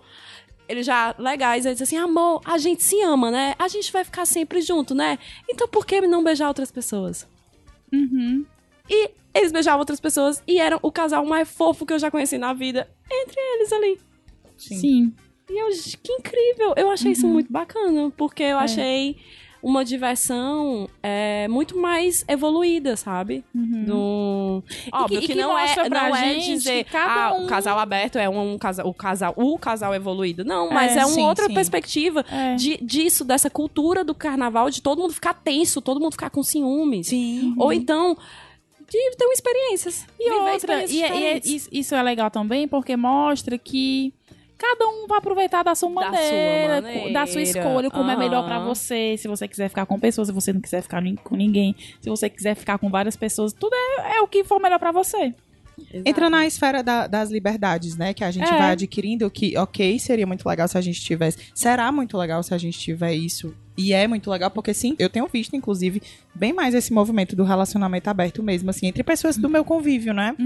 Eles 0.69 0.87
já 0.87 1.15
legais, 1.19 1.67
ele 1.67 1.75
disse 1.75 1.83
assim: 1.83 1.97
amor, 1.97 2.41
a 2.45 2.57
gente 2.57 2.83
se 2.83 3.03
ama, 3.03 3.31
né? 3.31 3.55
A 3.59 3.69
gente 3.69 3.93
vai 3.93 4.05
ficar 4.05 4.25
sempre 4.25 4.63
junto, 4.63 4.95
né? 4.95 5.19
Então 5.51 5.69
por 5.69 5.85
que 5.85 6.01
não 6.03 6.25
beijar 6.25 6.49
outras 6.49 6.71
pessoas? 6.71 7.27
Uhum. 7.93 8.47
E 8.89 9.11
eles 9.35 9.53
beijavam 9.53 9.81
outras 9.81 10.01
pessoas 10.01 10.43
e 10.47 10.59
eram 10.59 10.79
o 10.83 10.93
casal 10.93 11.25
mais 11.25 11.49
fofo 11.49 11.87
que 11.87 11.93
eu 11.93 11.99
já 11.99 12.11
conheci 12.11 12.37
na 12.39 12.53
vida 12.53 12.89
entre 13.11 13.41
eles 13.41 13.73
ali. 13.73 13.99
Sim. 14.57 15.13
E 15.51 15.59
eu, 15.61 15.69
que 16.03 16.13
incrível! 16.13 16.75
Eu 16.77 16.91
achei 16.91 17.13
isso 17.13 17.27
muito 17.27 17.53
bacana, 17.53 18.11
porque 18.17 18.43
eu 18.43 18.59
achei 18.59 19.17
uma 19.63 19.85
diversão 19.85 20.89
é, 21.03 21.47
muito 21.49 21.79
mais 21.79 22.25
evoluída, 22.27 22.97
sabe? 22.97 23.45
No... 23.55 24.63
Óbvio 24.93 25.19
e 25.19 25.21
que, 25.21 25.27
que 25.29 25.35
não 25.37 25.57
é, 25.57 25.89
pra 25.89 26.09
não 26.09 26.17
é 26.17 26.35
gente 26.35 26.47
dizer 26.47 26.85
que 26.85 26.91
cada 26.91 27.27
ah, 27.29 27.35
um- 27.35 27.45
o 27.45 27.47
casal 27.47 27.79
aberto 27.79 28.17
é 28.17 28.29
um, 28.29 28.59
casal, 28.59 28.87
o 28.89 28.93
casal, 28.95 29.33
o 29.37 29.57
casal 29.59 29.95
evoluído. 29.95 30.45
Não, 30.45 30.69
mas 30.71 30.97
É, 30.97 31.01
é, 31.01 31.07
uma 31.07 31.15
sim, 31.15 31.23
outra 31.27 31.47
sim. 31.47 31.55
perspectiva 31.55 32.25
É. 32.31 32.57
de, 32.57 32.77
disso, 32.83 33.25
dessa 33.25 33.49
cultura 33.49 34.03
do 34.03 34.15
carnaval, 34.15 34.69
de 34.69 34.83
todo 34.83 35.01
mundo 35.01 35.13
ficar 35.15 35.35
tenso, 35.35 35.81
todo 35.81 36.01
mundo 36.01 36.13
ficar 36.13 36.31
com 36.31 36.43
ciúmes. 36.43 37.07
Sim. 37.09 37.55
Ou 37.57 37.73
então, 37.73 38.17
de 38.93 39.17
ter 39.17 39.25
experiências. 39.33 40.07
E 40.19 40.25
viver 40.25 40.35
outra, 40.37 40.85
experiências 40.85 40.91
e, 40.93 41.03
é- 41.03 41.17
e 41.19 41.25
é- 41.25 41.41
isso, 41.73 41.95
é 41.95 42.03
legal 42.03 42.31
também, 42.31 42.67
porque 42.69 42.97
mostra 42.97 43.57
que 43.59 44.13
cada 44.59 44.87
um 44.87 45.07
vai 45.09 45.19
aproveitar 45.19 45.63
da 45.65 45.75
sua 45.75 45.89
Da 45.89 46.03
sua 46.03 46.11
maneira, 46.13 46.81
maneira. 46.83 47.13
da 47.13 47.27
sua 47.27 47.43
escolha, 47.43 47.91
como 47.91 48.11
é 48.11 48.17
melhor 48.17 48.45
pra 48.45 48.57
Aham. 48.57 48.67
você. 48.67 49.17
Se 49.19 49.27
você 49.27 49.49
quiser 49.49 49.69
ficar 49.69 49.87
com 49.87 49.99
pessoas, 49.99 50.29
se 50.29 50.35
você 50.35 50.53
não 50.53 50.61
quiser 50.61 50.83
ficar 50.83 51.03
com 51.25 51.35
ninguém, 51.37 51.75
se 52.01 52.09
você 52.09 52.31
quiser 52.31 52.55
ficar 52.55 52.79
com 52.79 52.89
várias 52.89 53.17
pessoas, 53.17 53.53
tudo 53.53 53.75
é, 53.75 54.19
é 54.19 54.21
o 54.21 54.29
que 54.29 54.45
for 54.45 54.61
melhor 54.61 54.79
pra 54.79 54.93
você. 54.93 55.35
Entra 56.05 56.29
na 56.29 56.47
esfera 56.47 56.83
da- 56.83 57.07
das 57.07 57.31
liberdades, 57.31 57.97
né? 57.97 58.13
Que 58.13 58.23
a 58.23 58.31
gente 58.31 58.47
É. 58.47 58.57
vai 58.59 58.71
adquirindo, 58.73 59.29
que, 59.31 59.57
ok, 59.57 59.99
seria 59.99 60.27
muito 60.27 60.47
legal 60.47 60.69
se 60.69 60.77
a 60.77 60.81
gente 60.83 61.01
tivesse. 61.01 61.39
Será 61.55 61.91
muito 61.91 62.17
legal 62.17 62.43
se 62.43 62.53
a 62.55 62.59
gente 62.59 62.79
tiver 62.79 63.15
isso. 63.15 63.55
E 63.77 63.93
é 63.93 64.07
muito 64.07 64.31
legal, 64.31 64.51
porque 64.51 64.75
sim, 64.75 64.95
eu 64.99 65.09
tenho 65.09 65.27
visto, 65.27 65.57
inclusive, 65.57 66.03
bem 66.35 66.53
mais 66.53 66.75
esse 66.75 66.93
movimento 66.93 67.35
do 67.35 67.45
relacionamento 67.45 68.09
aberto 68.09 68.43
mesmo, 68.43 68.71
assim, 68.71 68.87
entre 68.87 69.03
pessoas 69.03 69.37
do 69.37 69.49
meu 69.49 69.65
convívio, 69.65 70.13
né? 70.13 70.37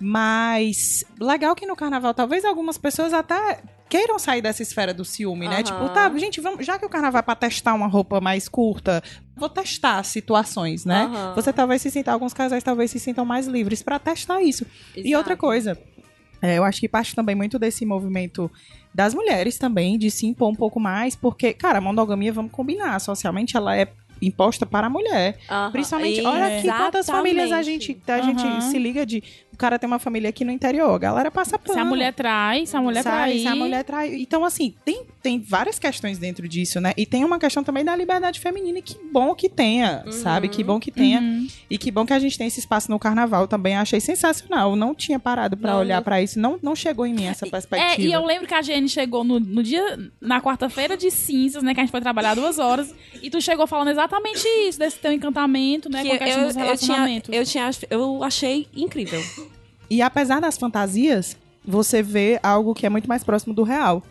Mas 0.00 1.04
legal 1.20 1.54
que 1.54 1.64
no 1.66 1.76
carnaval, 1.76 2.12
talvez 2.12 2.44
algumas 2.44 2.76
pessoas 2.76 3.12
até 3.12 3.62
queiram 3.88 4.18
sair 4.18 4.40
dessa 4.40 4.62
esfera 4.62 4.92
do 4.92 5.04
ciúme, 5.04 5.46
né? 5.48 5.56
Aham. 5.56 5.62
Tipo, 5.62 5.88
tá, 5.90 6.10
gente, 6.18 6.40
vamos, 6.40 6.64
já 6.66 6.78
que 6.78 6.84
o 6.86 6.88
carnaval 6.88 7.20
é 7.20 7.22
pra 7.22 7.36
testar 7.36 7.74
uma 7.74 7.86
roupa 7.86 8.20
mais 8.20 8.48
curta, 8.48 9.02
vou 9.36 9.48
testar 9.48 10.02
situações, 10.02 10.84
né? 10.84 11.04
Aham. 11.04 11.32
Você 11.36 11.52
talvez 11.52 11.82
se 11.82 11.90
sinta, 11.90 12.10
alguns 12.10 12.32
casais 12.32 12.64
talvez 12.64 12.90
se 12.90 12.98
sintam 12.98 13.24
mais 13.24 13.46
livres 13.46 13.82
pra 13.82 13.98
testar 13.98 14.42
isso. 14.42 14.66
E 14.96 15.14
outra 15.14 15.34
Exato. 15.34 15.46
coisa, 15.46 15.78
É, 16.42 16.58
eu 16.58 16.64
acho 16.64 16.80
que 16.80 16.88
parte 16.88 17.14
também 17.14 17.36
muito 17.36 17.58
desse 17.58 17.86
movimento 17.86 18.50
das 18.92 19.14
mulheres 19.14 19.56
também, 19.56 19.96
de 19.96 20.10
se 20.10 20.26
impor 20.26 20.50
um 20.50 20.54
pouco 20.54 20.80
mais, 20.80 21.14
porque, 21.14 21.54
cara, 21.54 21.78
a 21.78 21.80
monogamia, 21.80 22.32
vamos 22.32 22.50
combinar, 22.50 22.98
socialmente 23.00 23.56
ela 23.56 23.76
é 23.76 23.88
imposta 24.20 24.64
para 24.66 24.86
a 24.86 24.90
mulher. 24.90 25.38
Principalmente, 25.72 26.20
olha 26.24 26.58
aqui 26.58 26.68
quantas 26.68 27.06
famílias 27.06 27.50
a 27.52 27.62
gente, 27.62 28.00
a 28.06 28.20
gente 28.20 28.64
se 28.64 28.78
liga 28.78 29.04
de 29.04 29.22
o 29.52 29.56
cara 29.56 29.78
tem 29.78 29.86
uma 29.86 29.98
família 29.98 30.30
aqui 30.30 30.44
no 30.44 30.50
interior, 30.50 30.94
a 30.94 30.98
galera 30.98 31.30
passa 31.30 31.58
pano. 31.58 31.74
Se 31.74 31.80
a 31.80 31.84
mulher 31.84 32.12
trai, 32.12 32.66
se 32.66 32.76
a 32.76 32.80
mulher 32.80 33.02
trai. 33.02 33.38
Se 33.38 33.46
a 33.46 33.56
mulher 33.56 33.84
trai. 33.84 34.14
Então, 34.14 34.44
assim, 34.44 34.74
tem, 34.84 35.06
tem 35.22 35.38
várias 35.40 35.78
questões 35.78 36.18
dentro 36.18 36.48
disso, 36.48 36.80
né? 36.80 36.92
E 36.96 37.06
tem 37.06 37.24
uma 37.24 37.38
questão 37.38 37.62
também 37.62 37.84
da 37.84 37.94
liberdade 37.94 38.40
feminina, 38.40 38.80
e 38.80 38.82
que 38.82 38.96
bom 39.12 39.34
que 39.34 39.48
tenha, 39.48 40.02
uhum. 40.04 40.12
sabe? 40.12 40.48
Que 40.48 40.64
bom 40.64 40.80
que 40.80 40.90
tenha. 40.90 41.20
Uhum. 41.20 41.46
E 41.70 41.78
que 41.78 41.90
bom 41.90 42.04
que 42.04 42.12
a 42.12 42.18
gente 42.18 42.36
tem 42.36 42.48
esse 42.48 42.58
espaço 42.58 42.90
no 42.90 42.98
carnaval 42.98 43.46
também. 43.46 43.76
Achei 43.76 44.00
sensacional. 44.00 44.70
Eu 44.70 44.76
não 44.76 44.94
tinha 44.94 45.18
parado 45.18 45.56
para 45.56 45.78
olhar 45.78 46.02
para 46.02 46.20
isso. 46.20 46.40
Não, 46.40 46.58
não 46.60 46.74
chegou 46.74 47.06
em 47.06 47.14
mim 47.14 47.24
essa 47.24 47.46
perspectiva. 47.46 48.02
É, 48.02 48.04
e 48.04 48.12
eu 48.12 48.24
lembro 48.24 48.48
que 48.48 48.54
a 48.54 48.60
Jenny 48.60 48.88
chegou 48.88 49.22
no, 49.22 49.38
no 49.38 49.62
dia, 49.62 49.98
na 50.20 50.40
quarta-feira 50.40 50.96
de 50.96 51.10
cinzas, 51.10 51.62
né? 51.62 51.72
Que 51.72 51.80
a 51.80 51.82
gente 51.84 51.92
foi 51.92 52.00
trabalhar 52.00 52.34
duas 52.34 52.58
horas. 52.58 52.92
E 53.22 53.30
tu 53.30 53.40
chegou 53.40 53.66
falando 53.66 53.88
exatamente 53.88 54.46
isso, 54.66 54.78
desse 54.78 54.98
teu 54.98 55.12
encantamento, 55.12 55.88
né? 55.88 56.02
Que 56.02 56.08
com 56.08 56.14
a 56.14 56.18
questão 56.18 56.42
eu, 56.42 56.46
dos 56.48 56.56
relacionamentos. 56.56 57.28
Eu, 57.32 57.44
tinha, 57.44 57.66
eu, 57.66 57.72
tinha, 57.72 57.88
eu 57.90 58.24
achei 58.24 58.66
incrível. 58.74 59.22
E 59.88 60.02
apesar 60.02 60.40
das 60.40 60.58
fantasias, 60.58 61.36
você 61.64 62.02
vê 62.02 62.40
algo 62.42 62.74
que 62.74 62.86
é 62.86 62.88
muito 62.88 63.08
mais 63.08 63.22
próximo 63.22 63.54
do 63.54 63.62
real. 63.62 64.02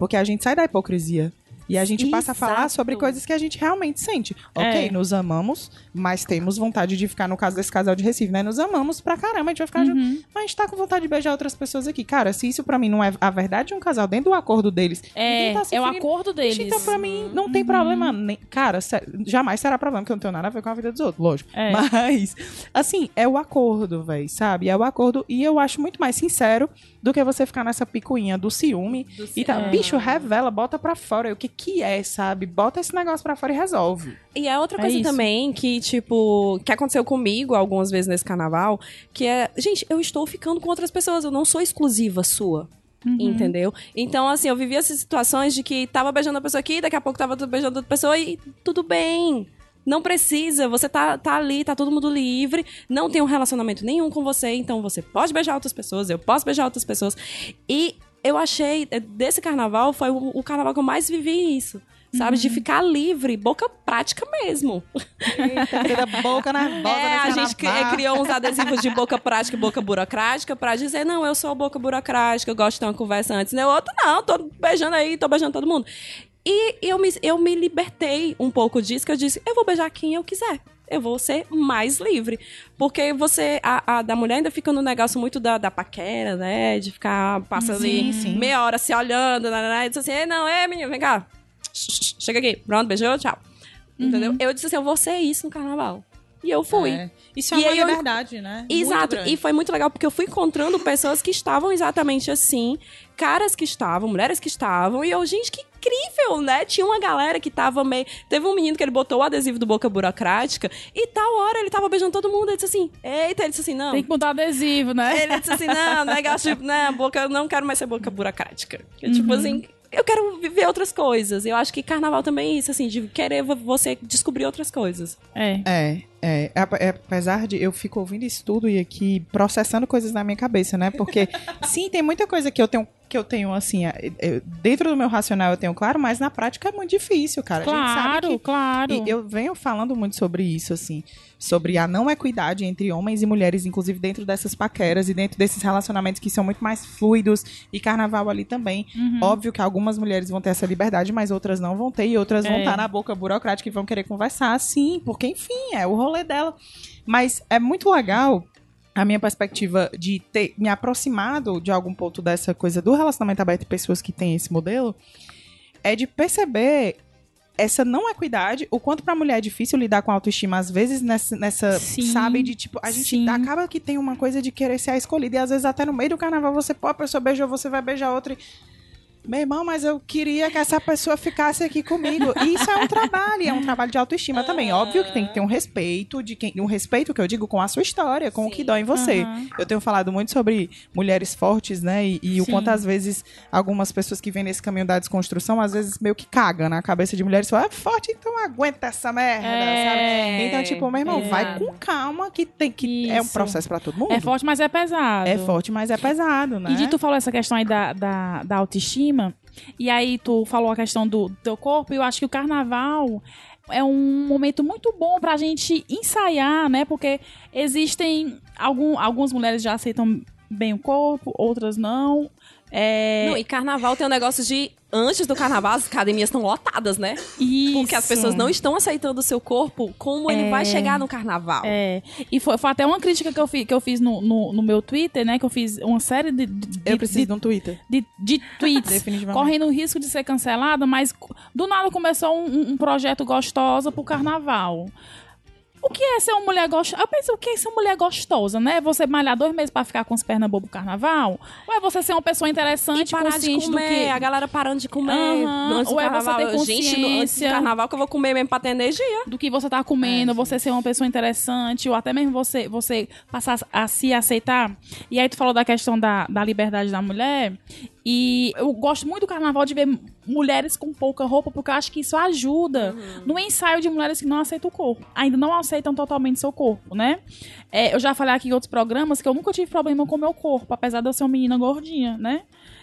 Porque 0.00 0.16
a 0.16 0.24
gente 0.24 0.42
sai 0.42 0.56
da 0.56 0.64
hipocrisia. 0.64 1.30
E 1.70 1.78
a 1.78 1.84
gente 1.84 2.06
passa 2.06 2.32
Exato. 2.32 2.44
a 2.44 2.48
falar 2.48 2.68
sobre 2.68 2.96
coisas 2.96 3.24
que 3.24 3.32
a 3.32 3.38
gente 3.38 3.56
realmente 3.56 4.00
sente. 4.00 4.34
Ok, 4.56 4.88
é. 4.88 4.90
nos 4.90 5.12
amamos, 5.12 5.70
mas 5.94 6.24
temos 6.24 6.58
vontade 6.58 6.96
de 6.96 7.06
ficar, 7.06 7.28
no 7.28 7.36
caso 7.36 7.54
desse 7.54 7.70
casal 7.70 7.94
de 7.94 8.02
Recife, 8.02 8.32
né? 8.32 8.42
Nos 8.42 8.58
amamos 8.58 9.00
pra 9.00 9.16
caramba, 9.16 9.50
a 9.50 9.52
gente 9.52 9.58
vai 9.58 9.66
ficar 9.68 9.80
uhum. 9.80 9.86
junto. 9.86 10.24
Mas 10.34 10.36
a 10.36 10.46
gente 10.48 10.56
tá 10.56 10.66
com 10.66 10.76
vontade 10.76 11.02
de 11.02 11.08
beijar 11.08 11.30
outras 11.30 11.54
pessoas 11.54 11.86
aqui. 11.86 12.02
Cara, 12.02 12.32
se 12.32 12.48
isso 12.48 12.64
pra 12.64 12.76
mim 12.76 12.88
não 12.88 13.04
é 13.04 13.12
a 13.20 13.30
verdade 13.30 13.68
de 13.68 13.74
um 13.74 13.78
casal 13.78 14.08
dentro 14.08 14.32
do 14.32 14.34
acordo 14.34 14.68
deles. 14.68 15.00
É, 15.14 15.52
tá 15.52 15.62
é 15.70 15.80
o 15.80 15.84
acordo 15.84 16.32
deles. 16.32 16.58
Então, 16.58 16.80
pra 16.80 16.98
mim, 16.98 17.30
não 17.32 17.48
tem 17.52 17.62
uhum. 17.62 17.68
problema. 17.68 18.12
Nem, 18.12 18.36
cara, 18.50 18.80
jamais 19.24 19.60
será 19.60 19.78
problema, 19.78 20.02
porque 20.02 20.10
eu 20.10 20.16
não 20.16 20.20
tenho 20.20 20.32
nada 20.32 20.48
a 20.48 20.50
ver 20.50 20.62
com 20.62 20.70
a 20.70 20.74
vida 20.74 20.90
dos 20.90 21.00
outros, 21.00 21.22
lógico. 21.22 21.50
É. 21.54 21.70
Mas, 21.70 22.34
assim, 22.74 23.08
é 23.14 23.28
o 23.28 23.38
acordo, 23.38 24.02
velho, 24.02 24.28
sabe? 24.28 24.68
É 24.68 24.76
o 24.76 24.82
acordo. 24.82 25.24
E 25.28 25.44
eu 25.44 25.60
acho 25.60 25.80
muito 25.80 26.00
mais 26.00 26.16
sincero 26.16 26.68
do 27.00 27.12
que 27.12 27.22
você 27.22 27.46
ficar 27.46 27.64
nessa 27.64 27.86
picuinha 27.86 28.36
do 28.36 28.50
ciúme. 28.50 29.04
Do 29.16 29.28
e 29.36 29.44
tá, 29.44 29.60
bicho, 29.60 29.96
revela, 29.96 30.50
bota 30.50 30.76
pra 30.80 30.96
fora. 30.96 31.32
O 31.32 31.36
que 31.36 31.48
que 31.60 31.82
é, 31.82 32.02
sabe? 32.02 32.46
Bota 32.46 32.80
esse 32.80 32.94
negócio 32.94 33.22
pra 33.22 33.36
fora 33.36 33.52
e 33.52 33.56
resolve. 33.56 34.16
E 34.34 34.48
é 34.48 34.58
outra 34.58 34.78
coisa 34.78 34.98
é 34.98 35.02
também 35.02 35.52
que, 35.52 35.78
tipo, 35.78 36.58
que 36.64 36.72
aconteceu 36.72 37.04
comigo 37.04 37.54
algumas 37.54 37.90
vezes 37.90 38.06
nesse 38.06 38.24
carnaval, 38.24 38.80
que 39.12 39.26
é, 39.26 39.50
gente, 39.58 39.84
eu 39.90 40.00
estou 40.00 40.26
ficando 40.26 40.58
com 40.58 40.70
outras 40.70 40.90
pessoas, 40.90 41.22
eu 41.22 41.30
não 41.30 41.44
sou 41.44 41.60
exclusiva 41.60 42.24
sua. 42.24 42.66
Uhum. 43.04 43.16
Entendeu? 43.18 43.74
Então, 43.94 44.26
assim, 44.26 44.48
eu 44.48 44.56
vivi 44.56 44.74
essas 44.74 45.00
situações 45.00 45.54
de 45.54 45.62
que 45.62 45.86
tava 45.86 46.10
beijando 46.12 46.38
a 46.38 46.40
pessoa 46.40 46.60
aqui, 46.60 46.80
daqui 46.80 46.96
a 46.96 47.00
pouco 47.00 47.18
tava 47.18 47.36
beijando 47.36 47.78
outra 47.78 47.88
pessoa 47.88 48.16
e 48.18 48.38
tudo 48.64 48.82
bem. 48.82 49.46
Não 49.84 50.00
precisa, 50.00 50.68
você 50.68 50.88
tá, 50.88 51.18
tá 51.18 51.36
ali, 51.36 51.64
tá 51.64 51.74
todo 51.74 51.90
mundo 51.90 52.10
livre, 52.10 52.64
não 52.88 53.10
tem 53.10 53.20
um 53.20 53.26
relacionamento 53.26 53.84
nenhum 53.84 54.10
com 54.10 54.22
você, 54.22 54.48
então 54.54 54.82
você 54.82 55.00
pode 55.00 55.32
beijar 55.32 55.54
outras 55.54 55.72
pessoas, 55.72 56.10
eu 56.10 56.18
posso 56.18 56.44
beijar 56.44 56.64
outras 56.64 56.84
pessoas. 56.84 57.16
E 57.68 57.96
eu 58.22 58.36
achei, 58.36 58.86
eh, 58.90 59.00
desse 59.00 59.40
carnaval, 59.40 59.92
foi 59.92 60.10
o, 60.10 60.30
o 60.34 60.42
carnaval 60.42 60.72
que 60.74 60.80
eu 60.80 60.84
mais 60.84 61.08
vivi 61.08 61.56
isso 61.56 61.80
sabe? 62.16 62.36
Uhum. 62.36 62.42
De 62.42 62.50
ficar 62.50 62.82
livre, 62.82 63.36
boca 63.36 63.68
prática 63.68 64.26
mesmo. 64.42 64.82
Eita, 65.38 66.06
boca 66.22 66.52
nervosa. 66.52 66.88
É, 66.88 67.16
a 67.16 67.30
gente 67.30 67.54
criou 67.54 68.20
uns 68.20 68.28
adesivos 68.28 68.80
de 68.80 68.90
boca 68.90 69.18
prática 69.18 69.56
e 69.56 69.60
boca 69.60 69.80
burocrática 69.80 70.56
pra 70.56 70.76
dizer, 70.76 71.04
não, 71.04 71.24
eu 71.24 71.34
sou 71.34 71.54
boca 71.54 71.78
burocrática, 71.78 72.50
eu 72.50 72.56
gosto 72.56 72.76
de 72.76 72.80
ter 72.80 72.86
uma 72.86 72.94
conversa 72.94 73.34
antes. 73.34 73.52
Né? 73.52 73.64
O 73.64 73.70
outro, 73.70 73.92
não, 74.04 74.22
tô 74.22 74.50
beijando 74.60 74.96
aí, 74.96 75.16
tô 75.16 75.28
beijando 75.28 75.52
todo 75.52 75.66
mundo. 75.66 75.86
E 76.44 76.76
eu 76.82 76.98
me, 76.98 77.12
eu 77.22 77.38
me 77.38 77.54
libertei 77.54 78.34
um 78.40 78.50
pouco 78.50 78.80
disso, 78.80 79.04
que 79.04 79.12
eu 79.12 79.16
disse, 79.16 79.40
eu 79.46 79.54
vou 79.54 79.64
beijar 79.64 79.90
quem 79.90 80.14
eu 80.14 80.24
quiser 80.24 80.60
eu 80.90 81.00
vou 81.00 81.18
ser 81.18 81.46
mais 81.48 81.98
livre. 82.00 82.38
Porque 82.76 83.12
você, 83.12 83.60
a, 83.62 83.98
a, 83.98 84.02
da 84.02 84.16
mulher 84.16 84.36
ainda 84.36 84.50
fica 84.50 84.72
no 84.72 84.82
negócio 84.82 85.20
muito 85.20 85.38
da, 85.38 85.56
da 85.56 85.70
paquera, 85.70 86.36
né? 86.36 86.78
De 86.78 86.90
ficar 86.90 87.42
passando 87.42 87.76
ali 87.76 88.12
meia 88.36 88.62
hora 88.62 88.76
se 88.76 88.92
olhando, 88.92 89.50
né? 89.50 89.62
né, 89.62 89.68
né. 89.68 89.86
E 89.86 89.88
diz 89.88 89.98
assim, 89.98 90.26
não, 90.26 90.46
é, 90.46 90.66
menino, 90.66 90.90
vem 90.90 91.00
cá. 91.00 91.26
Chega 91.72 92.40
aqui. 92.40 92.56
Pronto, 92.56 92.88
beijou, 92.88 93.16
tchau. 93.16 93.38
Uhum. 93.98 94.08
Entendeu? 94.08 94.36
Eu 94.40 94.52
disse 94.52 94.66
assim, 94.66 94.76
eu 94.76 94.82
vou 94.82 94.96
ser 94.96 95.18
isso 95.18 95.46
no 95.46 95.52
carnaval. 95.52 96.04
E 96.42 96.50
eu 96.50 96.64
fui. 96.64 96.90
É. 96.90 97.10
Isso 97.36 97.54
é 97.54 97.58
uma 97.58 97.70
liberdade, 97.70 98.36
eu... 98.36 98.42
né? 98.42 98.66
Exato. 98.68 99.16
E 99.26 99.36
foi 99.36 99.52
muito 99.52 99.70
legal 99.70 99.90
porque 99.90 100.06
eu 100.06 100.10
fui 100.10 100.24
encontrando 100.24 100.78
pessoas 100.78 101.20
que 101.20 101.30
estavam 101.30 101.70
exatamente 101.70 102.30
assim, 102.30 102.78
caras 103.16 103.54
que 103.54 103.64
estavam, 103.64 104.08
mulheres 104.08 104.40
que 104.40 104.48
estavam, 104.48 105.04
e 105.04 105.10
eu, 105.10 105.24
gente, 105.26 105.52
que 105.52 105.69
incrível, 105.80 106.42
né? 106.42 106.64
Tinha 106.64 106.84
uma 106.84 107.00
galera 107.00 107.40
que 107.40 107.50
tava 107.50 107.82
meio. 107.82 108.06
Teve 108.28 108.46
um 108.46 108.54
menino 108.54 108.76
que 108.76 108.84
ele 108.84 108.90
botou 108.90 109.18
o 109.18 109.22
adesivo 109.22 109.58
do 109.58 109.66
Boca 109.66 109.88
Burocrática 109.88 110.70
e 110.94 111.06
tal 111.06 111.36
hora 111.38 111.60
ele 111.60 111.70
tava 111.70 111.88
beijando 111.88 112.12
todo 112.12 112.28
mundo. 112.28 112.48
Ele 112.48 112.56
disse 112.56 112.66
assim: 112.66 112.90
Eita, 113.02 113.42
ele 113.42 113.50
disse 113.50 113.62
assim: 113.62 113.74
Não. 113.74 113.92
Tem 113.92 114.02
que 114.02 114.08
mudar 114.08 114.30
adesivo, 114.30 114.92
né? 114.92 115.22
Ele 115.22 115.38
disse 115.38 115.52
assim: 115.52 115.66
Não, 115.66 116.04
negócio, 116.14 116.50
tipo, 116.50 116.64
né? 116.64 116.92
Boca, 116.92 117.20
eu 117.20 117.28
não 117.28 117.48
quero 117.48 117.66
mais 117.66 117.78
ser 117.78 117.86
Boca 117.86 118.10
Burocrática. 118.10 118.78
Tipo 118.96 119.06
uhum. 119.06 119.12
Tipo 119.12 119.32
assim 119.32 119.64
eu 119.92 120.04
quero 120.04 120.38
viver 120.38 120.66
outras 120.66 120.92
coisas. 120.92 121.44
Eu 121.44 121.56
acho 121.56 121.72
que 121.72 121.82
carnaval 121.82 122.22
também 122.22 122.54
é 122.54 122.58
isso, 122.58 122.70
assim, 122.70 122.86
de 122.86 123.02
querer 123.08 123.42
você 123.42 123.98
descobrir 124.00 124.46
outras 124.46 124.70
coisas. 124.70 125.18
É. 125.34 125.60
É, 125.66 126.02
é. 126.22 126.50
Apesar 126.54 127.46
de 127.46 127.56
eu 127.56 127.72
fico 127.72 128.00
ouvindo 128.00 128.24
isso 128.24 128.44
tudo 128.44 128.68
e 128.68 128.78
aqui 128.78 129.20
processando 129.32 129.86
coisas 129.86 130.12
na 130.12 130.22
minha 130.22 130.36
cabeça, 130.36 130.76
né? 130.76 130.90
Porque, 130.90 131.28
sim, 131.66 131.88
tem 131.88 132.02
muita 132.02 132.26
coisa 132.26 132.50
que 132.50 132.60
eu 132.60 132.68
tenho 132.68 132.86
que 133.10 133.18
eu 133.18 133.24
tenho, 133.24 133.52
assim, 133.52 133.82
dentro 134.62 134.88
do 134.88 134.96
meu 134.96 135.08
racional 135.08 135.50
eu 135.50 135.56
tenho 135.56 135.74
claro, 135.74 135.98
mas 135.98 136.20
na 136.20 136.30
prática 136.30 136.68
é 136.68 136.72
muito 136.72 136.90
difícil, 136.90 137.42
cara. 137.42 137.64
Claro, 137.64 138.28
que, 138.28 138.38
claro. 138.38 138.94
E 138.94 139.10
eu 139.10 139.26
venho 139.26 139.52
falando 139.52 139.96
muito 139.96 140.14
sobre 140.14 140.44
isso, 140.44 140.72
assim, 140.72 141.02
sobre 141.36 141.76
a 141.76 141.88
não 141.88 142.08
equidade 142.08 142.64
entre 142.64 142.92
homens 142.92 143.20
e 143.20 143.26
mulheres, 143.26 143.66
inclusive 143.66 143.98
dentro 143.98 144.24
dessas 144.24 144.54
paqueras 144.54 145.08
e 145.08 145.14
dentro 145.14 145.36
desses 145.36 145.60
relacionamentos 145.60 146.20
que 146.20 146.30
são 146.30 146.44
muito 146.44 146.62
mais 146.62 146.86
fluidos 146.86 147.44
e 147.72 147.80
carnaval 147.80 148.30
ali 148.30 148.44
também. 148.44 148.86
Uhum. 148.94 149.18
Óbvio 149.22 149.52
que 149.52 149.60
algumas 149.60 149.98
mulheres 149.98 150.28
vão 150.30 150.40
ter 150.40 150.50
essa 150.50 150.64
liberdade, 150.64 151.12
mas 151.12 151.32
outras 151.32 151.58
não 151.58 151.76
vão 151.76 151.90
ter 151.90 152.06
e 152.06 152.16
outras 152.16 152.44
é. 152.44 152.48
vão 152.48 152.58
estar 152.60 152.76
na 152.76 152.86
boca 152.86 153.12
burocrática 153.12 153.68
e 153.68 153.72
vão 153.72 153.84
querer 153.84 154.04
conversar, 154.04 154.56
sim, 154.60 155.02
porque 155.04 155.26
enfim, 155.26 155.74
é 155.74 155.84
o 155.84 155.96
rolê 155.96 156.09
dela. 156.24 156.56
Mas 157.06 157.42
é 157.48 157.58
muito 157.58 157.90
legal 157.90 158.44
a 158.94 159.04
minha 159.04 159.20
perspectiva 159.20 159.90
de 159.96 160.20
ter 160.32 160.54
me 160.58 160.68
aproximado 160.68 161.60
de 161.60 161.70
algum 161.70 161.94
ponto 161.94 162.20
dessa 162.20 162.52
coisa 162.52 162.82
do 162.82 162.94
relacionamento 162.94 163.40
aberto 163.40 163.60
de 163.60 163.66
pessoas 163.66 164.02
que 164.02 164.12
têm 164.12 164.34
esse 164.34 164.52
modelo 164.52 164.94
é 165.82 165.96
de 165.96 166.06
perceber 166.06 166.96
essa 167.56 167.84
não 167.84 168.08
equidade, 168.08 168.66
o 168.70 168.80
quanto 168.80 169.02
pra 169.02 169.14
mulher 169.14 169.38
é 169.38 169.40
difícil 169.40 169.78
lidar 169.78 170.00
com 170.00 170.10
a 170.10 170.14
autoestima, 170.14 170.56
às 170.56 170.70
vezes 170.70 171.02
nessa, 171.02 171.36
nessa 171.36 171.78
sabe, 171.78 172.42
de 172.42 172.54
tipo, 172.54 172.78
a 172.82 172.90
gente 172.90 173.10
sim. 173.10 173.28
acaba 173.28 173.68
que 173.68 173.78
tem 173.78 173.98
uma 173.98 174.16
coisa 174.16 174.40
de 174.40 174.50
querer 174.50 174.78
ser 174.78 174.92
a 174.92 174.96
escolhida, 174.96 175.36
e 175.36 175.38
às 175.38 175.50
vezes 175.50 175.66
até 175.66 175.84
no 175.84 175.92
meio 175.92 176.10
do 176.10 176.16
carnaval 176.16 176.54
você, 176.54 176.72
pô, 176.72 176.88
a 176.88 176.94
pessoa 176.94 177.20
beijou, 177.20 177.46
você 177.46 177.68
vai 177.68 177.82
beijar 177.82 178.12
outra 178.12 178.32
e 178.32 178.38
meu 179.26 179.40
irmão, 179.40 179.64
mas 179.64 179.84
eu 179.84 180.00
queria 180.00 180.50
que 180.50 180.58
essa 180.58 180.80
pessoa 180.80 181.16
ficasse 181.16 181.62
aqui 181.62 181.82
comigo. 181.82 182.32
E 182.42 182.54
isso 182.54 182.70
é 182.70 182.76
um 182.76 182.86
trabalho, 182.88 183.48
é 183.48 183.52
um 183.52 183.62
trabalho 183.62 183.90
de 183.90 183.98
autoestima 183.98 184.42
também. 184.44 184.72
Óbvio 184.72 185.04
que 185.04 185.12
tem 185.12 185.26
que 185.26 185.34
ter 185.34 185.40
um 185.40 185.46
respeito 185.46 186.22
de 186.22 186.34
quem, 186.34 186.52
um 186.58 186.64
respeito 186.64 187.12
que 187.12 187.20
eu 187.20 187.26
digo 187.26 187.46
com 187.46 187.60
a 187.60 187.68
sua 187.68 187.82
história, 187.82 188.30
com 188.30 188.44
Sim. 188.44 188.48
o 188.48 188.50
que 188.50 188.64
dói 188.64 188.80
em 188.80 188.84
você. 188.84 189.22
Uhum. 189.22 189.48
Eu 189.58 189.66
tenho 189.66 189.80
falado 189.80 190.10
muito 190.10 190.30
sobre 190.30 190.70
mulheres 190.94 191.34
fortes, 191.34 191.82
né? 191.82 192.06
E, 192.06 192.20
e 192.22 192.40
o 192.40 192.46
quanto 192.46 192.68
às 192.68 192.84
vezes 192.84 193.24
algumas 193.52 193.92
pessoas 193.92 194.20
que 194.20 194.30
vêm 194.30 194.42
nesse 194.42 194.62
caminho 194.62 194.86
da 194.86 194.98
desconstrução, 194.98 195.60
às 195.60 195.72
vezes 195.72 195.98
meeu 195.98 196.14
que 196.14 196.26
cagam 196.26 196.68
na 196.68 196.80
cabeça 196.82 197.16
de 197.16 197.22
mulheres, 197.22 197.48
falam, 197.50 197.66
é 197.66 197.70
forte, 197.70 198.10
então 198.12 198.42
aguenta 198.42 198.86
essa 198.86 199.12
merda, 199.12 199.46
é, 199.46 199.84
sabe? 199.84 200.44
Então, 200.46 200.62
tipo, 200.62 200.90
meu 200.90 201.00
irmão, 201.00 201.20
é. 201.20 201.28
vai 201.28 201.58
com 201.58 201.72
calma 201.78 202.30
que 202.30 202.46
tem 202.46 202.72
que 202.72 203.04
isso. 203.04 203.12
é 203.12 203.20
um 203.20 203.28
processo 203.28 203.68
para 203.68 203.80
todo 203.80 203.98
mundo. 203.98 204.12
É 204.12 204.20
forte, 204.20 204.44
mas 204.44 204.60
é 204.60 204.68
pesado. 204.68 205.28
É 205.28 205.38
forte, 205.38 205.70
mas 205.70 205.90
é 205.90 205.96
pesado, 205.96 206.58
né? 206.58 206.70
E 206.72 206.76
de 206.76 206.88
tu 206.88 206.98
falou 206.98 207.16
essa 207.16 207.30
questão 207.30 207.58
aí 207.58 207.64
da, 207.64 207.92
da, 207.92 208.42
da 208.44 208.56
autoestima 208.56 209.09
e 209.78 209.90
aí 209.90 210.18
tu 210.18 210.44
falou 210.44 210.70
a 210.70 210.76
questão 210.76 211.06
do, 211.06 211.28
do 211.28 211.36
teu 211.42 211.56
corpo, 211.56 211.92
e 211.92 211.96
eu 211.96 212.02
acho 212.02 212.20
que 212.20 212.26
o 212.26 212.28
carnaval 212.28 213.22
é 213.68 213.82
um 213.82 214.26
momento 214.26 214.62
muito 214.64 214.94
bom 214.98 215.18
pra 215.20 215.36
gente 215.36 215.84
ensaiar, 215.88 216.68
né? 216.68 216.84
Porque 216.84 217.20
existem 217.52 218.38
algum, 218.58 218.98
algumas 218.98 219.32
mulheres 219.32 219.62
já 219.62 219.74
aceitam 219.74 220.20
bem 220.50 220.72
o 220.72 220.78
corpo, 220.78 221.32
outras 221.36 221.76
não. 221.76 222.30
É... 222.70 223.26
Não, 223.28 223.36
e 223.36 223.44
carnaval 223.44 223.96
tem 223.96 224.06
um 224.06 224.10
negócio 224.10 224.44
de 224.44 224.70
antes 224.92 225.26
do 225.26 225.36
carnaval, 225.36 225.74
as 225.74 225.86
academias 225.86 226.28
estão 226.28 226.42
lotadas, 226.42 226.98
né? 226.98 227.14
Isso. 227.38 227.72
Porque 227.74 227.94
as 227.94 228.06
pessoas 228.06 228.34
não 228.34 228.48
estão 228.48 228.74
aceitando 228.74 229.20
o 229.20 229.22
seu 229.22 229.40
corpo 229.40 229.94
como 229.98 230.30
é. 230.30 230.34
ele 230.34 230.50
vai 230.50 230.64
chegar 230.64 230.98
no 230.98 231.06
carnaval. 231.06 231.62
É. 231.64 232.02
E 232.30 232.40
foi, 232.40 232.58
foi, 232.58 232.70
até 232.70 232.84
uma 232.84 232.98
crítica 232.98 233.32
que 233.32 233.40
eu, 233.40 233.46
fiz, 233.46 233.66
que 233.66 233.74
eu 233.74 233.80
fiz 233.80 234.00
no, 234.00 234.20
no, 234.20 234.52
no, 234.52 234.62
meu 234.62 234.82
Twitter, 234.82 235.24
né? 235.24 235.38
Que 235.38 235.44
eu 235.44 235.48
fiz 235.48 235.78
uma 235.78 236.00
série 236.00 236.32
de. 236.32 236.46
de 236.46 236.80
eu 236.84 236.98
preciso 236.98 237.20
de, 237.20 237.26
de 237.26 237.32
um 237.32 237.38
Twitter. 237.38 237.80
De, 237.88 238.04
de 238.18 238.40
tweets. 238.58 239.04
correndo 239.32 239.66
o 239.66 239.70
risco 239.70 240.00
de 240.00 240.06
ser 240.06 240.24
cancelada, 240.24 240.86
mas 240.86 241.14
do 241.54 241.66
nada 241.66 241.90
começou 241.90 242.36
um, 242.36 242.72
um 242.72 242.76
projeto 242.76 243.24
gostosa 243.24 243.92
pro 243.92 244.02
carnaval 244.02 244.88
O 245.82 245.88
que 245.88 246.02
é 246.02 246.20
ser 246.20 246.32
uma 246.32 246.44
mulher 246.44 246.68
gostosa? 246.68 247.02
Eu 247.02 247.08
penso, 247.08 247.32
o 247.32 247.38
que 247.38 247.50
é 247.50 247.56
ser 247.56 247.68
uma 247.68 247.76
mulher 247.76 247.96
gostosa, 247.96 248.60
né? 248.60 248.80
Você 248.82 249.06
malhar 249.06 249.36
dois 249.36 249.54
meses 249.54 249.70
pra 249.70 249.82
ficar 249.82 250.04
com 250.04 250.12
as 250.12 250.22
pernas 250.22 250.50
bobo 250.50 250.68
carnaval? 250.68 251.40
Ou 251.66 251.74
é 251.74 251.80
você 251.80 252.02
ser 252.02 252.12
uma 252.12 252.20
pessoa 252.20 252.48
interessante, 252.50 253.08
e 253.08 253.10
parar 253.10 253.32
consciente 253.32 253.60
de 253.64 253.70
comer, 253.72 253.88
do 253.88 253.94
que... 253.94 254.08
a 254.10 254.18
galera 254.18 254.46
parando 254.46 254.78
de 254.80 254.88
comer 254.88 255.44
do 255.44 255.90
ou 255.92 256.00
é 256.00 256.08
você 256.10 256.34
ter 256.34 256.42
Eu, 256.54 256.58
Gente, 256.58 256.96
no- 257.00 257.06
antes 257.06 257.12
do 257.14 257.20
consciência. 257.20 257.50
carnaval 257.50 257.88
que 257.88 257.94
eu 257.94 257.98
vou 257.98 258.08
comer 258.08 258.34
mesmo 258.34 258.48
pra 258.48 258.60
ter 258.60 258.68
energia. 258.70 259.22
do 259.26 259.38
que 259.38 259.48
você 259.50 259.70
tá 259.70 259.82
comendo, 259.82 260.34
você 260.34 260.58
ser 260.58 260.70
uma 260.70 260.82
pessoa 260.82 261.06
interessante, 261.06 261.88
ou 261.88 261.94
até 261.94 262.12
mesmo 262.12 262.30
você, 262.32 262.68
você 262.68 263.08
passar 263.32 263.58
a 263.72 263.88
se 263.88 264.12
aceitar. 264.12 264.70
E 265.10 265.18
aí 265.18 265.28
tu 265.28 265.36
falou 265.36 265.54
da 265.54 265.64
questão 265.64 265.98
da, 265.98 266.26
da 266.28 266.44
liberdade 266.44 266.90
da 266.90 267.00
mulher. 267.00 267.54
E 268.04 268.52
eu 268.56 268.72
gosto 268.72 269.06
muito 269.06 269.22
do 269.22 269.26
carnaval 269.26 269.64
de 269.66 269.74
ver 269.74 269.86
mulheres 270.30 270.76
com 270.76 270.92
pouca 270.92 271.24
roupa, 271.24 271.50
porque 271.50 271.70
eu 271.70 271.74
acho 271.74 271.90
que 271.92 272.00
isso 272.00 272.16
ajuda 272.16 272.94
no 273.26 273.38
ensaio 273.38 273.80
de 273.80 273.90
mulheres 273.90 274.20
que 274.20 274.26
não 274.26 274.38
aceitam 274.38 274.68
o 274.68 274.72
corpo. 274.72 275.04
Ainda 275.14 275.36
não 275.36 275.52
aceitam 275.54 275.94
totalmente 275.94 276.40
seu 276.40 276.52
corpo, 276.52 276.94
né? 276.94 277.18
É, 277.70 277.94
eu 277.94 278.00
já 278.00 278.14
falei 278.14 278.34
aqui 278.34 278.48
em 278.48 278.52
outros 278.52 278.70
programas 278.70 279.20
que 279.20 279.28
eu 279.28 279.34
nunca 279.34 279.52
tive 279.52 279.70
problema 279.70 280.06
com 280.06 280.16
o 280.16 280.18
meu 280.18 280.32
corpo, 280.32 280.72
apesar 280.72 281.00
de 281.00 281.08
eu 281.08 281.12
ser 281.12 281.24
uma 281.24 281.28
menina 281.30 281.58
gordinha, 281.58 282.16
né? 282.18 282.42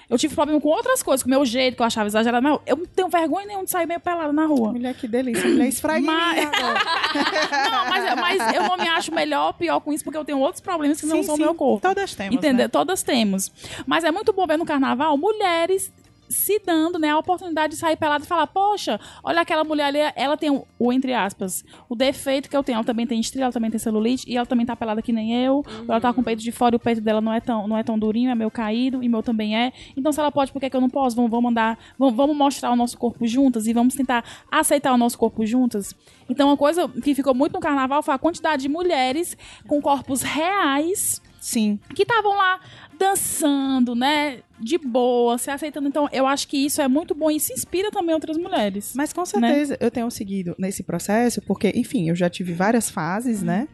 Eu 0.10 0.18
tive 0.18 0.34
problema 0.34 0.62
com 0.62 0.70
outras 0.70 1.04
coisas, 1.04 1.22
com 1.22 1.28
o 1.28 1.32
meu 1.32 1.44
jeito, 1.46 1.76
que 1.76 1.82
eu 1.82 1.86
achava 1.86 2.08
exagerado. 2.08 2.42
Mas 2.42 2.60
eu 2.66 2.78
não 2.78 2.86
tenho 2.86 3.10
vergonha 3.10 3.46
nenhuma 3.46 3.66
de 3.66 3.72
sair 3.72 3.86
meio 3.86 4.00
pelada 4.00 4.32
na 4.32 4.46
rua. 4.46 4.72
Mulher, 4.72 4.94
que 4.94 5.06
delícia. 5.06 5.46
Mulher 5.50 5.68
esfraga 5.68 6.00
em 6.00 6.02
mim 6.04 6.08
Mas- 6.08 6.46
agora. 6.46 6.80
Não, 7.70 7.90
mas, 7.90 8.16
mas 8.40 8.56
eu 8.56 8.64
não 8.64 8.78
me 8.78 8.88
acho 8.88 9.14
melhor 9.14 9.48
ou 9.48 9.54
pior 9.54 9.80
com 9.82 9.92
isso, 9.92 10.04
porque 10.06 10.18
eu 10.18 10.24
tenho 10.24 10.40
outros 10.40 10.62
problemas 10.62 11.00
que 11.02 11.06
não 11.08 11.18
Sim, 11.18 11.24
são 11.24 11.36
sim, 11.36 11.42
meu 11.42 11.54
corpo. 11.54 11.86
Todas 11.86 12.16
temos, 12.16 12.36
Entendeu? 12.36 12.66
né? 12.66 12.68
Todas 12.70 13.04
temos. 13.04 13.52
Mas 13.86 14.04
é 14.06 14.12
muito 14.12 14.32
bom 14.32 14.46
ver 14.48 14.58
no 14.58 14.66
carnaval 14.66 15.18
mulheres 15.18 15.92
se 16.30 16.60
dando, 16.66 17.00
né, 17.00 17.10
a 17.10 17.18
oportunidade 17.18 17.74
de 17.74 17.80
sair 17.80 17.96
pelada 17.96 18.24
e 18.24 18.28
falar, 18.28 18.48
poxa, 18.48 19.00
olha 19.24 19.42
aquela 19.42 19.64
mulher 19.64 19.86
ali, 19.86 20.00
ela 20.16 20.38
tem 20.38 20.50
o, 20.50 20.66
o, 20.78 20.92
entre 20.92 21.14
aspas, 21.14 21.64
o 21.90 21.96
defeito 21.96 22.50
que 22.50 22.56
eu 22.56 22.64
tenho, 22.64 22.78
ela 22.78 22.84
também 22.84 23.08
tem 23.08 23.20
estria, 23.20 23.44
ela 23.44 23.52
também 23.52 23.70
tem 23.70 23.80
celulite, 23.80 24.30
e 24.30 24.38
ela 24.38 24.46
também 24.46 24.66
tá 24.66 24.76
pelada 24.76 25.02
que 25.02 25.14
nem 25.14 25.44
eu, 25.44 25.56
ou 25.56 25.86
ela 25.88 26.02
tá 26.02 26.14
com 26.14 26.22
o 26.22 26.24
peito 26.24 26.42
de 26.42 26.52
fora 26.52 26.76
e 26.76 26.78
o 26.78 26.80
peito 26.80 27.02
dela 27.02 27.22
não 27.22 27.34
é 27.34 27.40
tão, 27.40 27.68
não 27.68 27.78
é 27.78 27.84
tão 27.84 27.98
durinho, 27.98 28.30
é 28.30 28.36
meio 28.36 28.52
caído, 28.52 29.04
e 29.04 29.10
meu 29.10 29.24
também 29.24 29.58
é. 29.58 29.72
Então 29.96 30.12
se 30.12 30.20
ela 30.20 30.32
pode, 30.32 30.52
por 30.52 30.60
que, 30.60 30.70
que 30.70 30.76
eu 30.76 30.82
não 30.82 30.90
posso? 30.90 31.16
Vamos, 31.16 31.32
vamos 31.32 31.46
mandar, 31.46 31.78
vamos, 31.98 32.16
vamos 32.16 32.36
mostrar 32.36 32.72
o 32.72 32.76
nosso 32.76 32.98
corpo 32.98 33.26
juntas 33.26 33.68
e 33.68 33.74
vamos 33.74 33.96
tentar 33.96 34.24
aceitar 34.52 34.94
o 34.94 34.98
nosso 34.98 35.18
corpo 35.18 35.46
juntas. 35.46 35.94
Então 36.30 36.48
uma 36.48 36.58
coisa 36.58 36.88
que 36.90 37.16
ficou 37.16 37.34
muito 37.34 37.54
no 37.54 37.60
carnaval 37.60 38.04
foi 38.04 38.14
a 38.14 38.18
quantidade 38.18 38.64
de 38.64 38.70
mulheres 38.70 39.38
com 39.68 39.82
corpos 39.82 40.22
reais 40.22 41.22
Sim. 41.50 41.80
que 41.96 42.02
estavam 42.04 42.36
lá 42.36 42.60
dançando, 43.00 43.96
né? 43.96 44.40
De 44.60 44.78
boa, 44.78 45.38
se 45.38 45.50
aceitando. 45.50 45.88
Então, 45.88 46.10
eu 46.12 46.28
acho 46.28 46.48
que 46.48 46.58
isso 46.58 46.82
é 46.82 46.88
muito 46.88 47.16
bom 47.16 47.32
e 47.32 47.38
isso 47.38 47.54
inspira 47.54 47.90
também 47.92 48.14
outras 48.14 48.38
mulheres. 48.38 48.94
Mas 48.96 49.14
com 49.14 49.26
certeza 49.26 49.78
eu 49.80 49.90
tenho 49.90 50.10
seguido 50.12 50.56
nesse 50.60 50.84
processo, 50.84 51.42
porque, 51.44 51.72
enfim, 51.76 52.10
eu 52.10 52.16
já 52.16 52.30
tive 52.30 52.54
várias 52.54 52.90
fases, 52.90 53.42
né? 53.44 53.68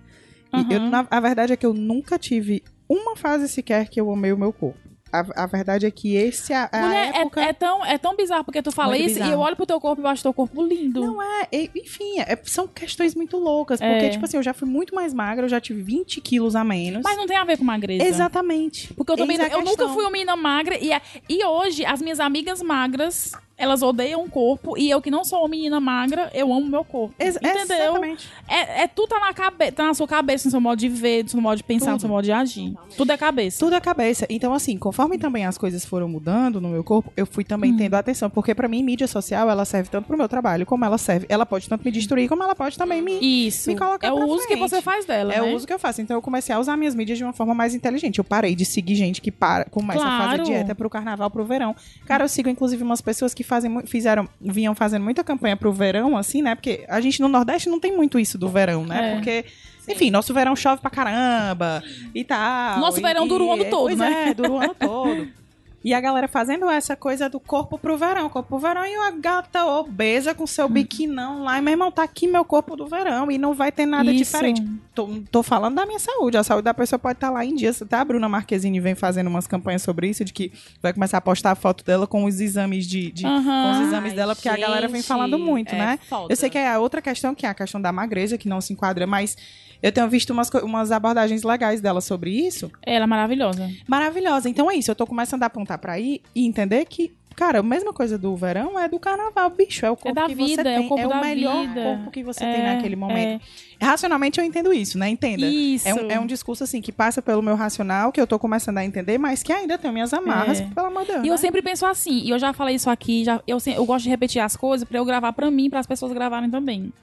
E 0.53 0.73
eu, 0.73 0.81
Uhum. 0.81 0.89
na- 0.89 1.07
a 1.09 1.19
verdade 1.19 1.53
é 1.53 1.57
que 1.57 1.65
eu 1.65 1.73
nunca 1.73 2.19
tive 2.19 2.61
uma 2.87 3.15
fase 3.15 3.47
sequer 3.47 3.89
que 3.89 3.99
eu 3.99 4.11
amei 4.11 4.31
o 4.31 4.37
meu 4.37 4.53
corpo. 4.53 4.77
A, 5.13 5.43
a 5.43 5.45
verdade 5.45 5.85
é 5.85 5.91
que 5.91 6.15
esse 6.15 6.51
é 6.51 6.55
a, 6.57 6.69
a 6.71 6.81
Mulher, 6.81 7.11
é- 7.13 7.19
época... 7.21 7.41
é, 7.41 7.53
tão, 7.53 7.85
é 7.85 7.97
tão 7.99 8.15
bizarro 8.15 8.43
porque 8.43 8.61
tu 8.63 8.71
fala 8.71 8.89
Muito 8.93 9.01
isso 9.05 9.11
e 9.11 9.13
bizarro. 9.21 9.31
eu 9.33 9.39
olho 9.39 9.55
pro 9.55 9.65
teu 9.65 9.79
corpo 9.79 10.01
e 10.01 10.03
eu 10.03 10.07
acho 10.07 10.23
teu 10.23 10.33
corpo 10.33 10.61
lindo. 10.65 11.01
Não 11.05 11.21
é, 11.21 11.47
e- 11.51 11.69
enfim, 11.75 12.19
é- 12.19 12.37
são 12.45 12.67
questões 12.67 13.13
muito 13.13 13.37
loucas. 13.37 13.79
Porque, 13.79 13.93
É. 14.05 14.09
tipo 14.09 14.25
assim, 14.25 14.37
eu 14.37 14.43
já 14.43 14.53
fui 14.53 14.67
muito 14.67 14.95
mais 14.95 15.13
magra, 15.13 15.45
eu 15.45 15.49
já 15.49 15.61
tive 15.61 15.81
20 15.83 16.19
quilos 16.19 16.55
a 16.55 16.63
menos. 16.63 17.01
Mas 17.03 17.15
não 17.15 17.27
tem 17.27 17.37
a 17.37 17.43
ver 17.43 17.57
com 17.57 17.63
magreza. 17.63 18.03
Exatamente. 18.03 18.91
Porque 18.95 19.11
eu 19.11 19.17
também 19.17 19.39
Eis 19.39 19.51
eu 19.51 19.61
nunca 19.61 19.87
fui 19.89 20.03
uma 20.03 20.09
menina 20.09 20.35
magra 20.35 20.77
e, 20.77 20.91
é- 20.91 21.01
e 21.29 21.45
hoje 21.45 21.85
as 21.85 22.01
minhas 22.01 22.19
amigas 22.19 22.61
magras, 22.61 23.33
elas 23.63 23.81
odeiam 23.81 24.23
o 24.23 24.29
corpo 24.29 24.77
e 24.77 24.89
eu 24.89 25.01
que 25.01 25.09
não 25.11 25.23
sou 25.23 25.39
uma 25.39 25.47
menina 25.47 25.79
magra, 25.79 26.29
eu 26.33 26.51
amo 26.53 26.65
meu 26.67 26.83
corpo. 26.83 27.13
Ex- 27.19 27.35
entendeu? 27.37 27.61
Exatamente. 27.77 28.29
É, 28.47 28.83
é 28.83 28.87
tudo 28.87 29.09
tá 29.09 29.19
na 29.19 29.71
tá 29.71 29.83
na 29.85 29.93
sua 29.93 30.07
cabeça, 30.07 30.47
no 30.47 30.51
seu 30.51 30.61
modo 30.61 30.77
de 30.79 30.89
ver, 30.89 31.23
no 31.23 31.29
seu 31.29 31.41
modo 31.41 31.57
de 31.57 31.63
pensar, 31.63 31.87
no 31.87 31.91
Tudo. 31.93 32.01
seu 32.01 32.09
modo 32.09 32.23
de 32.25 32.31
agir. 32.31 32.73
Tudo 32.97 33.11
é 33.11 33.17
cabeça. 33.17 33.59
Tudo 33.59 33.73
a 33.75 33.81
cabeça. 33.81 34.25
Então, 34.29 34.53
assim, 34.53 34.77
conforme 34.77 35.17
também 35.17 35.45
as 35.45 35.57
coisas 35.57 35.85
foram 35.85 36.07
mudando 36.07 36.59
no 36.61 36.69
meu 36.69 36.83
corpo, 36.83 37.11
eu 37.15 37.25
fui 37.25 37.43
Hum. 37.43 37.47
também 37.47 37.75
tendo 37.77 37.93
atenção. 37.95 38.29
Porque, 38.29 38.53
pra 38.55 38.67
mim, 38.67 38.83
mídia 38.83 39.07
social, 39.07 39.49
ela 39.49 39.65
serve 39.65 39.89
tanto 39.89 40.07
pro 40.07 40.17
meu 40.17 40.27
trabalho, 40.27 40.65
como 40.65 40.83
ela 40.85 40.97
serve. 40.97 41.25
Ela 41.29 41.45
pode 41.45 41.67
tanto 41.69 41.83
me 41.83 41.91
destruir, 41.91 42.27
como 42.29 42.43
ela 42.43 42.55
pode 42.55 42.77
também 42.77 43.01
me. 43.01 43.19
Isso. 43.47 43.69
Me 43.69 43.77
colocar 43.77 44.07
é 44.07 44.11
o 44.11 44.25
uso 44.25 44.41
que 44.47 44.55
frente. 44.55 44.59
você 44.59 44.81
faz 44.81 45.05
dela, 45.05 45.33
É 45.33 45.41
né? 45.41 45.51
o 45.51 45.55
uso 45.55 45.65
que 45.67 45.73
eu 45.73 45.79
faço. 45.79 46.01
Então 46.01 46.15
eu 46.17 46.21
comecei 46.21 46.53
a 46.53 46.59
usar 46.59 46.75
minhas 46.77 46.95
mídias 46.95 47.17
de 47.17 47.23
uma 47.23 47.33
forma 47.33 47.53
mais 47.53 47.73
inteligente. 47.75 48.17
Eu 48.19 48.23
parei 48.23 48.55
de 48.55 48.65
seguir 48.65 48.95
gente 48.95 49.21
que 49.21 49.31
para, 49.31 49.65
começa 49.65 49.99
a 50.05 50.17
fazer 50.17 50.35
Claro. 50.37 50.43
dieta 50.43 50.75
pro 50.75 50.89
carnaval, 50.89 51.29
pro 51.29 51.45
verão. 51.45 51.75
Cara, 52.05 52.23
eu 52.25 52.29
sigo 52.29 52.49
inclusive 52.49 52.83
umas 52.83 53.01
pessoas 53.01 53.33
que 53.33 53.43
fazem, 53.53 53.85
fizeram, 53.85 54.27
vinham 54.41 54.73
fazendo 54.73 55.03
muita 55.03 55.23
campanha 55.23 55.55
pro 55.55 55.71
verão, 55.71 56.17
assim, 56.17 56.41
né? 56.41 56.55
Porque 56.55 56.83
a 56.87 56.99
gente 56.99 57.21
no 57.21 57.27
Nordeste 57.27 57.69
não 57.69 57.79
tem 57.79 57.95
muito 57.95 58.17
isso 58.17 58.37
do 58.37 58.49
verão, 58.49 58.83
né? 58.85 59.11
É. 59.11 59.15
Porque 59.15 59.45
enfim, 59.87 60.09
nosso 60.09 60.33
verão 60.33 60.55
chove 60.55 60.81
pra 60.81 60.89
caramba 60.89 61.83
e 62.15 62.23
tal. 62.23 62.79
Nosso 62.79 62.99
e- 62.99 63.03
verão 63.03 63.27
dura 63.27 63.43
o 63.43 63.51
ano 63.51 63.65
todo, 63.69 63.95
né? 63.95 64.29
É, 64.29 64.33
dura 64.33 64.51
o 64.51 64.57
ano 64.59 64.75
todo. 64.75 65.27
E 65.83 65.93
a 65.93 65.99
galera 65.99 66.27
fazendo 66.27 66.69
essa 66.69 66.95
coisa 66.95 67.27
do 67.29 67.39
corpo 67.39 67.77
pro 67.77 67.97
verão, 67.97 68.29
corpo 68.29 68.49
pro 68.49 68.59
verão, 68.59 68.85
e 68.85 68.95
a 68.95 69.11
gata 69.11 69.65
obesa 69.65 70.33
com 70.33 70.47
seu 70.47 70.69
biquinão 70.69 71.43
lá, 71.43 71.57
e 71.57 71.61
meu 71.61 71.71
irmão, 71.73 71.91
tá 71.91 72.03
aqui 72.03 72.25
meu 72.27 72.45
corpo 72.45 72.75
do 72.75 72.87
verão, 72.87 73.29
e 73.29 73.37
não 73.37 73.53
vai 73.53 73.71
ter 73.71 73.85
nada 73.85 74.09
Isso. 74.11 74.23
diferente. 74.23 74.63
Tô, 74.95 75.09
tô 75.31 75.43
falando 75.43 75.75
da 75.75 75.85
minha 75.85 75.99
saúde, 75.99 76.37
a 76.37 76.43
saúde 76.43 76.63
da 76.65 76.73
pessoa 76.73 76.97
pode 76.99 77.17
estar 77.17 77.29
lá 77.31 77.43
em 77.43 77.53
dias. 77.55 77.81
Até 77.81 77.97
a 77.97 78.05
Bruna 78.05 78.29
Marquezine 78.29 78.79
vem 78.79 78.95
fazendo 78.95 79.27
umas 79.27 79.45
campanhas 79.47 79.81
sobre 79.81 80.07
isso, 80.07 80.23
de 80.23 80.31
que 80.31 80.51
vai 80.81 80.93
começar 80.93 81.17
a 81.17 81.21
postar 81.21 81.51
a 81.51 81.55
foto 81.55 81.83
dela 81.83 82.05
com 82.07 82.23
os 82.25 82.39
exames 82.39 82.87
de. 82.87 83.11
de- 83.11 83.25
Aham. 83.25 83.43
Com 83.43 83.71
os 83.81 83.87
exames 83.87 84.11
Ai, 84.11 84.15
dela, 84.15 84.35
porque 84.35 84.47
a 84.49 84.55
galera 84.57 84.87
vem 84.87 84.97
gente, 85.01 85.07
falando 85.07 85.37
muito, 85.37 85.73
é 85.73 85.77
né? 85.77 85.99
foda. 86.07 86.31
Eu 86.31 86.35
sei 86.37 86.49
que 86.49 86.57
é 86.57 86.71
a 86.71 86.79
outra 86.79 87.01
questão, 87.01 87.33
que 87.35 87.45
é 87.45 87.49
a 87.49 87.53
questão 87.53 87.81
da 87.81 87.91
magreza, 87.91 88.37
que 88.37 88.47
não 88.47 88.61
se 88.61 88.71
enquadra, 88.71 89.05
mas 89.07 89.35
eu 89.81 89.91
tenho 89.91 90.07
visto 90.07 90.29
umas, 90.29 90.49
umas 90.63 90.91
abordagens 90.91 91.43
legais 91.43 91.81
dela 91.81 91.99
sobre 91.99 92.31
isso. 92.31 92.71
Ela 92.83 93.03
é 93.03 93.07
maravilhosa. 93.07 93.69
Maravilhosa. 93.87 94.47
Então 94.47 94.69
é 94.71 94.75
isso, 94.75 94.89
eu 94.91 94.95
tô 94.95 95.05
começando 95.05 95.43
a 95.43 95.47
apontar 95.47 95.72
pra 95.77 95.93
aí 95.93 96.21
e 96.35 96.45
entender 96.45 96.85
que, 96.85 97.11
cara, 97.35 97.59
a 97.59 97.63
mesma 97.63 97.91
coisa 97.93 98.17
do 98.17 98.35
verão 98.35 98.79
é 98.79 98.87
do 98.87 98.99
carnaval, 98.99 99.49
bicho. 99.49 99.85
É 99.85 99.89
o 99.91 99.95
corpo 99.95 100.13
da 100.15 100.27
que 100.27 100.35
vida, 100.35 100.61
você 100.63 100.69
é 100.69 100.75
o 100.75 100.79
tem. 100.81 100.87
corpo 100.89 101.07
da 101.09 101.21
melhor 101.21 101.67
vida. 101.67 101.81
corpo 101.83 102.11
que 102.11 102.23
você 102.23 102.43
É, 102.43 102.53
tem 102.53 102.63
naquele 102.63 102.95
momento. 102.95 103.43
Racionalmente 103.81 104.39
eu 104.39 104.45
entendo 104.45 104.71
isso, 104.71 104.97
né? 104.97 105.09
Entenda. 105.09 105.45
Isso. 105.45 105.87
É 105.87 105.93
um, 105.93 106.11
é 106.11 106.19
um 106.19 106.25
discurso, 106.25 106.63
assim, 106.63 106.79
que 106.81 106.91
passa 106.91 107.21
pelo 107.21 107.41
meu 107.41 107.55
racional, 107.55 108.11
que 108.11 108.21
eu 108.21 108.25
tô 108.27 108.39
começando 108.39 108.77
a 108.77 108.85
entender, 108.85 109.17
mas 109.17 109.43
que 109.43 109.51
ainda 109.51 109.77
tem 109.77 109.91
minhas 109.91 110.13
amarras, 110.13 110.61
É. 110.61 110.65
pelo 110.67 110.87
amor 110.87 111.01
de 111.05 111.11
Deus. 111.11 111.23
E 111.25 111.27
eu 111.27 111.33
né? 111.33 111.37
sempre 111.37 111.61
penso 111.61 111.85
assim, 111.85 112.19
e 112.23 112.29
eu 112.29 112.39
já 112.39 112.53
falei 112.53 112.75
isso 112.75 112.89
aqui, 112.89 113.25
já, 113.25 113.41
eu, 113.45 113.57
eu 113.75 113.85
gosto 113.85 114.03
de 114.03 114.09
repetir 114.09 114.41
as 114.41 114.55
coisas 114.55 114.87
pra 114.87 114.97
eu 114.97 115.03
gravar 115.05 115.33
pra 115.33 115.51
mim, 115.51 115.69
para 115.69 115.79
as 115.79 115.87
pessoas 115.87 116.13
gravarem 116.13 116.49
também. 116.49 116.93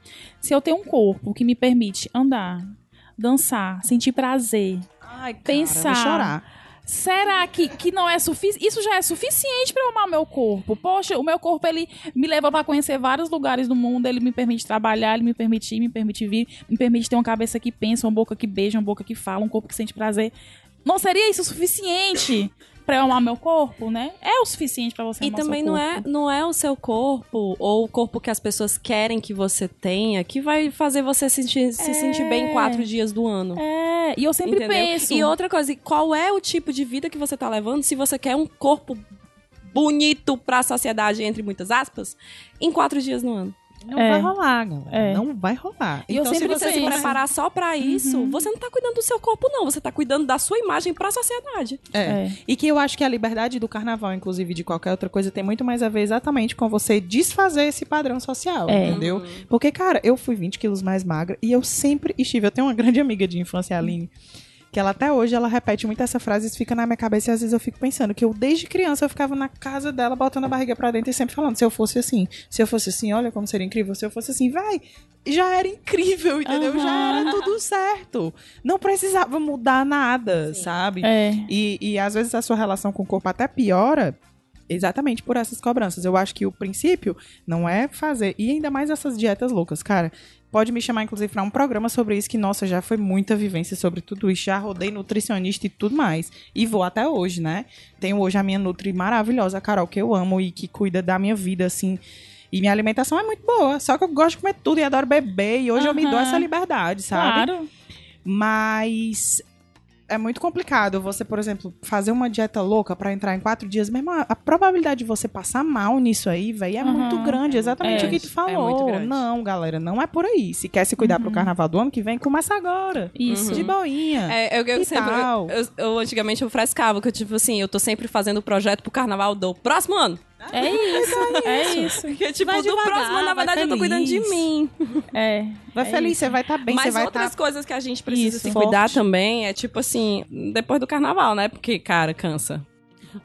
Se 0.41 0.55
eu 0.55 0.61
tenho 0.61 0.79
um 0.79 0.85
corpo 0.85 1.35
que 1.35 1.45
me 1.45 1.55
permite 1.55 2.09
andar, 2.15 2.65
dançar, 3.19 3.85
sentir 3.85 4.13
prazer, 4.13 4.79
Ai, 5.03 5.35
cara, 5.35 5.45
pensar. 5.45 6.43
Será 6.91 7.47
que, 7.47 7.69
que 7.69 7.93
não 7.93 8.09
é 8.09 8.19
suficiente? 8.19 8.67
Isso 8.67 8.83
já 8.83 8.97
é 8.97 9.03
suficiente 9.03 9.73
pra 9.73 9.81
eu 9.85 9.91
amar 9.91 10.09
meu 10.09 10.27
corpo. 10.27 10.75
Poxa, 10.75 11.17
o 11.17 11.23
meu 11.23 11.39
corpo 11.39 11.65
ele 11.65 11.89
me 12.17 12.27
leva 12.27 12.51
pra 12.51 12.65
conhecer 12.65 12.99
vários 12.99 13.31
lugares 13.31 13.69
do 13.69 13.77
mundo, 13.77 14.07
ele 14.07 14.19
me 14.19 14.33
permite 14.33 14.67
trabalhar, 14.67 15.15
ele 15.15 15.23
me 15.23 15.33
permite 15.33 15.73
ir, 15.77 15.79
me 15.79 15.89
permite 15.89 16.27
vir, 16.27 16.49
me 16.69 16.77
permite 16.77 17.09
ter 17.09 17.15
uma 17.15 17.23
cabeça 17.23 17.61
que 17.61 17.71
pensa, 17.71 18.09
uma 18.09 18.13
boca 18.13 18.35
que 18.35 18.45
beija, 18.45 18.77
uma 18.77 18.85
boca 18.85 19.05
que 19.05 19.15
fala, 19.15 19.45
um 19.45 19.49
corpo 19.49 19.69
que 19.69 19.75
sente 19.77 19.95
prazer. 19.95 20.33
Não 20.85 20.99
seria 20.99 21.31
isso 21.31 21.45
suficiente 21.45 22.51
pra 22.91 22.97
eu 22.97 23.05
amar 23.05 23.21
meu 23.21 23.37
corpo, 23.37 23.89
né? 23.91 24.11
É 24.21 24.41
o 24.41 24.45
suficiente 24.47 24.95
pra 24.95 25.05
você 25.05 25.25
E 25.25 25.29
amar 25.29 25.41
também 25.41 25.63
seu 25.65 25.73
não 25.73 25.79
corpo. 25.81 26.09
é, 26.09 26.11
não 26.11 26.31
é 26.31 26.45
o 26.47 26.53
seu 26.53 26.77
corpo 26.77 27.57
ou 27.59 27.85
o 27.85 27.89
corpo 27.89 28.21
que 28.21 28.31
as 28.31 28.41
pessoas 28.41 28.77
querem 28.77 29.21
que 29.21 29.33
você 29.33 29.69
tenha 29.69 30.25
que 30.25 30.41
vai 30.41 30.71
fazer 30.73 31.01
você 31.03 31.29
sentir- 31.31 31.73
se 31.73 31.95
sentir 31.95 32.29
bem 32.29 32.51
em 32.51 32.53
quatro 32.53 32.85
dias 32.85 33.13
do 33.13 33.27
ano. 33.29 33.57
É, 33.59 34.15
e 34.19 34.25
eu 34.25 34.35
sempre 34.35 34.57
entendeu? 34.57 34.77
penso. 34.77 35.13
E 35.15 35.23
outra 35.23 35.49
coisa, 35.49 35.75
qual 35.77 36.13
é 36.15 36.33
o 36.33 36.41
tipo 36.41 36.73
de 36.73 36.85
vida 36.85 37.09
que 37.09 37.17
você 37.17 37.37
tá 37.37 37.49
levando 37.49 37.83
se 37.85 37.95
você 37.95 38.19
quer 38.19 38.35
um 38.35 38.47
corpo 38.47 38.99
bonito 39.73 40.37
pra 40.37 40.63
sociedade, 40.63 41.23
entre 41.23 41.43
muitas 41.43 41.71
aspas, 41.71 42.17
em 42.61 42.73
quatro 42.73 43.01
dias 43.01 43.23
no 43.23 43.33
ano? 43.35 43.55
Não 43.87 43.99
É. 43.99 44.11
vai 44.11 44.21
rolar, 44.21 44.65
galera. 44.67 44.97
É. 44.97 45.15
Não 45.15 45.35
vai 45.35 45.55
rolar. 45.55 46.05
E 46.09 46.17
eu 46.17 46.23
então, 46.23 46.35
sempre 46.35 46.49
se 46.59 46.65
você 46.65 46.73
se 46.73 46.85
preparar 46.85 47.27
só 47.29 47.49
pra 47.49 47.77
isso, 47.77 48.27
você 48.31 48.51
não 48.51 48.59
tá 48.59 48.69
cuidando 48.71 48.95
do 48.95 49.03
seu 49.03 49.19
corpo, 49.19 49.49
não. 49.51 49.65
Você 49.65 49.81
tá 49.81 49.91
cuidando 49.91 50.27
da 50.27 50.39
sua 50.39 50.59
imagem 50.59 50.93
pra 50.93 51.11
sociedade. 51.11 51.81
É. 51.93 52.01
É. 52.01 52.33
E 52.47 52.57
que 52.57 52.67
eu 52.69 52.79
acho 52.79 52.97
que 52.99 53.03
a 53.05 53.09
liberdade 53.09 53.59
do 53.59 53.67
carnaval, 53.67 54.13
inclusive 54.13 54.53
de 54.55 54.63
qualquer 54.63 54.91
outra 54.91 55.09
coisa, 55.09 55.31
tem 55.31 55.43
muito 55.43 55.65
mais 55.65 55.83
a 55.83 55.89
ver 55.89 56.01
exatamente 56.03 56.55
com 56.55 56.69
você 56.69 57.01
desfazer 57.01 57.65
esse 57.65 57.85
padrão 57.87 58.21
social, 58.21 58.69
É. 58.69 58.89
entendeu? 58.91 59.23
Porque, 59.49 59.73
cara, 59.73 60.01
eu 60.05 60.17
fui 60.17 60.35
20 60.35 60.59
quilos 60.59 60.83
mais 60.83 61.03
magra 61.03 61.39
e 61.43 61.51
eu 61.51 61.63
sempre 61.63 62.15
estive. 62.19 62.47
Eu 62.47 62.51
tenho 62.51 62.67
uma 62.67 62.75
grande 62.75 63.01
amiga 63.01 63.27
de 63.27 63.39
infância, 63.39 63.75
a 63.77 63.79
Aline, 63.79 64.11
que 64.73 64.79
ela 64.79 64.91
até 64.91 65.13
hoje 65.13 65.35
ela 65.35 65.49
repete 65.49 65.87
muito 65.87 66.03
essa 66.03 66.21
frase, 66.21 66.47
isso 66.47 66.57
fica 66.57 66.75
na 66.75 66.87
minha 66.87 66.97
cabeça 66.97 67.31
e 67.31 67.35
às 67.35 67.41
vezes 67.41 67.53
eu 67.53 67.59
fico 67.61 67.79
pensando 67.79 68.15
que 68.15 68.25
eu 68.25 68.33
desde 68.33 68.67
criança 68.67 69.05
eu 69.05 69.09
ficava 69.09 69.35
na 69.35 69.49
casa 69.49 69.91
dela 69.91 70.15
botando 70.15 70.45
a 70.45 70.49
barriga 70.49 70.77
pra 70.77 70.91
dentro 70.91 71.11
e 71.11 71.15
sempre 71.15 71.35
falando, 71.35 71.57
se 71.57 71.65
eu 71.65 71.71
fosse 71.71 71.99
assim, 71.99 72.29
se 72.49 72.63
eu 72.63 72.67
fosse 72.67 72.89
assim, 72.91 73.13
olha 73.13 73.33
como 73.33 73.47
seria 73.47 73.67
incrível, 73.67 73.95
se 73.95 74.05
eu 74.05 74.11
fosse 74.11 74.31
assim, 74.31 74.51
vai. 74.51 74.81
Já 75.27 75.55
era 75.55 75.69
incrível, 75.69 76.41
entendeu? 76.41 76.73
Já 76.79 76.89
Aham. 76.89 77.21
era 77.21 77.31
tudo 77.31 77.61
certo. 77.61 78.33
Não 78.65 78.79
precisava 78.79 79.39
mudar 79.39 79.85
nada, 79.85 80.55
sabe? 80.55 81.03
É. 81.05 81.33
E, 81.49 81.79
e 81.81 81.99
às 81.99 82.15
vezes 82.15 82.35
a 82.35 82.41
sua 82.41 82.57
relação 82.57 82.91
com 82.91 83.03
o 83.03 83.07
corpo 83.07 83.29
até 83.29 83.47
piora 83.47 84.17
exatamente 84.71 85.23
por 85.23 85.37
essas 85.37 85.61
cobranças. 85.61 86.05
Eu 86.05 86.17
acho 86.17 86.35
que 86.35 86.47
o 86.47 86.53
princípio 86.53 87.17
não 87.47 87.69
é 87.69 87.89
fazer. 87.89 88.35
E 88.39 88.51
ainda 88.51 88.71
mais 88.71 88.89
essas 88.89 89.19
dietas 89.19 89.51
loucas, 89.51 89.83
cara. 89.83 90.13
Pode 90.51 90.73
me 90.73 90.81
chamar, 90.81 91.05
inclusive, 91.05 91.33
para 91.33 91.43
um 91.43 91.51
programa 91.51 91.89
sobre 91.89 92.17
isso, 92.17 92.29
que, 92.29 92.39
nossa, 92.39 92.67
já 92.67 92.83
foi 92.83 92.97
muita 92.97 93.37
vivência 93.37 93.77
sobre 93.77 94.01
tudo 94.01 94.31
isso. 94.31 94.45
Já 94.45 94.59
rodei 94.59 94.91
nutricionista 94.91 95.67
e 95.67 95.71
tudo 95.71 95.95
mais. 95.95 96.31
E 96.55 96.67
vou 96.67 96.83
até 96.83 97.07
hoje, 97.07 97.41
né? 97.41 97.67
Tenho 97.99 98.19
hoje 98.19 98.37
a 98.37 98.43
minha 98.43 98.59
Nutri 98.59 98.93
maravilhosa, 98.93 99.59
a 99.59 99.61
Carol, 99.61 99.87
que 99.87 100.01
eu 100.01 100.15
amo 100.15 100.41
e 100.41 100.51
que 100.51 100.67
cuida 100.67 101.01
da 101.01 101.19
minha 101.19 101.35
vida, 101.35 101.67
assim. 101.67 101.99
E 102.53 102.61
minha 102.61 102.73
alimentação 102.73 103.19
é 103.19 103.23
muito 103.23 103.45
boa. 103.47 103.79
Só 103.79 103.97
que 103.97 104.05
eu 104.05 104.09
gosto 104.09 104.31
de 104.31 104.39
comer 104.39 104.55
tudo 104.63 104.79
e 104.79 104.83
adoro 104.83 105.07
beber. 105.07 105.61
E 105.61 105.71
hoje 105.71 105.85
uhum. 105.85 105.91
eu 105.91 105.95
me 105.95 106.11
dou 106.11 106.19
essa 106.19 106.39
liberdade, 106.39 107.03
sabe? 107.03 107.47
Claro. 107.47 107.69
Mas 108.25 109.43
é 110.11 110.19
muito 110.19 110.41
complicado 110.41 111.01
você, 111.01 111.25
por 111.25 111.39
exemplo, 111.39 111.73
fazer 111.83 112.11
uma 112.11 112.29
dieta 112.29 112.61
louca 112.61 112.97
para 112.97 113.13
entrar 113.13 113.35
em 113.35 113.41
quatro 113.41 113.69
dias. 113.69 113.89
Mesmo 113.89 114.11
a, 114.11 114.23
a, 114.23 114.37
probabilidade 114.37 114.99
de 114.99 115.05
você 115.05 115.29
passar 115.29 115.63
mal 115.63 115.99
nisso 115.99 116.29
aí, 116.29 116.53
velho, 116.53 116.79
é 116.79 116.85
uhum. 116.85 116.93
muito 116.93 117.19
grande. 117.23 117.57
Exatamente 117.57 118.05
é, 118.05 118.09
o 118.09 118.11
que 118.11 118.19
tu 118.19 118.27
é 118.27 118.31
falou. 118.31 118.91
É 118.91 118.99
não, 118.99 119.43
galera, 119.43 119.79
não 119.79 120.03
é 120.03 120.07
por 120.07 120.25
aí. 120.25 120.53
Se 120.53 120.69
quer 120.69 120.85
se 120.85 120.97
cuidar 120.97 121.17
uhum. 121.17 121.23
pro 121.23 121.31
carnaval 121.31 121.69
do 121.69 121.79
ano 121.79 121.91
que 121.91 122.03
vem, 122.03 122.19
começa 122.19 122.55
agora. 122.55 123.11
Isso. 123.19 123.53
De 123.53 123.63
boinha. 123.63 124.29
É, 124.33 124.59
eu, 124.59 124.67
eu 124.67 124.85
sempre. 124.85 125.13
Eu, 125.13 125.49
eu, 125.49 125.69
eu, 125.79 125.99
antigamente 125.99 126.43
eu 126.43 126.51
frescava, 126.51 127.01
que 127.01 127.09
eu, 127.09 127.13
tipo 127.13 127.35
assim, 127.37 127.61
eu 127.61 127.69
tô 127.69 127.79
sempre 127.79 128.09
fazendo 128.09 128.39
o 128.39 128.43
projeto 128.43 128.83
pro 128.83 128.91
carnaval 128.91 129.35
do 129.35 129.55
próximo 129.55 129.97
ano. 129.97 130.19
É 130.53 130.71
isso, 130.71 131.15
é 131.45 131.75
isso. 131.75 132.01
Porque, 132.03 132.33
tipo, 132.33 132.51
vai 132.51 132.63
do 132.63 132.71
devagar, 132.71 132.95
próximo, 132.95 133.23
na 133.23 133.35
verdade, 133.35 133.61
eu 133.61 133.69
tô 133.69 133.77
cuidando 133.77 134.07
de 134.07 134.21
mim. 134.21 134.71
É. 135.13 135.45
Vai 135.73 135.87
é 135.87 135.91
feliz, 135.91 136.13
isso. 136.13 136.21
você 136.21 136.29
vai 136.29 136.41
estar 136.41 136.59
tá 136.59 136.65
bem, 136.65 136.75
Mas 136.75 136.87
você 136.87 136.91
vai 136.91 137.05
outras 137.05 137.31
tá... 137.31 137.37
coisas 137.37 137.65
que 137.65 137.73
a 137.73 137.79
gente 137.79 138.03
precisa 138.03 138.39
isso, 138.39 138.41
se 138.41 138.51
forte. 138.51 138.65
cuidar 138.65 138.91
também 138.91 139.47
é, 139.47 139.53
tipo 139.53 139.79
assim, 139.79 140.25
depois 140.53 140.81
do 140.81 140.87
carnaval, 140.87 141.33
né? 141.37 141.47
Porque, 141.47 141.79
cara, 141.79 142.13
cansa. 142.13 142.61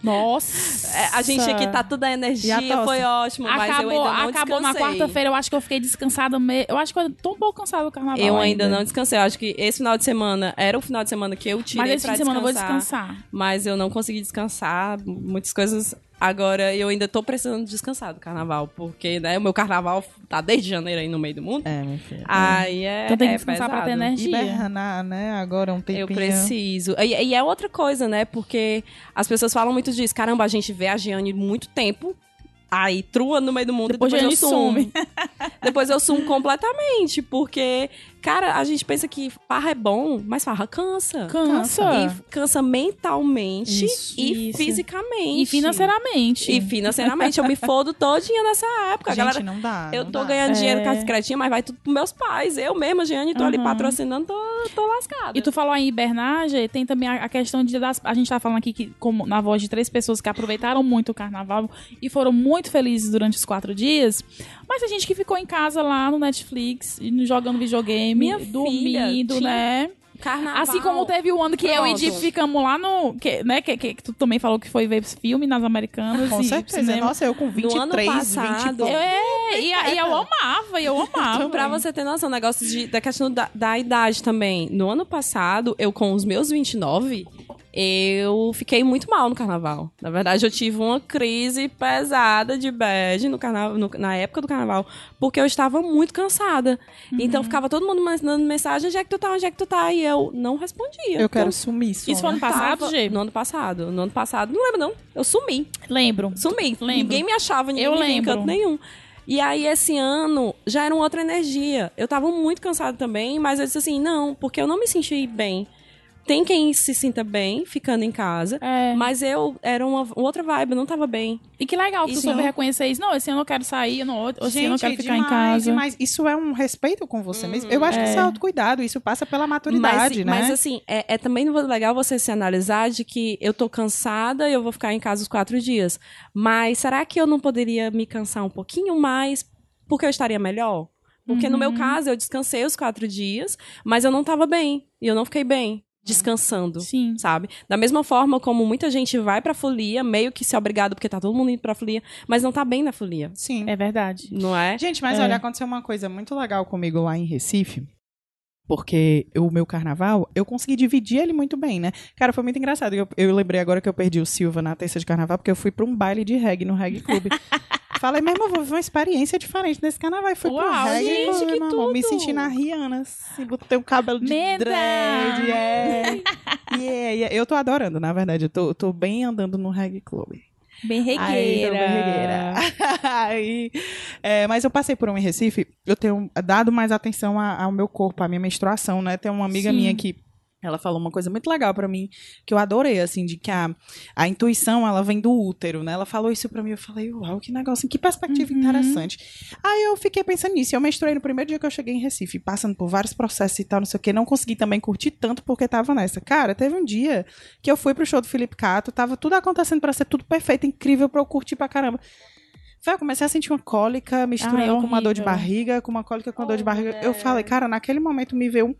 Nossa! 0.01 0.87
É, 0.95 1.09
a 1.13 1.21
gente 1.21 1.49
aqui 1.49 1.67
tá 1.67 1.83
toda 1.83 2.07
a 2.07 2.11
energia, 2.11 2.59
foi 2.83 3.01
ótimo, 3.03 3.47
acabou, 3.47 3.67
mas 3.67 3.79
eu 3.79 3.89
ainda 3.89 4.21
não 4.21 4.29
Acabou 4.29 4.59
descansei. 4.59 4.81
na 4.81 4.87
quarta-feira, 4.87 5.29
eu 5.29 5.35
acho 5.35 5.49
que 5.49 5.55
eu 5.55 5.61
fiquei 5.61 5.79
descansada. 5.79 6.39
Me... 6.39 6.65
Eu 6.67 6.77
acho 6.77 6.93
que 6.93 6.99
eu 6.99 7.09
tô 7.09 7.31
um 7.33 7.37
pouco 7.37 7.61
cansada 7.61 7.83
do 7.83 7.91
carnaval. 7.91 8.19
Eu 8.19 8.37
ainda, 8.37 8.65
ainda 8.65 8.75
não 8.77 8.83
descansei. 8.83 9.17
Eu 9.17 9.23
acho 9.23 9.37
que 9.37 9.55
esse 9.57 9.79
final 9.79 9.97
de 9.97 10.03
semana 10.03 10.53
era 10.57 10.77
o 10.77 10.81
final 10.81 11.03
de 11.03 11.09
semana 11.09 11.35
que 11.35 11.49
eu 11.49 11.61
tirei 11.61 11.83
mas 11.83 11.91
esse 11.95 12.05
fim 12.05 12.11
de 12.13 12.17
semana 12.17 12.39
eu 12.39 12.43
vou 12.43 12.51
descansar. 12.51 13.15
Mas 13.31 13.65
eu 13.65 13.77
não 13.77 13.89
consegui 13.89 14.21
descansar. 14.21 14.99
Muitas 15.05 15.53
coisas 15.53 15.95
Agora, 16.19 16.73
eu 16.73 16.87
ainda 16.87 17.07
tô 17.07 17.21
precisando 17.21 17.65
descansar 17.65 18.13
do 18.13 18.19
carnaval, 18.19 18.67
porque, 18.67 19.19
né, 19.19 19.37
o 19.37 19.41
meu 19.41 19.53
carnaval 19.53 20.03
tá 20.29 20.39
desde 20.39 20.69
janeiro 20.69 21.01
aí 21.01 21.09
no 21.09 21.19
meio 21.19 21.35
do 21.35 21.41
mundo. 21.41 21.67
É, 21.67 21.83
meu 21.83 21.97
filho. 21.97 22.23
Aí 22.25 22.85
é. 22.85 23.05
Então 23.05 23.17
tem 23.17 23.27
que 23.27 23.33
é 23.33 23.37
descansar 23.37 23.69
pesado. 23.69 23.83
pra 23.83 23.85
ter 23.85 23.91
energia. 23.91 24.41
Hibernar, 24.41 25.03
né? 25.03 25.33
Agora 25.33 25.73
um 25.73 25.81
tempinho. 25.81 26.03
Eu 26.03 26.07
preciso. 26.07 26.95
E, 26.97 27.13
e, 27.23 27.35
é 27.35 27.43
outra 27.43 27.67
coisa, 27.67 28.07
né? 28.07 28.23
Porque 28.23 28.83
as 29.13 29.27
pessoas 29.27 29.53
falam 29.53 29.73
muito 29.73 29.91
disso. 29.91 30.15
Caramba, 30.15 30.43
a 30.45 30.47
gente 30.47 30.71
vê 30.71 30.87
a 30.87 30.95
Giane 30.95 31.33
muito 31.33 31.67
tempo 31.69 32.15
aí 32.69 33.03
trua 33.03 33.39
no 33.39 33.53
meio 33.53 33.67
do 33.67 33.73
mundo 33.73 33.93
depois, 33.93 34.11
e 34.11 34.15
depois 34.17 34.41
eu 34.41 34.49
sumo. 34.49 34.91
depois 35.61 35.89
eu 35.89 35.99
sumo 35.99 36.23
completamente, 36.23 37.21
porque 37.21 37.89
Cara, 38.25 38.55
a 38.55 38.63
gente 38.63 38.83
pensa 38.83 39.07
que 39.07 39.31
farra 39.47 39.69
é 39.69 39.75
bom, 39.75 40.19
mas 40.25 40.43
farra 40.43 40.65
cansa. 40.65 41.27
Cansa. 41.27 41.83
E 41.93 42.31
cansa 42.31 42.59
mentalmente 42.59 43.85
isso, 43.85 44.19
e 44.19 44.49
isso. 44.49 44.57
fisicamente. 44.57 45.43
E 45.43 45.45
financeiramente. 45.45 46.51
E 46.51 46.59
financeiramente. 46.59 47.37
eu 47.37 47.43
me 47.43 47.55
fodo 47.55 47.93
todinha 47.93 48.41
nessa 48.41 48.65
época. 48.93 49.11
Gente, 49.11 49.19
galera, 49.19 49.43
não 49.43 49.59
dá. 49.59 49.91
Eu 49.93 50.05
não 50.05 50.11
tô 50.11 50.21
dá. 50.21 50.25
ganhando 50.25 50.49
é... 50.49 50.53
dinheiro 50.53 50.81
com 50.81 50.89
as 50.89 51.03
cretinhas, 51.03 51.37
mas 51.37 51.51
vai 51.51 51.61
tudo 51.61 51.77
pros 51.83 51.93
meus 51.93 52.11
pais. 52.11 52.57
Eu 52.57 52.73
mesma, 52.73 53.05
Giane, 53.05 53.35
tô 53.35 53.41
uhum. 53.41 53.45
ali 53.45 53.59
patrocinando, 53.59 54.25
tô, 54.25 54.69
tô 54.73 54.87
lascada. 54.87 55.37
E 55.37 55.41
tu 55.43 55.51
falou 55.51 55.75
em 55.75 55.87
hibernagem, 55.87 56.67
tem 56.67 56.83
também 56.83 57.07
a, 57.07 57.29
questão 57.29 57.63
de... 57.63 57.77
Das, 57.77 58.01
a 58.03 58.15
gente 58.15 58.27
tá 58.27 58.39
falando 58.39 58.57
aqui 58.57 58.73
que, 58.73 58.91
como, 58.99 59.27
na 59.27 59.39
voz 59.39 59.61
de 59.61 59.69
três 59.69 59.87
pessoas 59.87 60.19
que 60.19 60.29
aproveitaram 60.29 60.81
muito 60.81 61.09
o 61.09 61.13
carnaval 61.13 61.69
e 62.01 62.09
foram 62.09 62.31
muito 62.31 62.71
felizes 62.71 63.11
durante 63.11 63.37
os 63.37 63.45
quatro 63.45 63.75
dias. 63.75 64.23
Mas 64.67 64.83
a 64.83 64.87
gente 64.87 65.05
que 65.05 65.15
ficou 65.15 65.37
em 65.37 65.45
casa 65.45 65.81
lá 65.81 66.09
no 66.11 66.19
Netflix, 66.19 66.99
jogando 67.23 67.57
videogame, 67.57 68.15
Minha 68.15 68.39
dormindo, 68.39 69.35
filha, 69.35 69.49
né? 69.49 69.91
Carnaval. 70.19 70.61
Assim 70.61 70.79
como 70.79 71.05
teve 71.05 71.31
o 71.31 71.41
ano 71.43 71.57
que 71.57 71.67
Pronto. 71.67 71.79
eu 71.79 71.87
e 71.87 71.93
Di 71.93 72.11
ficamos 72.11 72.61
lá 72.63 72.77
no. 72.77 73.13
Que, 73.15 73.43
né, 73.43 73.61
que, 73.61 73.77
que, 73.77 73.93
que, 73.95 74.03
tu 74.03 74.13
também 74.13 74.39
falou 74.39 74.59
que 74.59 74.69
foi 74.69 74.87
ver 74.87 75.03
filme 75.03 75.45
nas 75.45 75.63
americanas. 75.63 76.29
Com 76.29 76.43
certeza. 76.43 76.79
Cinema. 76.79 77.07
Nossa, 77.07 77.25
eu 77.25 77.35
com 77.35 77.49
23, 77.49 77.73
no 77.73 77.81
ano 77.81 78.05
passado, 78.05 78.85
20 78.85 78.91
É, 78.91 79.59
e, 79.59 79.71
e, 79.71 79.97
eu 79.97 80.05
amava, 80.05 80.79
e 80.79 80.85
eu 80.85 80.95
amava. 80.95 81.35
Então, 81.35 81.49
pra 81.49 81.67
você 81.67 81.91
ter 81.91 82.03
noção, 82.03 82.29
negócio 82.29 82.65
de, 82.65 82.87
da 82.87 83.01
questão 83.01 83.29
da, 83.29 83.49
da 83.53 83.77
idade 83.77 84.23
também. 84.23 84.69
No 84.71 84.89
ano 84.89 85.05
passado, 85.05 85.75
eu 85.77 85.91
com 85.91 86.13
os 86.13 86.23
meus 86.23 86.49
29, 86.49 87.27
eu 87.75 88.51
fiquei 88.53 88.85
muito 88.85 89.09
mal 89.09 89.27
no 89.27 89.35
carnaval. 89.35 89.91
Na 90.01 90.09
verdade, 90.09 90.45
eu 90.45 90.49
tive 90.49 90.77
uma 90.77 90.97
crise 90.97 91.67
pesada 91.67 92.57
de 92.57 92.71
bad 92.71 93.27
no 93.27 93.37
carnaval, 93.37 93.77
no, 93.77 93.91
na 93.97 94.15
época 94.15 94.39
do 94.41 94.47
carnaval, 94.47 94.87
porque 95.19 95.41
eu 95.41 95.45
estava 95.45 95.81
muito 95.81 96.13
cansada. 96.13 96.79
Uhum. 97.11 97.17
Então 97.19 97.43
ficava 97.43 97.67
todo 97.67 97.85
mundo 97.85 98.01
mandando 98.01 98.45
mensagem: 98.45 98.87
onde 98.87 98.97
é 98.97 99.03
que 99.03 99.09
tu 99.09 99.19
tá? 99.19 99.33
Onde 99.33 99.45
é 99.45 99.51
que 99.51 99.57
tu 99.57 99.65
tá? 99.65 99.91
E 99.91 100.01
eu 100.01 100.31
não 100.33 100.55
respondia. 100.55 100.99
Eu 101.09 101.25
então, 101.25 101.29
quero 101.29 101.51
sumir. 101.51 101.93
Só. 101.93 102.09
Isso 102.09 102.21
foi 102.21 102.29
ano 102.29 102.39
passado, 102.39 102.89
Gê? 102.89 103.09
No 103.09 103.19
ano 103.19 103.31
passado. 103.31 103.91
No 103.91 104.03
ano 104.03 104.11
passado, 104.11 104.53
não 104.53 104.63
lembro 104.63 104.79
não. 104.79 104.93
Eu 105.13 105.25
sumi. 105.25 105.67
Lembro. 105.89 106.31
Sumi. 106.37 106.77
Lembro. 106.79 106.85
Ninguém 106.85 107.25
me 107.25 107.33
achava, 107.33 107.73
ninguém 107.73 107.85
eu 107.85 107.91
me 107.91 107.99
lembro. 107.99 108.31
canto 108.31 108.45
nenhum. 108.45 108.79
E 109.27 109.41
aí, 109.41 109.65
esse 109.65 109.97
ano, 109.97 110.55
já 110.67 110.85
era 110.85 110.93
uma 110.93 111.03
outra 111.03 111.21
energia. 111.21 111.91
Eu 111.97 112.07
tava 112.07 112.29
muito 112.31 112.61
cansada 112.61 112.95
também, 112.95 113.39
mas 113.39 113.59
eu 113.59 113.65
disse 113.65 113.79
assim, 113.79 113.99
não, 113.99 114.35
porque 114.35 114.61
eu 114.61 114.67
não 114.67 114.79
me 114.79 114.87
senti 114.87 115.25
bem 115.27 115.67
tem 116.25 116.43
quem 116.43 116.73
se 116.73 116.93
sinta 116.95 117.23
bem 117.23 117.65
ficando 117.65 118.03
em 118.03 118.11
casa, 118.11 118.57
é. 118.59 118.95
mas 118.95 119.21
eu 119.21 119.55
era 119.61 119.85
uma 119.85 120.07
outra 120.15 120.41
vibe, 120.41 120.71
eu 120.71 120.75
não 120.75 120.85
tava 120.85 121.05
bem. 121.05 121.39
E 121.59 121.65
que 121.65 121.77
legal 121.77 122.07
que 122.07 122.13
tu 122.13 122.21
soube 122.21 122.41
reconhecer 122.41 122.87
isso. 122.87 122.99
Não, 122.99 123.15
esse 123.15 123.29
ano 123.29 123.41
eu 123.41 123.45
quero 123.45 123.63
sair, 123.63 123.99
eu 123.99 124.05
não, 124.05 124.27
Gente, 124.49 124.71
eu 124.71 124.77
quero 124.79 124.95
ficar 124.95 125.15
demais, 125.15 125.23
em 125.23 125.29
casa. 125.29 125.73
Mas 125.73 125.95
isso 125.99 126.27
é 126.27 126.35
um 126.35 126.51
respeito 126.51 127.05
com 127.05 127.21
você 127.21 127.47
mesmo. 127.47 127.71
Eu 127.71 127.83
acho 127.83 127.99
é. 127.99 128.03
que 128.03 128.09
isso 128.09 128.17
é 128.17 128.21
autocuidado, 128.23 128.81
isso 128.81 128.99
passa 128.99 129.25
pela 129.25 129.45
maturidade, 129.45 130.25
mas, 130.25 130.35
né? 130.35 130.41
Mas 130.41 130.51
assim, 130.51 130.81
é, 130.87 131.13
é, 131.13 131.17
também 131.17 131.47
legal 131.49 131.93
você 131.93 132.17
se 132.17 132.31
analisar 132.31 132.89
de 132.89 133.05
que 133.05 133.37
eu 133.39 133.53
tô 133.53 133.69
cansada 133.69 134.49
e 134.49 134.53
eu 134.53 134.63
vou 134.63 134.71
ficar 134.71 134.93
em 134.93 134.99
casa 134.99 135.21
os 135.21 135.27
quatro 135.27 135.59
dias. 135.61 135.99
Mas 136.33 136.79
será 136.79 137.05
que 137.05 137.21
eu 137.21 137.27
não 137.27 137.39
poderia 137.39 137.91
me 137.91 138.05
cansar 138.05 138.43
um 138.43 138.49
pouquinho 138.49 138.99
mais 138.99 139.45
porque 139.87 140.05
eu 140.05 140.09
estaria 140.09 140.39
melhor? 140.39 140.89
Porque 141.27 141.45
uhum. 141.45 141.51
no 141.51 141.57
meu 141.57 141.69
uhum. 141.69 141.77
caso, 141.77 142.09
eu 142.09 142.15
descansei 142.15 142.65
os 142.65 142.75
quatro 142.75 143.07
dias, 143.07 143.57
mas 143.83 144.03
eu 144.03 144.11
não 144.11 144.23
tava 144.23 144.45
bem. 144.45 144.87
E 145.01 145.07
eu 145.07 145.15
não 145.15 145.25
fiquei 145.25 145.43
bem 145.43 145.84
descansando, 146.05 146.79
Sim. 146.79 147.17
sabe? 147.17 147.49
Da 147.67 147.75
mesma 147.75 148.03
forma 148.03 148.39
como 148.39 148.65
muita 148.65 148.91
gente 148.91 149.17
vai 149.17 149.41
pra 149.41 149.53
folia, 149.53 150.03
meio 150.03 150.31
que 150.31 150.45
se 150.45 150.55
é 150.55 150.57
obrigado 150.57 150.95
porque 150.95 151.09
tá 151.09 151.19
todo 151.19 151.35
mundo 151.35 151.49
indo 151.49 151.61
pra 151.61 151.73
folia, 151.73 152.01
mas 152.27 152.43
não 152.43 152.51
tá 152.51 152.63
bem 152.63 152.83
na 152.83 152.91
folia. 152.91 153.31
Sim. 153.33 153.65
É 153.67 153.75
verdade. 153.75 154.29
Não 154.31 154.55
é? 154.55 154.77
Gente, 154.77 155.01
mas 155.01 155.19
é. 155.19 155.23
olha, 155.23 155.35
aconteceu 155.35 155.65
uma 155.65 155.81
coisa 155.81 156.07
muito 156.07 156.35
legal 156.35 156.65
comigo 156.65 157.01
lá 157.01 157.17
em 157.17 157.25
Recife. 157.25 157.83
Porque 158.67 159.27
o 159.37 159.51
meu 159.51 159.65
carnaval, 159.65 160.29
eu 160.33 160.43
consegui 160.43 160.75
dividir 160.75 161.19
ele 161.19 161.33
muito 161.33 161.55
bem, 161.55 161.79
né? 161.79 161.91
Cara, 162.15 162.33
foi 162.33 162.43
muito 162.43 162.57
engraçado. 162.57 162.93
Eu, 162.93 163.07
eu 163.15 163.33
lembrei 163.33 163.61
agora 163.61 163.79
que 163.79 163.87
eu 163.87 163.93
perdi 163.93 164.19
o 164.19 164.25
Silva 164.25 164.61
na 164.61 164.75
terça 164.75 164.99
de 164.99 165.05
carnaval, 165.05 165.37
porque 165.37 165.51
eu 165.51 165.55
fui 165.55 165.69
pra 165.69 165.85
um 165.85 165.95
baile 165.95 166.25
de 166.25 166.35
reggae 166.35 166.65
no 166.65 166.73
Reggae 166.73 167.01
Club. 167.01 167.25
Falei, 168.05 168.21
mesmo, 168.21 168.43
eu 168.43 168.49
vou 168.49 168.59
viver 168.61 168.75
uma 168.75 168.79
experiência 168.79 169.39
diferente 169.39 169.81
nesse 169.81 169.99
carnaval. 169.99 170.31
E 170.31 170.35
fui 170.35 170.51
Uau, 170.51 170.63
pro 170.63 170.91
reggae, 170.91 171.07
gente, 171.07 171.45
que 171.47 171.59
tudo. 171.59 171.91
me 171.91 172.03
senti 172.03 172.31
na 172.31 172.47
Rihanna, 172.47 173.01
assim, 173.01 173.45
botei 173.45 173.75
um 173.77 173.81
cabelo 173.81 174.19
de 174.19 174.29
Meda. 174.29 174.63
dread, 174.63 175.51
é. 175.51 176.21
yeah, 176.77 177.11
yeah. 177.11 177.35
Eu 177.35 177.47
tô 177.47 177.55
adorando, 177.55 177.99
na 177.99 178.13
verdade. 178.13 178.45
Eu 178.45 178.49
tô, 178.49 178.75
tô 178.75 178.93
bem 178.93 179.25
andando 179.25 179.57
no 179.57 179.69
Reggae 179.71 180.01
Club. 180.01 180.35
Bem 180.83 181.01
regueira. 181.01 181.25
Aí, 181.25 181.69
bem 181.71 181.87
regueira. 181.87 182.53
Aí, 183.03 183.71
é, 184.21 184.45
mas 184.45 184.63
eu 184.63 184.69
passei 184.69 184.95
por 184.95 185.09
um 185.09 185.17
em 185.17 185.21
Recife, 185.21 185.67
eu 185.85 185.95
tenho 185.95 186.29
dado 186.43 186.71
mais 186.71 186.91
atenção 186.91 187.39
ao 187.39 187.71
meu 187.71 187.87
corpo, 187.87 188.23
à 188.23 188.27
minha 188.27 188.39
menstruação, 188.39 189.01
né? 189.01 189.17
Tem 189.17 189.31
uma 189.31 189.45
amiga 189.45 189.71
Sim. 189.71 189.77
minha 189.77 189.95
que 189.95 190.15
ela 190.63 190.77
falou 190.77 190.99
uma 190.99 191.11
coisa 191.11 191.29
muito 191.29 191.49
legal 191.49 191.73
para 191.73 191.87
mim, 191.87 192.09
que 192.45 192.53
eu 192.53 192.57
adorei, 192.57 192.99
assim, 192.99 193.25
de 193.25 193.37
que 193.37 193.51
a, 193.51 193.73
a 194.15 194.27
intuição, 194.27 194.87
ela 194.87 195.01
vem 195.03 195.19
do 195.19 195.31
útero, 195.31 195.83
né? 195.83 195.91
Ela 195.91 196.05
falou 196.05 196.31
isso 196.31 196.49
para 196.49 196.63
mim, 196.63 196.71
eu 196.71 196.77
falei, 196.77 197.13
uau, 197.13 197.39
que 197.39 197.51
negócio, 197.51 197.87
que 197.87 197.97
perspectiva 197.97 198.51
uhum. 198.51 198.59
interessante. 198.59 199.19
Aí 199.63 199.83
eu 199.83 199.95
fiquei 199.95 200.23
pensando 200.23 200.53
nisso, 200.53 200.75
eu 200.75 200.81
menstruei 200.81 201.13
no 201.13 201.21
primeiro 201.21 201.49
dia 201.49 201.59
que 201.59 201.65
eu 201.65 201.71
cheguei 201.71 201.93
em 201.93 201.99
Recife, 201.99 202.39
passando 202.39 202.75
por 202.75 202.87
vários 202.87 203.13
processos 203.13 203.59
e 203.59 203.63
tal, 203.63 203.79
não 203.79 203.85
sei 203.85 203.97
o 203.97 204.01
que, 204.01 204.11
não 204.11 204.25
consegui 204.25 204.55
também 204.55 204.79
curtir 204.79 205.11
tanto 205.11 205.43
porque 205.43 205.67
tava 205.67 205.93
nessa. 205.93 206.19
Cara, 206.19 206.55
teve 206.55 206.75
um 206.75 206.83
dia 206.83 207.25
que 207.61 207.69
eu 207.69 207.77
fui 207.77 207.93
pro 207.93 208.05
show 208.05 208.21
do 208.21 208.27
Felipe 208.27 208.55
Cato, 208.55 208.91
tava 208.91 209.15
tudo 209.15 209.33
acontecendo 209.33 209.81
para 209.81 209.93
ser 209.93 210.05
tudo 210.05 210.23
perfeito, 210.23 210.65
incrível, 210.65 211.07
pra 211.07 211.21
eu 211.21 211.25
curtir 211.25 211.55
pra 211.55 211.67
caramba. 211.67 211.99
Foi, 212.81 212.93
eu 212.93 212.99
comecei 212.99 213.25
a 213.25 213.27
sentir 213.27 213.51
uma 213.51 213.57
cólica, 213.57 214.27
misturando 214.27 214.79
com 214.79 214.85
uma 214.85 215.01
dor 215.01 215.13
de 215.13 215.23
barriga, 215.23 215.81
com 215.81 215.89
uma 215.89 216.03
cólica 216.03 216.31
com 216.31 216.43
oh, 216.43 216.45
dor 216.45 216.55
de 216.55 216.63
barriga. 216.63 216.99
Eu 217.01 217.15
falei, 217.15 217.43
cara, 217.43 217.67
naquele 217.67 217.99
momento 217.99 218.35
me 218.35 218.47
veio 218.47 218.67
um 218.67 218.75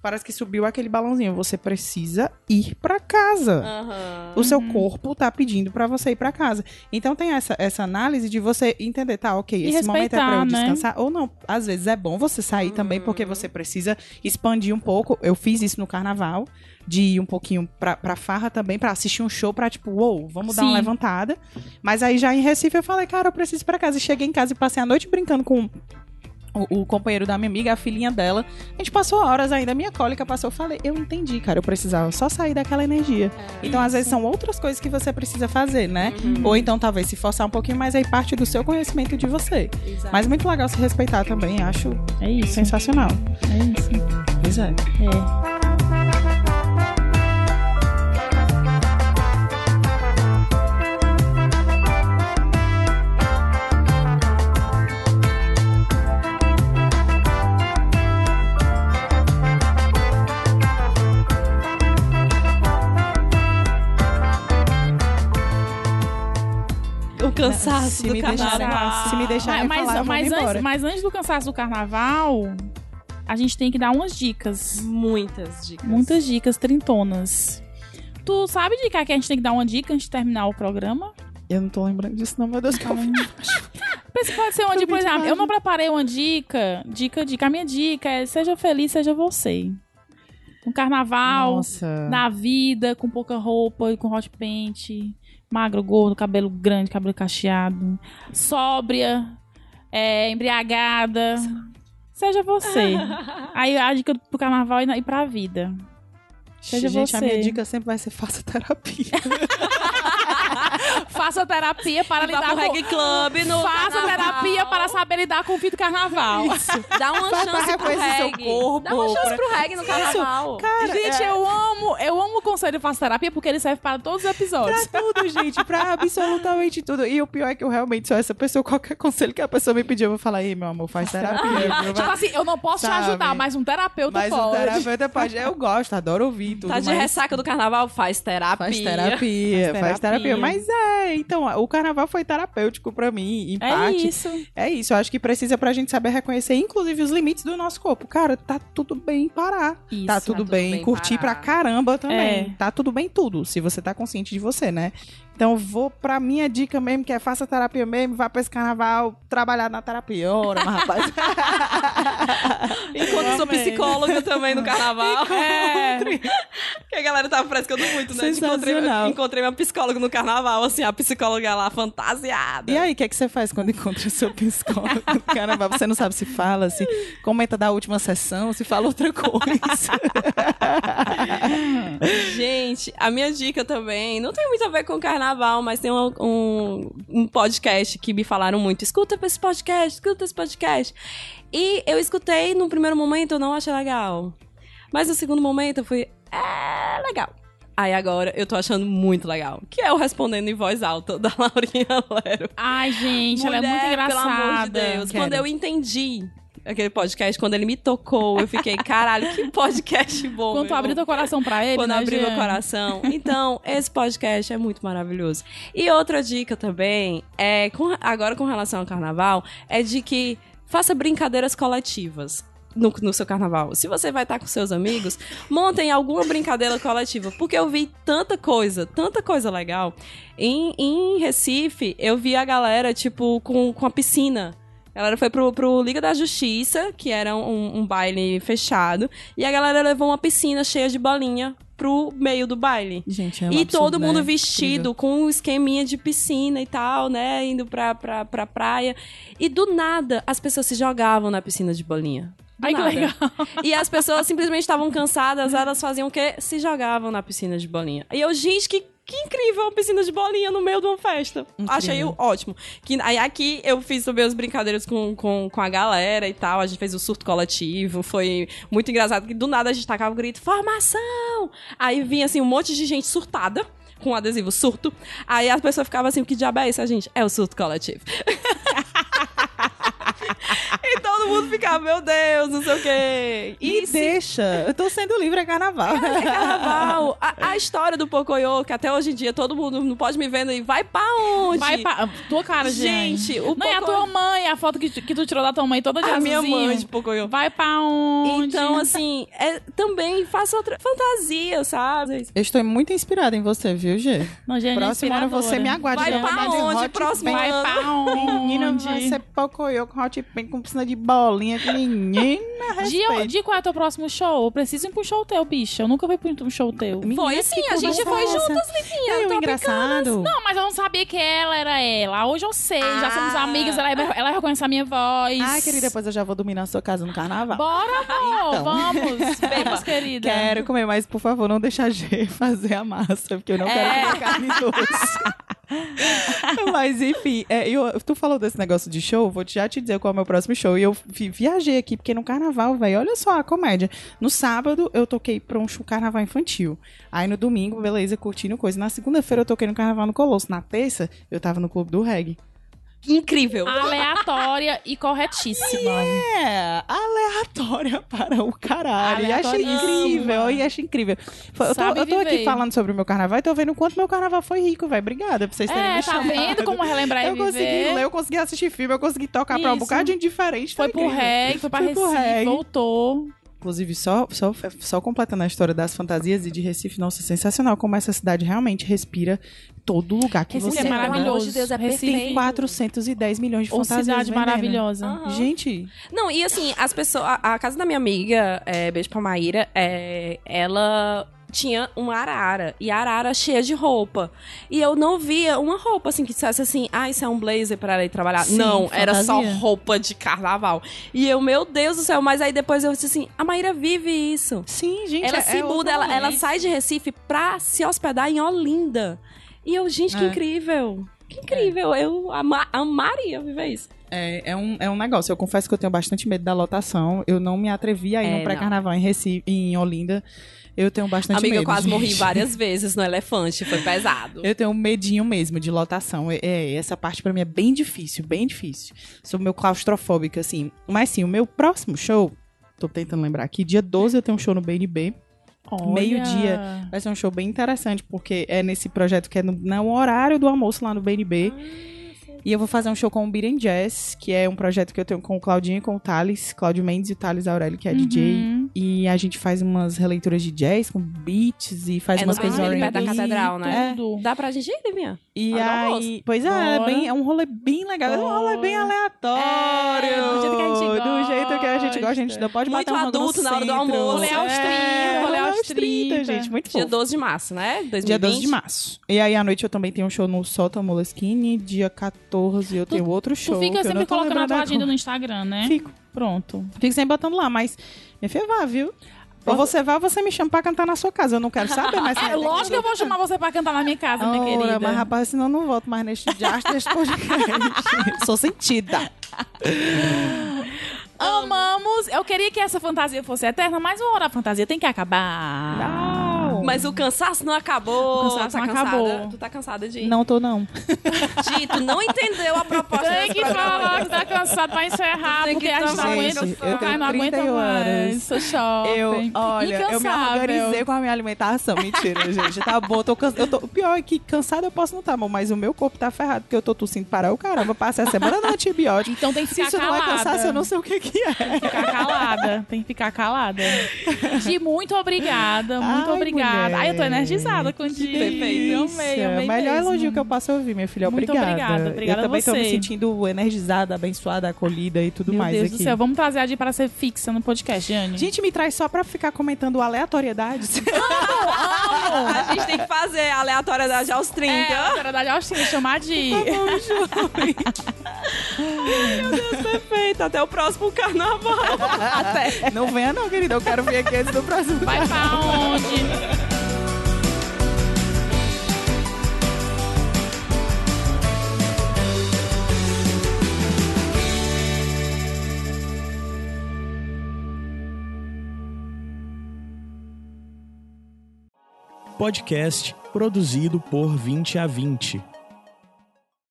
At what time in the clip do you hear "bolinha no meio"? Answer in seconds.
260.12-260.80